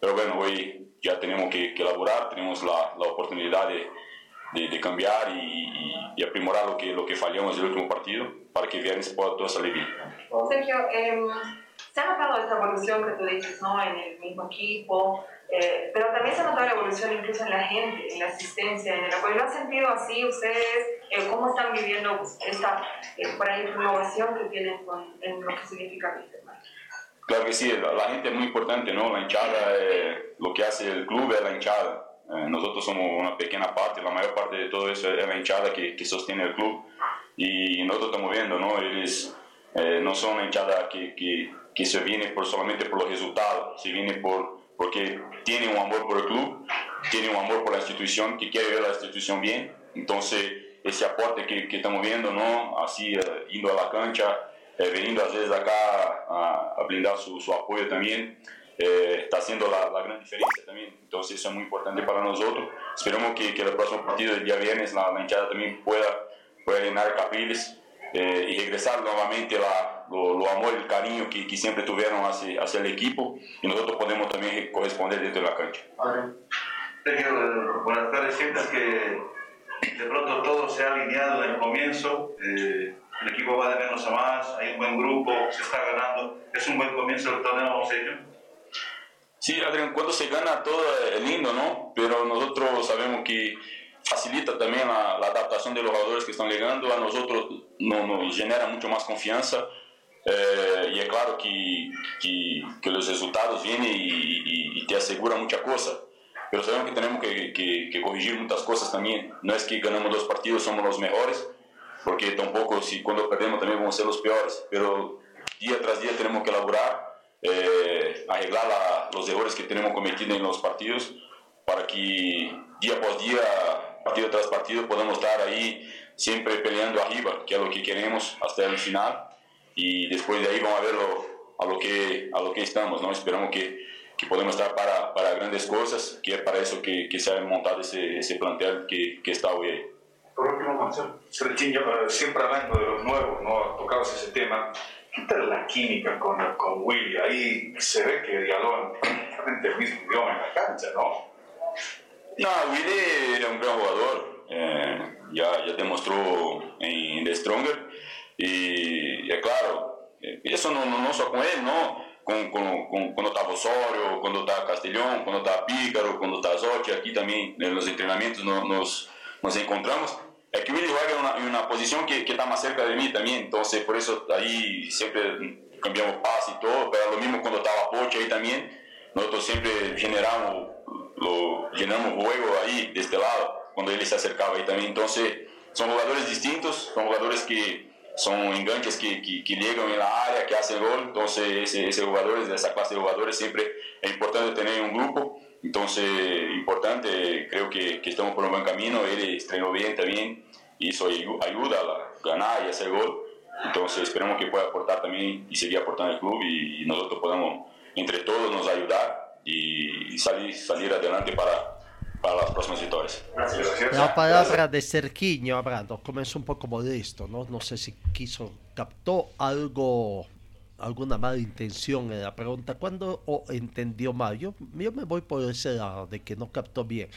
Pero 0.05 0.17
bueno, 0.17 0.39
hoy 0.39 0.87
ya 1.01 1.19
tenemos 1.19 1.49
que, 1.49 1.73
que 1.73 1.83
elaborar, 1.83 2.29
tenemos 2.29 2.63
la, 2.63 2.93
la 2.99 3.09
oportunidad 3.09 3.69
de, 3.69 3.89
de, 4.53 4.69
de 4.69 4.79
cambiar 4.79 5.31
y, 5.31 6.13
y, 6.15 6.23
aprimorar 6.23 6.67
lo 6.67 6.77
que, 6.77 6.93
lo 6.93 7.07
que 7.07 7.17
fallamos 7.17 7.57
en 7.57 7.65
el 7.65 7.71
último 7.71 7.89
partido 7.89 8.27
para 8.53 8.67
que 8.67 8.83
viernes 8.83 9.09
pueda 9.15 9.31
todo 9.31 9.49
salir 9.49 9.73
bien. 9.73 9.87
Sergio, 10.51 10.77
eh, 10.93 11.19
se 11.91 12.01
ha 12.03 12.05
notado 12.05 12.37
esta 12.39 12.55
evolución 12.55 13.03
que 13.03 13.13
tú 13.13 13.25
dices, 13.25 13.63
¿no? 13.63 13.83
En 13.83 13.97
el 13.97 14.19
mismo 14.21 14.45
equipo, 14.45 15.25
Eh, 15.49 15.91
pero 15.95 16.07
también 16.09 16.35
se 16.35 16.41
ha 16.41 16.45
notado 16.51 16.67
la 16.67 16.73
evolución 16.73 17.13
incluso 17.13 17.45
en 17.45 17.51
la 17.51 17.63
gente, 17.63 18.13
en 18.13 18.19
la 18.19 18.27
asistencia, 18.27 18.97
en 18.97 19.05
el 19.05 19.15
apoyo. 19.15 19.37
¿Lo 19.37 19.43
han 19.43 19.53
sentido 19.53 19.89
así 19.89 20.25
ustedes? 20.25 20.83
Eh, 21.11 21.29
¿Cómo 21.31 21.49
están 21.49 21.73
viviendo 21.73 22.21
esta 22.47 22.83
eh, 23.17 23.29
por 23.39 23.49
ahí, 23.49 23.65
renovación 23.67 24.35
que 24.35 24.45
tienen 24.47 24.85
con, 24.85 25.17
en 25.21 25.41
lo 25.41 25.49
que 25.49 25.65
significa 25.67 26.15
Wisterman? 26.17 26.44
Claro 27.27 27.45
que 27.47 27.53
sí, 27.53 27.73
la, 27.73 27.93
la, 27.93 28.05
gente 28.11 28.29
es 28.29 28.35
muy 28.35 28.45
importante, 28.45 28.93
¿no? 28.93 29.13
La 29.13 29.21
hinchada, 29.21 29.75
eh, 29.79 30.35
lo 30.39 30.53
que 30.53 30.65
hace 30.65 30.91
el 30.91 31.07
club 31.07 31.33
es 31.33 31.41
la 31.41 31.53
hinchada. 31.53 32.11
Eh, 32.37 32.47
nosotros 32.49 32.85
somos 32.85 33.05
una 33.19 33.37
pequeña 33.37 33.75
parte, 33.75 34.03
la 34.03 34.11
mayor 34.11 34.35
parte 34.35 34.57
de 34.57 34.69
todo 34.69 34.91
eso 34.91 35.13
es 35.13 35.27
la 35.27 35.37
hinchada 35.37 35.73
que, 35.73 35.97
que 35.97 36.05
sostiene 36.05 36.45
el 36.45 36.55
club. 36.55 36.85
Y 37.37 37.83
nosotros 37.85 38.11
estamos 38.13 38.31
viendo, 38.31 38.59
¿no? 38.59 38.79
Ellos 38.79 39.35
eh, 39.75 40.01
no 40.03 40.15
son 40.15 40.35
una 40.35 40.45
hinchada 40.45 40.89
que, 40.89 41.15
que, 41.17 41.53
que 41.75 41.85
se 41.85 42.01
viene 42.01 42.29
por, 42.29 42.47
solamente 42.47 42.85
por 42.87 43.01
los 43.01 43.11
resultados, 43.11 43.83
se 43.83 43.91
viene 43.91 44.15
por, 44.15 44.61
porque 44.77 45.21
tiene 45.45 45.69
un 45.69 45.79
amor 45.79 46.07
por 46.07 46.19
el 46.19 46.27
club, 46.27 46.67
tiene 47.11 47.31
un 47.31 47.37
amor 47.37 47.65
por 47.65 47.73
la 47.73 47.79
institución, 47.79 48.39
que 48.39 48.51
quiere 48.51 48.69
ver 48.69 48.83
la 48.83 48.91
institución 48.91 49.41
bien. 49.41 49.75
Entonces, 49.95 50.53
ese 50.85 51.07
aporte 51.07 51.47
que, 51.47 51.67
que 51.67 51.77
estamos 51.77 52.03
viendo, 52.03 52.31
¿no? 52.31 52.79
Así, 52.79 53.15
eh, 53.15 53.47
indo 53.51 53.73
a 53.73 53.85
la 53.85 53.91
cancha, 53.91 54.39
eh, 54.79 54.91
veniendo 54.93 55.23
a 55.23 55.27
veces 55.27 55.51
acá 55.51 56.25
a, 56.29 56.75
a 56.77 56.83
brindar 56.87 57.17
su, 57.17 57.41
su, 57.41 57.53
apoyo 57.53 57.89
también, 57.89 58.39
eh, 58.77 59.21
está 59.25 59.39
haciendo 59.39 59.69
la, 59.69 59.91
la, 59.91 60.03
gran 60.03 60.21
diferencia 60.21 60.65
también. 60.67 60.97
Entonces, 61.03 61.39
eso 61.39 61.49
es 61.49 61.55
muy 61.55 61.65
importante 61.65 62.03
para 62.03 62.23
nosotros. 62.23 62.69
Esperamos 62.97 63.33
que, 63.35 63.55
que 63.55 63.63
el 63.63 63.75
próximo 63.75 64.05
partido 64.05 64.35
del 64.35 64.45
día 64.45 64.57
viernes 64.57 64.93
la, 64.95 65.13
la 65.13 65.21
hinchada 65.21 65.49
también 65.49 65.83
pueda, 65.85 66.07
pueda 66.65 66.81
llenar 66.81 67.15
Capriles 67.15 67.81
eh, 68.13 68.47
y 68.49 68.59
regresar 68.59 69.03
nuevamente 69.03 69.59
la, 69.59 70.07
lo, 70.11 70.39
lo, 70.39 70.51
amor 70.51 70.75
el 70.75 70.87
cariño 70.87 71.29
que, 71.31 71.47
que, 71.47 71.57
siempre 71.57 71.83
tuvieron 71.85 72.25
hacia, 72.25 72.63
hacia 72.63 72.81
el 72.81 72.87
equipo 72.87 73.39
y 73.63 73.69
nosotros 73.69 73.97
podemos 73.97 74.29
también 74.29 74.71
corresponder 74.73 75.21
dentro 75.21 75.43
de 75.43 75.49
la 75.49 75.57
cancha. 75.57 75.83
Buenas 77.85 78.11
tardes. 78.11 78.35
Sientes 78.37 78.67
que 78.69 78.79
de 79.99 80.05
pronto 80.07 80.43
todo 80.43 80.69
se 80.69 80.85
ha 80.85 80.95
alineado 80.95 81.45
en 81.45 81.51
el 81.51 81.59
comienzo, 81.59 82.37
eh, 82.43 82.95
el 83.23 83.29
equipo 83.29 83.57
va 83.57 83.75
de 83.75 83.85
menos 83.85 84.07
a 84.07 84.11
más, 84.11 84.49
hay 84.59 84.73
un 84.73 84.79
buen 84.79 84.99
grupo, 84.99 85.33
se 85.51 85.63
está 85.63 85.85
ganando. 85.85 86.39
¿Es 86.53 86.67
un 86.69 86.77
buen 86.77 86.95
comienzo 86.95 87.31
del 87.31 87.43
torneo, 87.43 87.85
Sergio? 87.87 88.19
Sí, 89.39 89.61
Adrián, 89.61 89.93
cuando 89.93 90.13
se 90.13 90.29
gana 90.29 90.63
todo 90.63 90.83
es 91.13 91.21
lindo, 91.21 91.53
¿no? 91.53 91.93
Pero 91.95 92.25
nosotros 92.25 92.87
sabemos 92.87 93.23
que 93.25 93.55
facilita 94.05 94.57
también 94.59 94.89
la, 94.89 95.19
la, 95.19 95.27
adaptación 95.29 95.75
de 95.75 95.83
los 95.83 95.93
jugadores 95.93 96.25
que 96.25 96.33
están 96.33 96.49
llegando, 96.49 96.93
a 96.93 96.99
nosotros 96.99 97.47
no, 97.79 98.07
nos 98.07 98.37
genera 98.37 98.67
mucho 98.67 98.89
más 98.89 99.05
confianza 99.05 99.67
eh, 100.25 100.93
y 100.95 100.99
es 100.99 101.09
claro 101.09 101.37
que, 101.37 101.91
que, 102.21 102.63
que, 102.81 102.91
los 102.91 103.07
resultados 103.07 103.63
vienen 103.63 103.93
y, 103.93 104.09
y, 104.09 104.79
y 104.79 104.87
te 104.87 104.97
aseguran 104.97 105.43
muchas 105.43 105.61
cosas, 105.61 105.99
pero 106.51 106.63
sabemos 106.63 106.89
que 106.89 106.95
tenemos 106.95 107.21
que, 107.21 107.53
que, 107.53 108.03
corregir 108.03 108.41
muchas 108.41 108.63
cosas 108.63 108.91
también, 108.91 109.33
no 109.43 109.55
es 109.55 109.65
que 109.65 109.81
ganamos 109.81 110.13
dos 110.13 110.25
partidos 110.25 110.63
somos 110.63 110.85
los 110.85 110.99
mejores, 110.99 111.47
porque 112.05 112.33
tampoco 112.33 112.83
si 112.83 113.03
cuando 113.03 113.29
perdemos 113.29 113.59
también 113.59 113.79
vamos 113.79 113.95
a 113.95 113.99
ser 113.99 114.07
los 114.07 114.19
peores, 114.19 114.67
pero 114.71 115.21
día 115.59 115.81
tras 115.81 116.01
día 116.01 116.13
tenemos 116.17 116.43
que 116.43 116.51
elaborar, 116.51 117.15
eh, 117.43 118.27
arreglar 118.29 118.69
la, 118.69 119.11
los 119.13 119.29
errores 119.29 119.55
que 119.55 119.65
tenemos 119.65 119.93
cometido 119.93 120.37
en 120.37 120.43
los 120.43 120.59
partidos 120.59 121.15
para 121.65 121.87
que 121.87 122.53
día 122.81 123.01
por 123.01 123.19
día 123.19 123.41
partido 124.05 124.31
tras 124.31 124.47
partido 124.47 124.87
podemos 124.87 125.15
estar 125.15 125.41
ahí 125.41 125.91
siempre 126.15 126.57
peleando 126.57 127.03
arriba, 127.03 127.45
que 127.47 127.55
es 127.55 127.61
lo 127.61 127.71
que 127.71 127.83
queremos 127.83 128.37
hasta 128.41 128.67
el 128.67 128.79
final. 128.79 129.27
Y 129.75 130.07
después 130.09 130.41
de 130.41 130.49
ahí 130.49 130.61
vamos 130.61 130.79
a 130.79 130.83
ver 130.83 130.95
lo, 130.95 131.27
a, 131.59 131.67
lo 131.67 131.79
que, 131.79 132.31
a 132.33 132.41
lo 132.41 132.53
que 132.53 132.63
estamos, 132.63 133.03
¿no? 133.03 133.11
Esperamos 133.11 133.51
que, 133.51 133.87
que 134.17 134.27
podemos 134.27 134.55
estar 134.55 134.75
para, 134.75 135.13
para, 135.15 135.35
grandes 135.35 135.67
cosas, 135.67 136.21
que 136.23 136.35
es 136.35 136.43
para 136.43 136.59
eso 136.59 136.81
que, 136.81 137.09
que 137.09 137.19
se 137.19 137.33
ha 137.33 137.41
montado 137.41 137.81
ese, 137.81 138.19
ese 138.19 138.37
plantel 138.37 138.87
que, 138.87 139.21
que, 139.23 139.33
está 139.33 139.53
hoy. 139.53 139.85
Por 140.35 140.47
último, 140.47 140.75
Marcelo, 140.75 141.21
eh, 141.31 142.09
siempre 142.09 142.43
hablando 142.43 142.79
de 142.79 142.87
los 142.87 143.05
nuevos, 143.05 143.43
¿no? 143.43 143.77
Tocabas 143.77 144.13
ese 144.15 144.33
tema. 144.33 144.73
¿Qué 145.13 145.23
tal 145.29 145.49
la 145.49 145.67
química 145.67 146.19
con, 146.19 146.37
con 146.57 146.83
Willy? 146.83 147.17
Ahí 147.19 147.75
se 147.79 148.05
ve 148.05 148.23
que 148.23 148.41
dialogan 148.41 148.93
prácticamente 149.01 149.69
el 149.69 149.77
mismo 149.79 150.01
idioma 150.11 150.33
en 150.33 150.39
la 150.39 150.53
cancha, 150.53 150.89
¿no? 150.95 151.35
No, 152.37 152.49
Willy 152.73 153.35
es 153.35 153.49
un 153.49 153.61
gran 153.61 153.79
jugador, 153.79 154.45
eh, 154.51 155.19
ya, 155.33 155.65
ya 155.65 155.73
demostró 155.75 156.77
en 156.81 157.25
The 157.25 157.35
Stronger 157.37 157.89
y 158.37 159.31
es 159.31 159.41
claro, 159.41 160.11
eh, 160.21 160.41
eso 160.43 160.73
no, 160.73 160.85
no, 160.85 160.99
no 160.99 161.13
solo 161.13 161.31
con 161.31 161.41
él, 161.41 161.65
¿no? 161.65 162.05
Con, 162.25 162.51
con, 162.51 162.89
con, 162.89 163.13
cuando 163.13 163.33
estaba 163.33 163.53
Osorio, 163.53 164.21
cuando 164.21 164.41
estaba 164.41 164.67
Castellón, 164.67 165.23
cuando 165.23 165.45
estaba 165.45 165.65
Pícaro, 165.67 166.19
cuando 166.19 166.37
estaba 166.37 166.59
Zotti, 166.59 166.91
en 167.17 167.75
los 167.75 167.87
entrenamientos 167.87 168.43
nos, 168.45 168.65
nos, 168.65 169.11
nos 169.43 169.57
encontramos. 169.57 170.19
Es 170.55 170.65
que 170.65 170.73
Willy 170.73 170.87
juega 170.87 171.13
en 171.13 171.19
una, 171.19 171.37
en 171.37 171.45
una 171.49 171.69
posición 171.69 172.07
que, 172.07 172.25
que, 172.25 172.33
está 172.33 172.47
más 172.47 172.61
cerca 172.61 172.85
de 172.85 172.95
mí 172.95 173.13
también, 173.13 173.47
entonces 173.47 173.83
por 173.83 173.97
eso 173.97 174.25
ahí 174.33 174.89
siempre 174.89 175.59
cambiamos 175.83 176.19
paz 176.23 176.49
y 176.49 176.61
todo, 176.61 176.93
pero 176.93 177.11
lo 177.11 177.19
mismo 177.19 177.43
cuando 177.43 177.59
estaba 177.59 177.91
Poche 177.91 178.19
ahí 178.19 178.29
también, 178.29 178.81
nosotros 179.15 179.45
siempre 179.45 179.73
generamos 179.97 180.69
lo 181.17 181.73
llenamos 181.73 182.25
juego 182.25 182.47
ahí 182.63 182.93
de 182.93 183.01
este 183.01 183.19
lado 183.19 183.71
cuando 183.75 183.91
él 183.91 184.07
se 184.07 184.15
acercaba 184.15 184.57
ahí 184.57 184.65
también. 184.65 184.91
Entonces 184.91 185.49
son 185.73 185.91
jugadores 185.91 186.29
distintos 186.29 186.93
son 186.95 187.07
jugadores 187.07 187.43
que 187.43 187.93
son 188.17 188.39
enganches 188.55 188.97
que, 188.97 189.21
que, 189.23 189.43
que 189.43 189.55
llegan 189.57 189.91
en 189.91 189.99
la 189.99 190.25
área 190.25 190.47
que 190.47 190.55
hacen 190.55 190.79
gol. 190.79 191.03
Entonces 191.07 191.49
ese, 191.49 191.89
ese 191.89 192.05
jugadores 192.05 192.49
esa 192.49 192.73
clase 192.75 192.95
de 192.95 193.01
jugadores 193.01 193.37
siempre 193.37 193.73
es 194.01 194.13
importante 194.13 194.53
tener 194.63 194.83
un 194.83 194.97
grupo 194.97 195.41
entonces 195.65 196.05
importante 196.55 197.49
creo 197.51 197.69
que, 197.71 198.01
que 198.01 198.11
estamos 198.11 198.35
por 198.35 198.45
un 198.45 198.51
buen 198.51 198.65
camino. 198.65 199.05
Él 199.05 199.37
estrenó 199.37 199.73
bien 199.73 199.97
también 199.97 200.45
y 200.79 200.91
eso 200.91 201.07
ayuda 201.07 201.79
a 201.81 202.23
ganar 202.23 202.65
y 202.67 202.71
hacer 202.71 202.91
gol. 202.91 203.23
Entonces 203.65 204.05
esperemos 204.05 204.39
que 204.39 204.47
pueda 204.49 204.65
aportar 204.65 205.01
también 205.01 205.47
y 205.49 205.57
seguir 205.57 205.79
aportando 205.79 206.13
al 206.13 206.21
club 206.21 206.43
y, 206.43 206.83
y 206.83 206.87
nosotros 206.87 207.21
podamos 207.21 207.71
entre 207.97 208.19
todos 208.21 208.51
nos 208.53 208.69
ayudar 208.69 209.39
y 209.45 210.19
salir, 210.19 210.55
salir 210.55 210.93
adelante 210.93 211.33
para, 211.33 211.79
para 212.21 212.37
las 212.37 212.51
próximas 212.53 212.81
victorias. 212.81 213.25
La 213.93 214.15
palabra 214.15 214.67
de 214.67 214.81
Cerquiño, 214.81 215.57
hablando, 215.57 215.99
comenzó 215.99 216.39
un 216.39 216.45
poco 216.45 216.67
modesto, 216.67 217.29
¿no? 217.29 217.47
No 217.49 217.61
sé 217.61 217.77
si 217.77 217.93
quiso, 218.13 218.53
captó 218.75 219.31
algo, 219.39 220.27
alguna 220.79 221.19
mala 221.19 221.39
intención 221.39 222.11
en 222.13 222.23
la 222.23 222.35
pregunta, 222.35 222.75
¿cuándo 222.75 223.23
entendió 223.49 224.13
mal? 224.13 224.39
Yo, 224.39 224.55
yo 224.75 224.93
me 224.93 225.05
voy 225.05 225.21
por 225.21 225.49
ese 225.49 225.75
lado, 225.75 226.07
de 226.07 226.23
que 226.23 226.37
no 226.37 226.51
captó 226.51 226.85
bien. 226.85 227.09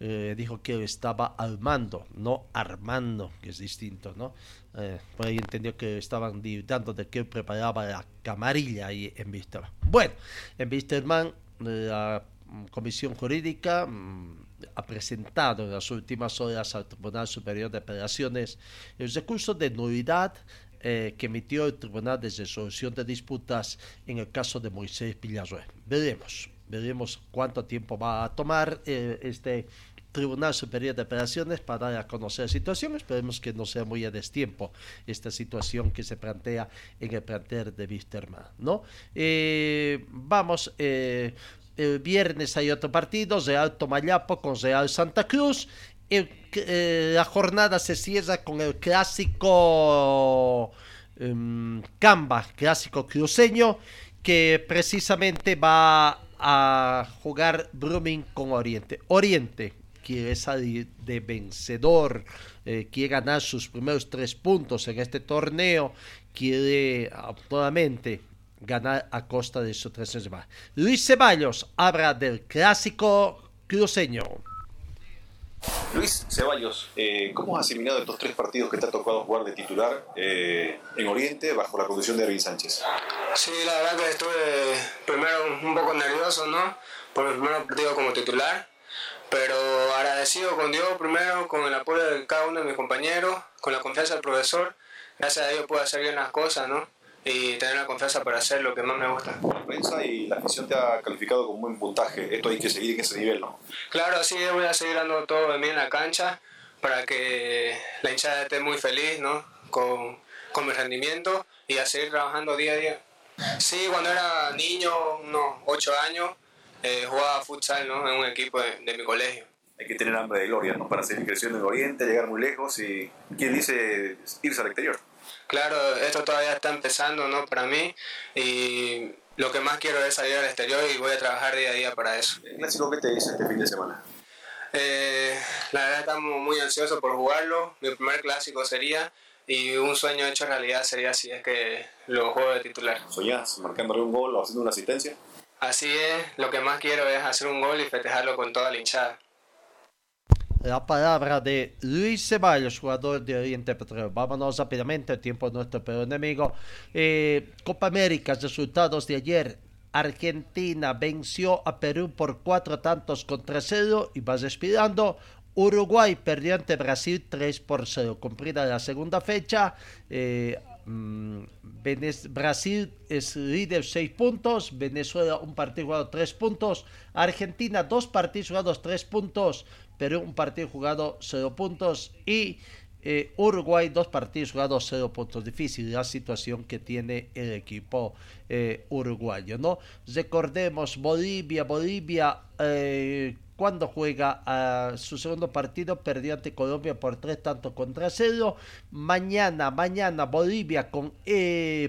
Eh, 0.00 0.34
dijo 0.36 0.60
que 0.60 0.82
estaba 0.82 1.34
armando, 1.38 2.06
no 2.16 2.46
armando, 2.52 3.30
que 3.40 3.50
es 3.50 3.58
distinto, 3.58 4.12
¿no? 4.16 4.34
Eh, 4.76 4.98
por 5.16 5.26
ahí 5.26 5.36
entendió 5.36 5.76
que 5.76 5.98
estaban 5.98 6.42
dando 6.66 6.92
de 6.92 7.08
que 7.08 7.24
preparaba 7.24 7.86
la 7.86 8.04
camarilla 8.22 8.88
ahí 8.88 9.12
en 9.16 9.30
Víctor. 9.30 9.66
Bueno, 9.82 10.14
en 10.58 10.68
Víctorman 10.68 11.32
la 11.60 12.24
Comisión 12.70 13.14
Jurídica 13.14 13.88
ha 14.74 14.86
presentado 14.86 15.64
en 15.64 15.72
las 15.72 15.90
últimas 15.90 16.40
horas 16.40 16.74
al 16.74 16.86
Tribunal 16.86 17.26
Superior 17.26 17.70
de 17.70 17.78
Apelaciones 17.78 18.58
el 18.98 19.12
recurso 19.12 19.54
de 19.54 19.70
nulidad 19.70 20.34
eh, 20.86 21.14
que 21.16 21.26
emitió 21.26 21.66
el 21.66 21.74
Tribunal 21.74 22.20
de 22.20 22.28
Resolución 22.28 22.94
de 22.94 23.04
Disputas 23.04 23.78
en 24.06 24.18
el 24.18 24.30
caso 24.30 24.60
de 24.60 24.68
Moisés 24.68 25.16
Villarroel. 25.20 25.64
Veremos, 25.86 26.50
veremos 26.68 27.20
cuánto 27.30 27.64
tiempo 27.64 27.96
va 27.98 28.22
a 28.22 28.36
tomar 28.36 28.82
eh, 28.84 29.18
este 29.22 29.66
Tribunal 30.12 30.54
Superior 30.54 30.94
de 30.94 31.02
Apelaciones 31.02 31.60
para 31.60 31.90
dar 31.90 31.96
a 31.96 32.06
conocer 32.06 32.44
la 32.44 32.48
situación. 32.48 32.94
Esperemos 32.94 33.40
que 33.40 33.52
no 33.52 33.66
sea 33.66 33.84
muy 33.84 34.04
a 34.04 34.12
destiempo 34.12 34.72
esta 35.06 35.30
situación 35.30 35.90
que 35.90 36.04
se 36.04 36.16
plantea 36.16 36.68
en 37.00 37.12
el 37.12 37.22
plantel 37.22 37.74
de 37.74 37.86
Wisterman, 37.86 38.44
¿no? 38.58 38.84
Eh, 39.14 40.06
vamos, 40.10 40.72
eh, 40.78 41.34
el 41.76 41.98
viernes 41.98 42.56
hay 42.56 42.70
otro 42.70 42.92
partido, 42.92 43.40
Real 43.40 43.76
Tomayapo 43.76 44.40
con 44.40 44.54
Real 44.54 44.88
Santa 44.88 45.26
Cruz. 45.26 45.66
Eh, 46.56 47.12
la 47.14 47.24
jornada 47.24 47.78
se 47.78 47.96
cierra 47.96 48.44
con 48.44 48.60
el 48.60 48.76
clásico 48.76 50.70
um, 51.20 51.82
clásico 52.56 53.06
cruceño, 53.06 53.78
que 54.22 54.64
precisamente 54.66 55.56
va 55.56 56.20
a 56.38 57.06
jugar 57.22 57.68
Brumming 57.72 58.24
con 58.34 58.52
Oriente. 58.52 59.00
Oriente, 59.08 59.72
quiere 60.04 60.36
salir 60.36 60.88
de 61.04 61.20
vencedor, 61.20 62.24
eh, 62.64 62.88
quiere 62.90 63.08
ganar 63.08 63.40
sus 63.40 63.68
primeros 63.68 64.08
tres 64.10 64.34
puntos 64.34 64.86
en 64.88 65.00
este 65.00 65.20
torneo, 65.20 65.92
quiere 66.32 67.10
actualmente 67.12 68.20
ganar 68.60 69.08
a 69.10 69.26
costa 69.26 69.60
de 69.60 69.74
sus 69.74 69.92
tres. 69.92 70.16
Luis 70.74 71.04
Ceballos 71.04 71.70
habla 71.76 72.14
del 72.14 72.42
clásico 72.42 73.50
cruceño. 73.66 74.22
Luis 75.94 76.26
Ceballos, 76.28 76.88
eh, 76.96 77.32
¿cómo 77.34 77.56
has 77.56 77.66
asimilado 77.66 77.98
estos 78.00 78.18
tres 78.18 78.34
partidos 78.34 78.70
que 78.70 78.78
te 78.78 78.86
ha 78.86 78.90
tocado 78.90 79.24
jugar 79.24 79.44
de 79.44 79.52
titular 79.52 80.04
eh, 80.16 80.80
en 80.96 81.06
Oriente 81.06 81.52
bajo 81.52 81.78
la 81.78 81.86
conducción 81.86 82.16
de 82.16 82.24
Erwin 82.24 82.40
Sánchez? 82.40 82.82
Sí, 83.34 83.52
la 83.64 83.74
verdad 83.74 83.96
que 83.96 84.10
estuve 84.10 84.32
primero 85.06 85.44
un 85.62 85.74
poco 85.74 85.94
nervioso, 85.94 86.46
¿no? 86.46 86.74
por 87.14 87.26
mi 87.26 87.40
primer 87.40 87.64
partido 87.64 87.94
como 87.94 88.12
titular, 88.12 88.68
pero 89.30 89.54
agradecido 89.94 90.56
con 90.56 90.70
Dios 90.72 90.86
primero, 90.98 91.48
con 91.48 91.62
el 91.62 91.72
apoyo 91.72 92.04
de 92.04 92.26
cada 92.26 92.46
uno 92.46 92.60
de 92.60 92.66
mis 92.66 92.74
compañeros, 92.74 93.36
con 93.60 93.72
la 93.72 93.80
confianza 93.80 94.14
del 94.14 94.22
profesor, 94.22 94.74
gracias 95.18 95.46
a 95.46 95.48
Dios 95.50 95.64
puedo 95.66 95.80
hacer 95.80 96.02
bien 96.02 96.16
las 96.16 96.30
cosas, 96.30 96.68
¿no? 96.68 96.86
Y 97.24 97.54
tener 97.54 97.76
la 97.76 97.86
confianza 97.86 98.22
para 98.22 98.38
hacer 98.38 98.60
lo 98.60 98.74
que 98.74 98.82
más 98.82 98.98
me 98.98 99.08
gusta. 99.08 99.38
Prensa 99.74 100.04
y 100.04 100.26
la 100.26 100.36
afición 100.36 100.68
te 100.68 100.74
ha 100.74 101.00
calificado 101.02 101.46
con 101.46 101.60
buen 101.60 101.78
puntaje. 101.78 102.34
Esto 102.34 102.48
hay 102.48 102.58
que 102.58 102.70
seguir 102.70 102.94
en 102.94 103.00
ese 103.00 103.18
nivel, 103.18 103.40
¿no? 103.40 103.58
Claro, 103.90 104.22
sí, 104.22 104.36
voy 104.52 104.64
a 104.64 104.74
seguir 104.74 104.94
dando 104.94 105.24
todo 105.24 105.52
de 105.52 105.58
mí 105.58 105.68
en 105.68 105.76
la 105.76 105.88
cancha 105.88 106.40
para 106.80 107.04
que 107.04 107.76
la 108.02 108.10
hinchada 108.10 108.42
esté 108.42 108.60
muy 108.60 108.78
feliz, 108.78 109.18
¿no? 109.20 109.44
Con, 109.70 110.18
con 110.52 110.66
mi 110.66 110.72
rendimiento 110.72 111.46
y 111.66 111.78
a 111.78 111.86
seguir 111.86 112.10
trabajando 112.10 112.56
día 112.56 112.72
a 112.72 112.76
día. 112.76 113.02
Sí, 113.58 113.88
cuando 113.90 114.10
era 114.10 114.52
niño, 114.52 114.92
unos 115.24 115.56
8 115.66 115.92
años, 116.06 116.30
eh, 116.82 117.06
jugaba 117.08 117.42
futsal 117.42 117.88
¿no? 117.88 118.08
en 118.08 118.18
un 118.20 118.26
equipo 118.26 118.60
de, 118.60 118.76
de, 118.84 118.96
mi 118.96 119.04
colegio. 119.04 119.44
Hay 119.78 119.86
que 119.86 119.94
tener 119.96 120.14
hambre 120.14 120.40
de 120.40 120.46
gloria 120.46 120.74
¿no? 120.74 120.88
para 120.88 121.02
seguir 121.02 121.26
creciendo 121.26 121.58
en 121.58 121.64
Oriente, 121.64 122.04
llegar 122.04 122.28
muy 122.28 122.40
lejos 122.40 122.78
y, 122.78 123.10
¿quién 123.36 123.54
dice 123.54 124.18
irse 124.42 124.60
al 124.60 124.68
exterior? 124.68 125.00
Claro, 125.46 125.96
esto 125.96 126.22
todavía 126.22 126.52
está 126.52 126.70
empezando 126.70 127.26
¿no? 127.26 127.46
para 127.46 127.64
mí 127.64 127.94
y 128.34 129.12
lo 129.36 129.50
que 129.52 129.60
más 129.60 129.78
quiero 129.78 130.04
es 130.04 130.14
salir 130.14 130.36
al 130.36 130.44
exterior 130.44 130.82
y 130.94 130.98
voy 130.98 131.12
a 131.12 131.18
trabajar 131.18 131.56
día 131.56 131.70
a 131.70 131.74
día 131.74 131.94
para 131.94 132.18
eso. 132.18 132.40
¿El 132.44 132.56
clásico 132.56 132.90
qué 132.90 132.98
te 132.98 133.14
dice 133.14 133.30
este 133.32 133.46
fin 133.46 133.58
de 133.58 133.66
semana? 133.66 134.02
Eh, 134.72 135.38
la 135.72 135.84
verdad 135.84 136.00
estamos 136.00 136.40
muy 136.40 136.58
ansiosos 136.60 137.00
por 137.00 137.14
jugarlo. 137.16 137.74
Mi 137.80 137.94
primer 137.94 138.20
clásico 138.20 138.64
sería 138.64 139.12
y 139.46 139.76
un 139.76 139.94
sueño 139.94 140.26
hecho 140.26 140.46
realidad 140.46 140.82
sería 140.84 141.12
si 141.14 141.30
es 141.30 141.42
que 141.42 141.86
lo 142.06 142.32
juego 142.32 142.50
de 142.54 142.60
titular. 142.60 143.00
¿Soñás 143.08 143.58
marcándole 143.58 144.00
un 144.00 144.12
gol 144.12 144.34
o 144.34 144.42
haciendo 144.42 144.62
una 144.62 144.70
asistencia? 144.70 145.14
Así 145.60 145.90
es, 145.90 146.26
lo 146.36 146.50
que 146.50 146.60
más 146.60 146.80
quiero 146.80 147.08
es 147.08 147.22
hacer 147.22 147.46
un 147.46 147.60
gol 147.60 147.80
y 147.80 147.84
festejarlo 147.84 148.36
con 148.36 148.52
toda 148.52 148.70
la 148.70 148.78
hinchada. 148.78 149.18
La 150.64 150.86
palabra 150.86 151.42
de 151.42 151.76
Luis 151.82 152.26
Ceballos, 152.26 152.78
jugador 152.78 153.22
de 153.22 153.36
Oriente 153.36 153.74
Petróleo. 153.74 154.10
Vámonos 154.10 154.56
rápidamente, 154.56 155.12
el 155.12 155.18
tiempo 155.18 155.48
es 155.48 155.52
nuestro 155.52 155.84
peor 155.84 156.04
enemigo. 156.04 156.54
Eh, 156.94 157.50
Copa 157.64 157.88
América, 157.88 158.32
resultados 158.32 159.06
de 159.06 159.16
ayer. 159.16 159.58
Argentina 159.92 160.94
venció 160.94 161.60
a 161.68 161.78
Perú 161.78 162.10
por 162.16 162.38
cuatro 162.38 162.78
tantos 162.78 163.26
contra 163.26 163.60
cero 163.60 164.10
y 164.14 164.20
va 164.20 164.38
respirando. 164.38 165.18
Uruguay 165.54 166.16
perdió 166.16 166.54
ante 166.54 166.76
Brasil 166.76 167.22
3 167.28 167.60
por 167.60 167.86
0. 167.86 168.18
Cumplida 168.18 168.64
la 168.64 168.78
segunda 168.78 169.20
fecha. 169.20 169.74
Eh, 170.08 170.58
mmm, 170.86 171.44
Brasil 172.30 172.92
es 173.08 173.36
líder 173.36 173.84
6 173.84 174.10
puntos. 174.10 174.76
Venezuela 174.76 175.36
un 175.36 175.54
partido 175.54 175.86
jugado 175.86 176.08
3 176.08 176.34
puntos. 176.34 176.86
Argentina 177.12 177.84
dos 177.84 178.06
partidos 178.06 178.48
jugados 178.48 178.82
3 178.82 179.04
puntos. 179.04 179.66
Perú 179.98 180.20
un 180.20 180.34
partido 180.34 180.68
jugado 180.68 181.18
0 181.20 181.54
puntos. 181.56 182.12
Y 182.26 182.58
eh, 183.06 183.34
Uruguay 183.36 183.90
dos 183.90 184.08
partidos 184.08 184.52
jugados 184.52 184.86
0 184.88 185.12
puntos. 185.12 185.44
Difícil 185.44 185.92
la 185.92 186.04
situación 186.04 186.64
que 186.64 186.78
tiene 186.78 187.28
el 187.34 187.52
equipo 187.52 188.14
eh, 188.48 188.86
uruguayo. 188.88 189.58
¿no? 189.58 189.78
Recordemos 190.06 190.96
Bolivia. 190.96 191.64
Bolivia 191.64 192.38
eh, 192.58 193.36
cuando 193.56 193.88
juega 193.88 194.42
a 194.46 194.96
su 194.96 195.18
segundo 195.18 195.52
partido 195.52 196.00
perdió 196.00 196.34
ante 196.34 196.54
Colombia 196.54 196.98
por 196.98 197.16
tres 197.16 197.42
tantos 197.42 197.72
contra 197.74 198.08
cero. 198.08 198.56
Mañana, 198.90 199.70
mañana 199.70 200.24
Bolivia 200.24 200.90
con 200.90 201.12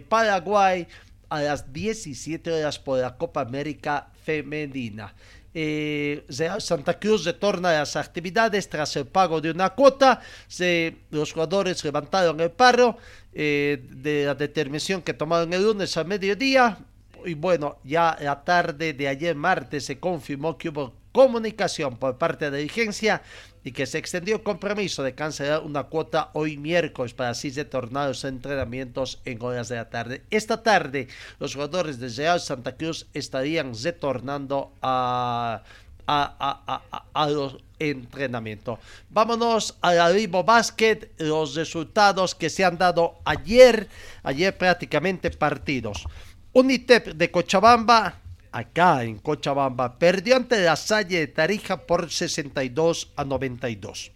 Paraguay 0.10 0.88
a 1.30 1.41
las 1.41 1.71
17 1.71 2.51
horas 2.51 2.80
por 2.80 2.99
la 2.99 3.17
Copa 3.17 3.41
América 3.41 4.09
Femenina. 4.23 5.13
Eh, 5.57 6.26
Santa 6.59 6.99
Cruz 6.99 7.23
retorna 7.23 7.69
a 7.69 7.80
las 7.80 7.95
actividades 7.95 8.67
tras 8.67 8.93
el 8.97 9.05
pago 9.05 9.39
de 9.39 9.51
una 9.51 9.69
cuota. 9.69 10.21
Se, 10.47 10.97
los 11.11 11.32
jugadores 11.32 11.82
levantaron 11.86 12.41
el 12.41 12.51
paro 12.51 12.97
eh, 13.34 13.82
de 13.89 14.26
la 14.26 14.36
determinación 14.36 15.01
que 15.01 15.13
tomaron 15.13 15.53
el 15.53 15.63
lunes 15.63 15.95
al 15.95 16.07
mediodía. 16.07 16.78
Y 17.26 17.36
bueno, 17.36 17.78
ya 17.86 18.17
la 18.21 18.43
tarde 18.43 18.93
de 18.93 19.07
ayer 19.07 19.34
martes 19.34 19.86
se 19.86 19.97
confirmó 19.97 20.57
que 20.57 20.69
hubo 20.69 20.93
comunicación 21.13 21.95
por 21.95 22.17
parte 22.17 22.45
de 22.45 22.51
la 22.51 22.57
dirigencia 22.57 23.21
y 23.66 23.72
que 23.72 23.88
se 23.88 23.97
extendió 23.97 24.36
el 24.36 24.43
compromiso 24.43 25.01
de 25.01 25.16
cancelar 25.16 25.63
una 25.63 25.86
cuota 25.86 26.30
hoy 26.34 26.55
miércoles 26.55 27.16
para 27.16 27.32
así 27.32 27.49
retornar 27.49 28.09
los 28.09 28.24
entrenamientos 28.24 29.20
en 29.26 29.41
horas 29.41 29.70
de 29.70 29.76
la 29.78 29.89
tarde. 29.89 30.22
Esta 30.30 30.61
tarde 30.61 31.07
los 31.39 31.55
jugadores 31.55 31.99
de 31.99 32.09
Real 32.09 32.39
Santa 32.39 32.78
Cruz 32.78 33.07
estarían 33.16 33.74
retornando 33.84 34.72
a, 34.84 35.63
a, 36.05 36.36
a, 36.39 36.84
a, 36.91 37.05
a 37.11 37.30
los 37.32 37.57
entrenamientos. 37.80 38.78
Vámonos 39.09 39.76
a 39.82 39.95
la 39.95 40.11
Vivo 40.11 40.43
Basket, 40.43 41.09
los 41.18 41.55
resultados 41.55 42.36
que 42.36 42.51
se 42.51 42.63
han 42.63 42.78
dado 42.78 43.18
ayer, 43.26 43.89
ayer 44.22 44.55
prácticamente 44.55 45.32
partidos. 45.32 46.05
Unitep 46.53 47.16
de 47.16 47.32
Cochabamba 47.32 48.22
acá 48.56 49.03
en 49.03 49.20
Cochabamba, 49.20 49.99
perdió 49.99 50.38
ante 50.38 50.64
la 50.64 50.78
Salle 50.78 51.20
de 51.20 51.28
Tarija 51.28 51.86
por 51.86 52.10
62 52.10 53.12
a 53.18 53.26
92. 53.26 54.12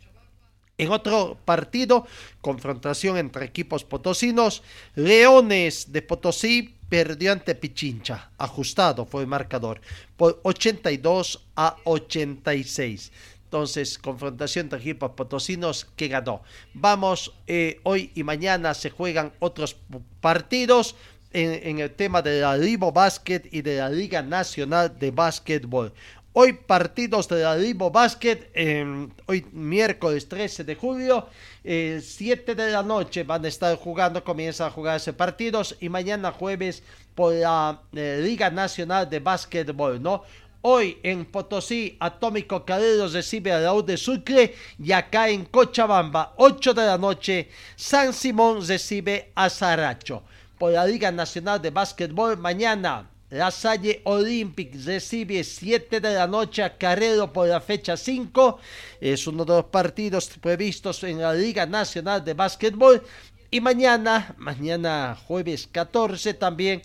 En 0.78 0.92
otro 0.92 1.38
partido, 1.44 2.08
confrontación 2.40 3.18
entre 3.18 3.44
equipos 3.44 3.84
potosinos, 3.84 4.64
Leones 4.96 5.92
de 5.92 6.02
Potosí 6.02 6.74
perdió 6.88 7.34
ante 7.34 7.54
Pichincha, 7.54 8.32
ajustado 8.38 9.06
fue 9.06 9.24
el 9.24 9.28
marcador, 9.28 9.82
por 10.16 10.40
82 10.44 11.44
a 11.58 11.76
86. 11.84 13.12
Entonces, 13.44 13.98
confrontación 13.98 14.68
entre 14.68 14.80
equipos 14.80 15.12
potosinos 15.18 15.86
que 15.98 16.08
ganó. 16.08 16.44
Vamos, 16.74 17.34
eh, 17.46 17.82
hoy 17.84 18.12
y 18.16 18.24
mañana 18.24 18.74
se 18.74 18.90
juegan 18.90 19.34
otros 19.40 19.76
partidos 20.22 20.96
en, 21.32 21.80
el 21.80 21.92
tema 21.92 22.22
de 22.22 22.42
la 22.42 22.58
Libo 22.58 22.92
Basket 22.92 23.44
y 23.52 23.62
de 23.62 23.78
la 23.78 23.90
Liga 23.90 24.22
Nacional 24.22 24.98
de 24.98 25.12
Básquetbol. 25.12 25.94
Hoy 26.34 26.54
partidos 26.54 27.28
de 27.28 27.42
la 27.42 27.56
Libo 27.56 27.90
Basket, 27.90 28.50
eh, 28.54 29.08
hoy 29.26 29.46
miércoles 29.52 30.28
13 30.30 30.64
de 30.64 30.76
julio, 30.76 31.28
eh, 31.64 32.00
7 32.04 32.56
de 32.56 32.72
la 32.72 32.84
noche 32.84 33.24
van 33.24 33.44
a 33.44 33.48
estar 33.48 33.76
jugando, 33.78 34.24
comienzan 34.24 34.68
a 34.68 34.72
jugarse 34.72 35.12
partidos 35.12 35.76
y 35.80 35.90
mañana 35.90 36.32
jueves 36.32 36.84
por 37.16 37.34
la 37.34 37.82
eh, 37.94 38.20
Liga 38.24 38.50
Nacional 38.50 39.10
de 39.10 39.20
Básquetbol, 39.20 40.02
¿no? 40.02 40.24
Hoy 40.62 41.00
en 41.04 41.26
Potosí, 41.26 41.96
Atómico 42.00 42.66
Careros 42.66 43.14
recibe 43.14 43.52
a 43.54 43.60
la 43.60 43.82
de 43.82 43.96
Sucre 43.96 44.56
y 44.78 44.92
acá 44.92 45.30
en 45.30 45.46
Cochabamba, 45.46 46.34
8 46.36 46.74
de 46.74 46.86
la 46.86 46.98
noche, 46.98 47.50
San 47.76 48.14
Simón 48.14 48.66
recibe 48.68 49.32
a 49.36 49.50
Saracho 49.50 50.24
por 50.60 50.74
la 50.74 50.86
Liga 50.86 51.12
Nacional 51.12 51.62
de 51.62 51.72
Básquetbol. 51.72 52.38
Mañana, 52.38 53.10
la 53.30 53.50
Salle 53.50 54.02
Olympic 54.04 54.76
recibe 54.86 55.44
7 55.44 56.02
de 56.02 56.14
la 56.14 56.28
noche 56.28 56.62
a 56.62 56.78
Carrero 56.78 57.32
por 57.32 57.48
la 57.48 57.62
fecha 57.62 57.96
5. 57.96 58.60
Es 59.00 59.26
uno 59.26 59.46
de 59.46 59.54
los 59.54 59.66
partidos 59.66 60.30
previstos 60.42 61.04
en 61.04 61.22
la 61.22 61.34
Liga 61.34 61.66
Nacional 61.66 62.24
de 62.26 62.34
Básquetbol. 62.34 63.02
Y 63.50 63.62
mañana, 63.62 64.36
mañana 64.38 65.18
jueves 65.26 65.68
14 65.72 66.34
también, 66.36 66.82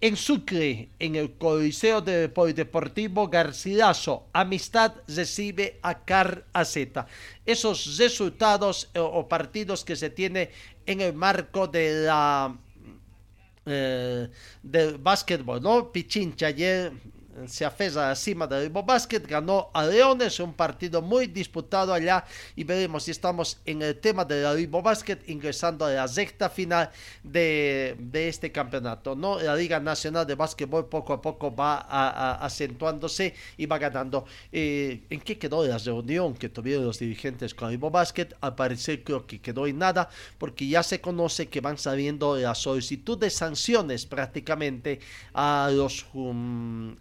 en 0.00 0.16
Sucre, 0.16 0.88
en 0.98 1.16
el 1.16 1.32
Coliseo 1.32 2.00
de 2.00 2.28
Polideportivo 2.28 3.28
Garcilaso, 3.28 4.24
Amistad 4.32 4.92
recibe 5.06 5.78
a 5.82 6.04
Car 6.04 6.44
Z. 6.64 7.06
Esos 7.46 7.96
resultados 7.98 8.90
o, 8.96 9.02
o 9.02 9.28
partidos 9.28 9.84
que 9.84 9.96
se 9.96 10.10
tiene 10.10 10.50
en 10.86 11.00
el 11.00 11.14
marco 11.14 11.66
de 11.66 12.04
la 12.04 12.54
eh, 13.66 14.28
del 14.62 14.98
básquetbol, 14.98 15.62
¿no? 15.62 15.90
Pichincha 15.90 16.50
ayer 17.36 17.48
se 17.48 17.64
afesa 17.64 18.10
encima 18.10 18.46
del 18.46 18.66
Ibo 18.66 18.82
Basket, 18.82 19.20
ganó 19.20 19.70
a 19.72 19.84
Leones, 19.84 20.38
un 20.40 20.52
partido 20.52 21.02
muy 21.02 21.26
disputado 21.26 21.92
allá 21.92 22.24
y 22.56 22.64
veremos 22.64 23.04
si 23.04 23.10
estamos 23.10 23.58
en 23.64 23.82
el 23.82 23.98
tema 23.98 24.24
del 24.24 24.58
Ibo 24.60 24.82
Basket 24.82 25.18
ingresando 25.26 25.84
a 25.84 25.90
la 25.90 26.08
sexta 26.08 26.48
final 26.48 26.90
de, 27.22 27.96
de, 27.98 28.28
este 28.28 28.52
campeonato, 28.52 29.14
¿no? 29.14 29.40
La 29.40 29.56
Liga 29.56 29.80
Nacional 29.80 30.26
de 30.26 30.34
Básquetbol 30.34 30.88
poco 30.88 31.12
a 31.12 31.20
poco 31.20 31.54
va 31.54 31.86
a, 31.88 32.44
acentuándose 32.44 33.34
y 33.56 33.66
va 33.66 33.78
ganando. 33.78 34.24
Eh, 34.52 35.02
¿En 35.10 35.20
qué 35.20 35.38
quedó 35.38 35.66
la 35.66 35.78
reunión 35.78 36.34
que 36.34 36.48
tuvieron 36.48 36.84
los 36.84 36.98
dirigentes 36.98 37.54
con 37.54 37.72
Ibo 37.72 37.90
Basket? 37.90 38.28
Al 38.40 38.54
parecer 38.54 39.02
creo 39.04 39.26
que 39.26 39.40
quedó 39.40 39.66
en 39.66 39.78
nada 39.78 40.08
porque 40.38 40.66
ya 40.66 40.82
se 40.82 41.00
conoce 41.00 41.48
que 41.48 41.60
van 41.60 41.78
saliendo 41.78 42.36
la 42.36 42.54
solicitud 42.54 43.18
de 43.18 43.30
sanciones 43.30 44.06
prácticamente 44.06 45.00
a 45.32 45.70
los 45.72 46.06
um, 46.14 46.94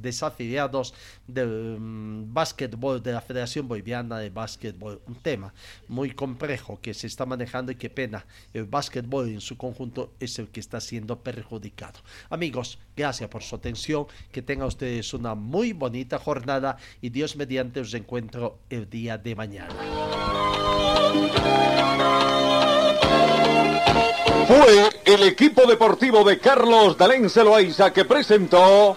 desafiliados 0.00 0.94
del 1.26 1.78
mm, 1.78 2.32
básquetbol 2.32 3.02
de 3.02 3.12
la 3.12 3.20
Federación 3.20 3.66
Boliviana 3.66 4.18
de 4.18 4.30
Básquetbol. 4.30 5.00
Un 5.06 5.16
tema 5.16 5.52
muy 5.88 6.12
complejo 6.12 6.78
que 6.80 6.94
se 6.94 7.06
está 7.06 7.26
manejando 7.26 7.72
y 7.72 7.76
qué 7.76 7.90
pena. 7.90 8.24
El 8.54 8.64
básquetbol 8.64 9.28
en 9.28 9.40
su 9.40 9.56
conjunto 9.56 10.12
es 10.20 10.38
el 10.38 10.48
que 10.48 10.60
está 10.60 10.80
siendo 10.80 11.18
perjudicado. 11.20 12.00
Amigos, 12.28 12.78
gracias 12.96 13.28
por 13.28 13.42
su 13.42 13.56
atención. 13.56 14.06
Que 14.30 14.42
tengan 14.42 14.68
ustedes 14.68 15.12
una 15.14 15.34
muy 15.34 15.72
bonita 15.72 16.18
jornada 16.18 16.76
y 17.00 17.10
Dios 17.10 17.36
mediante 17.36 17.80
os 17.80 17.92
encuentro 17.94 18.58
el 18.70 18.88
día 18.88 19.18
de 19.18 19.34
mañana. 19.34 19.74
Fue 24.46 24.90
el 25.04 25.22
equipo 25.22 25.64
deportivo 25.66 26.24
de 26.24 26.38
Carlos 26.38 26.96
Dalén 26.96 27.30
Celoaiza 27.30 27.92
que 27.92 28.04
presentó 28.04 28.96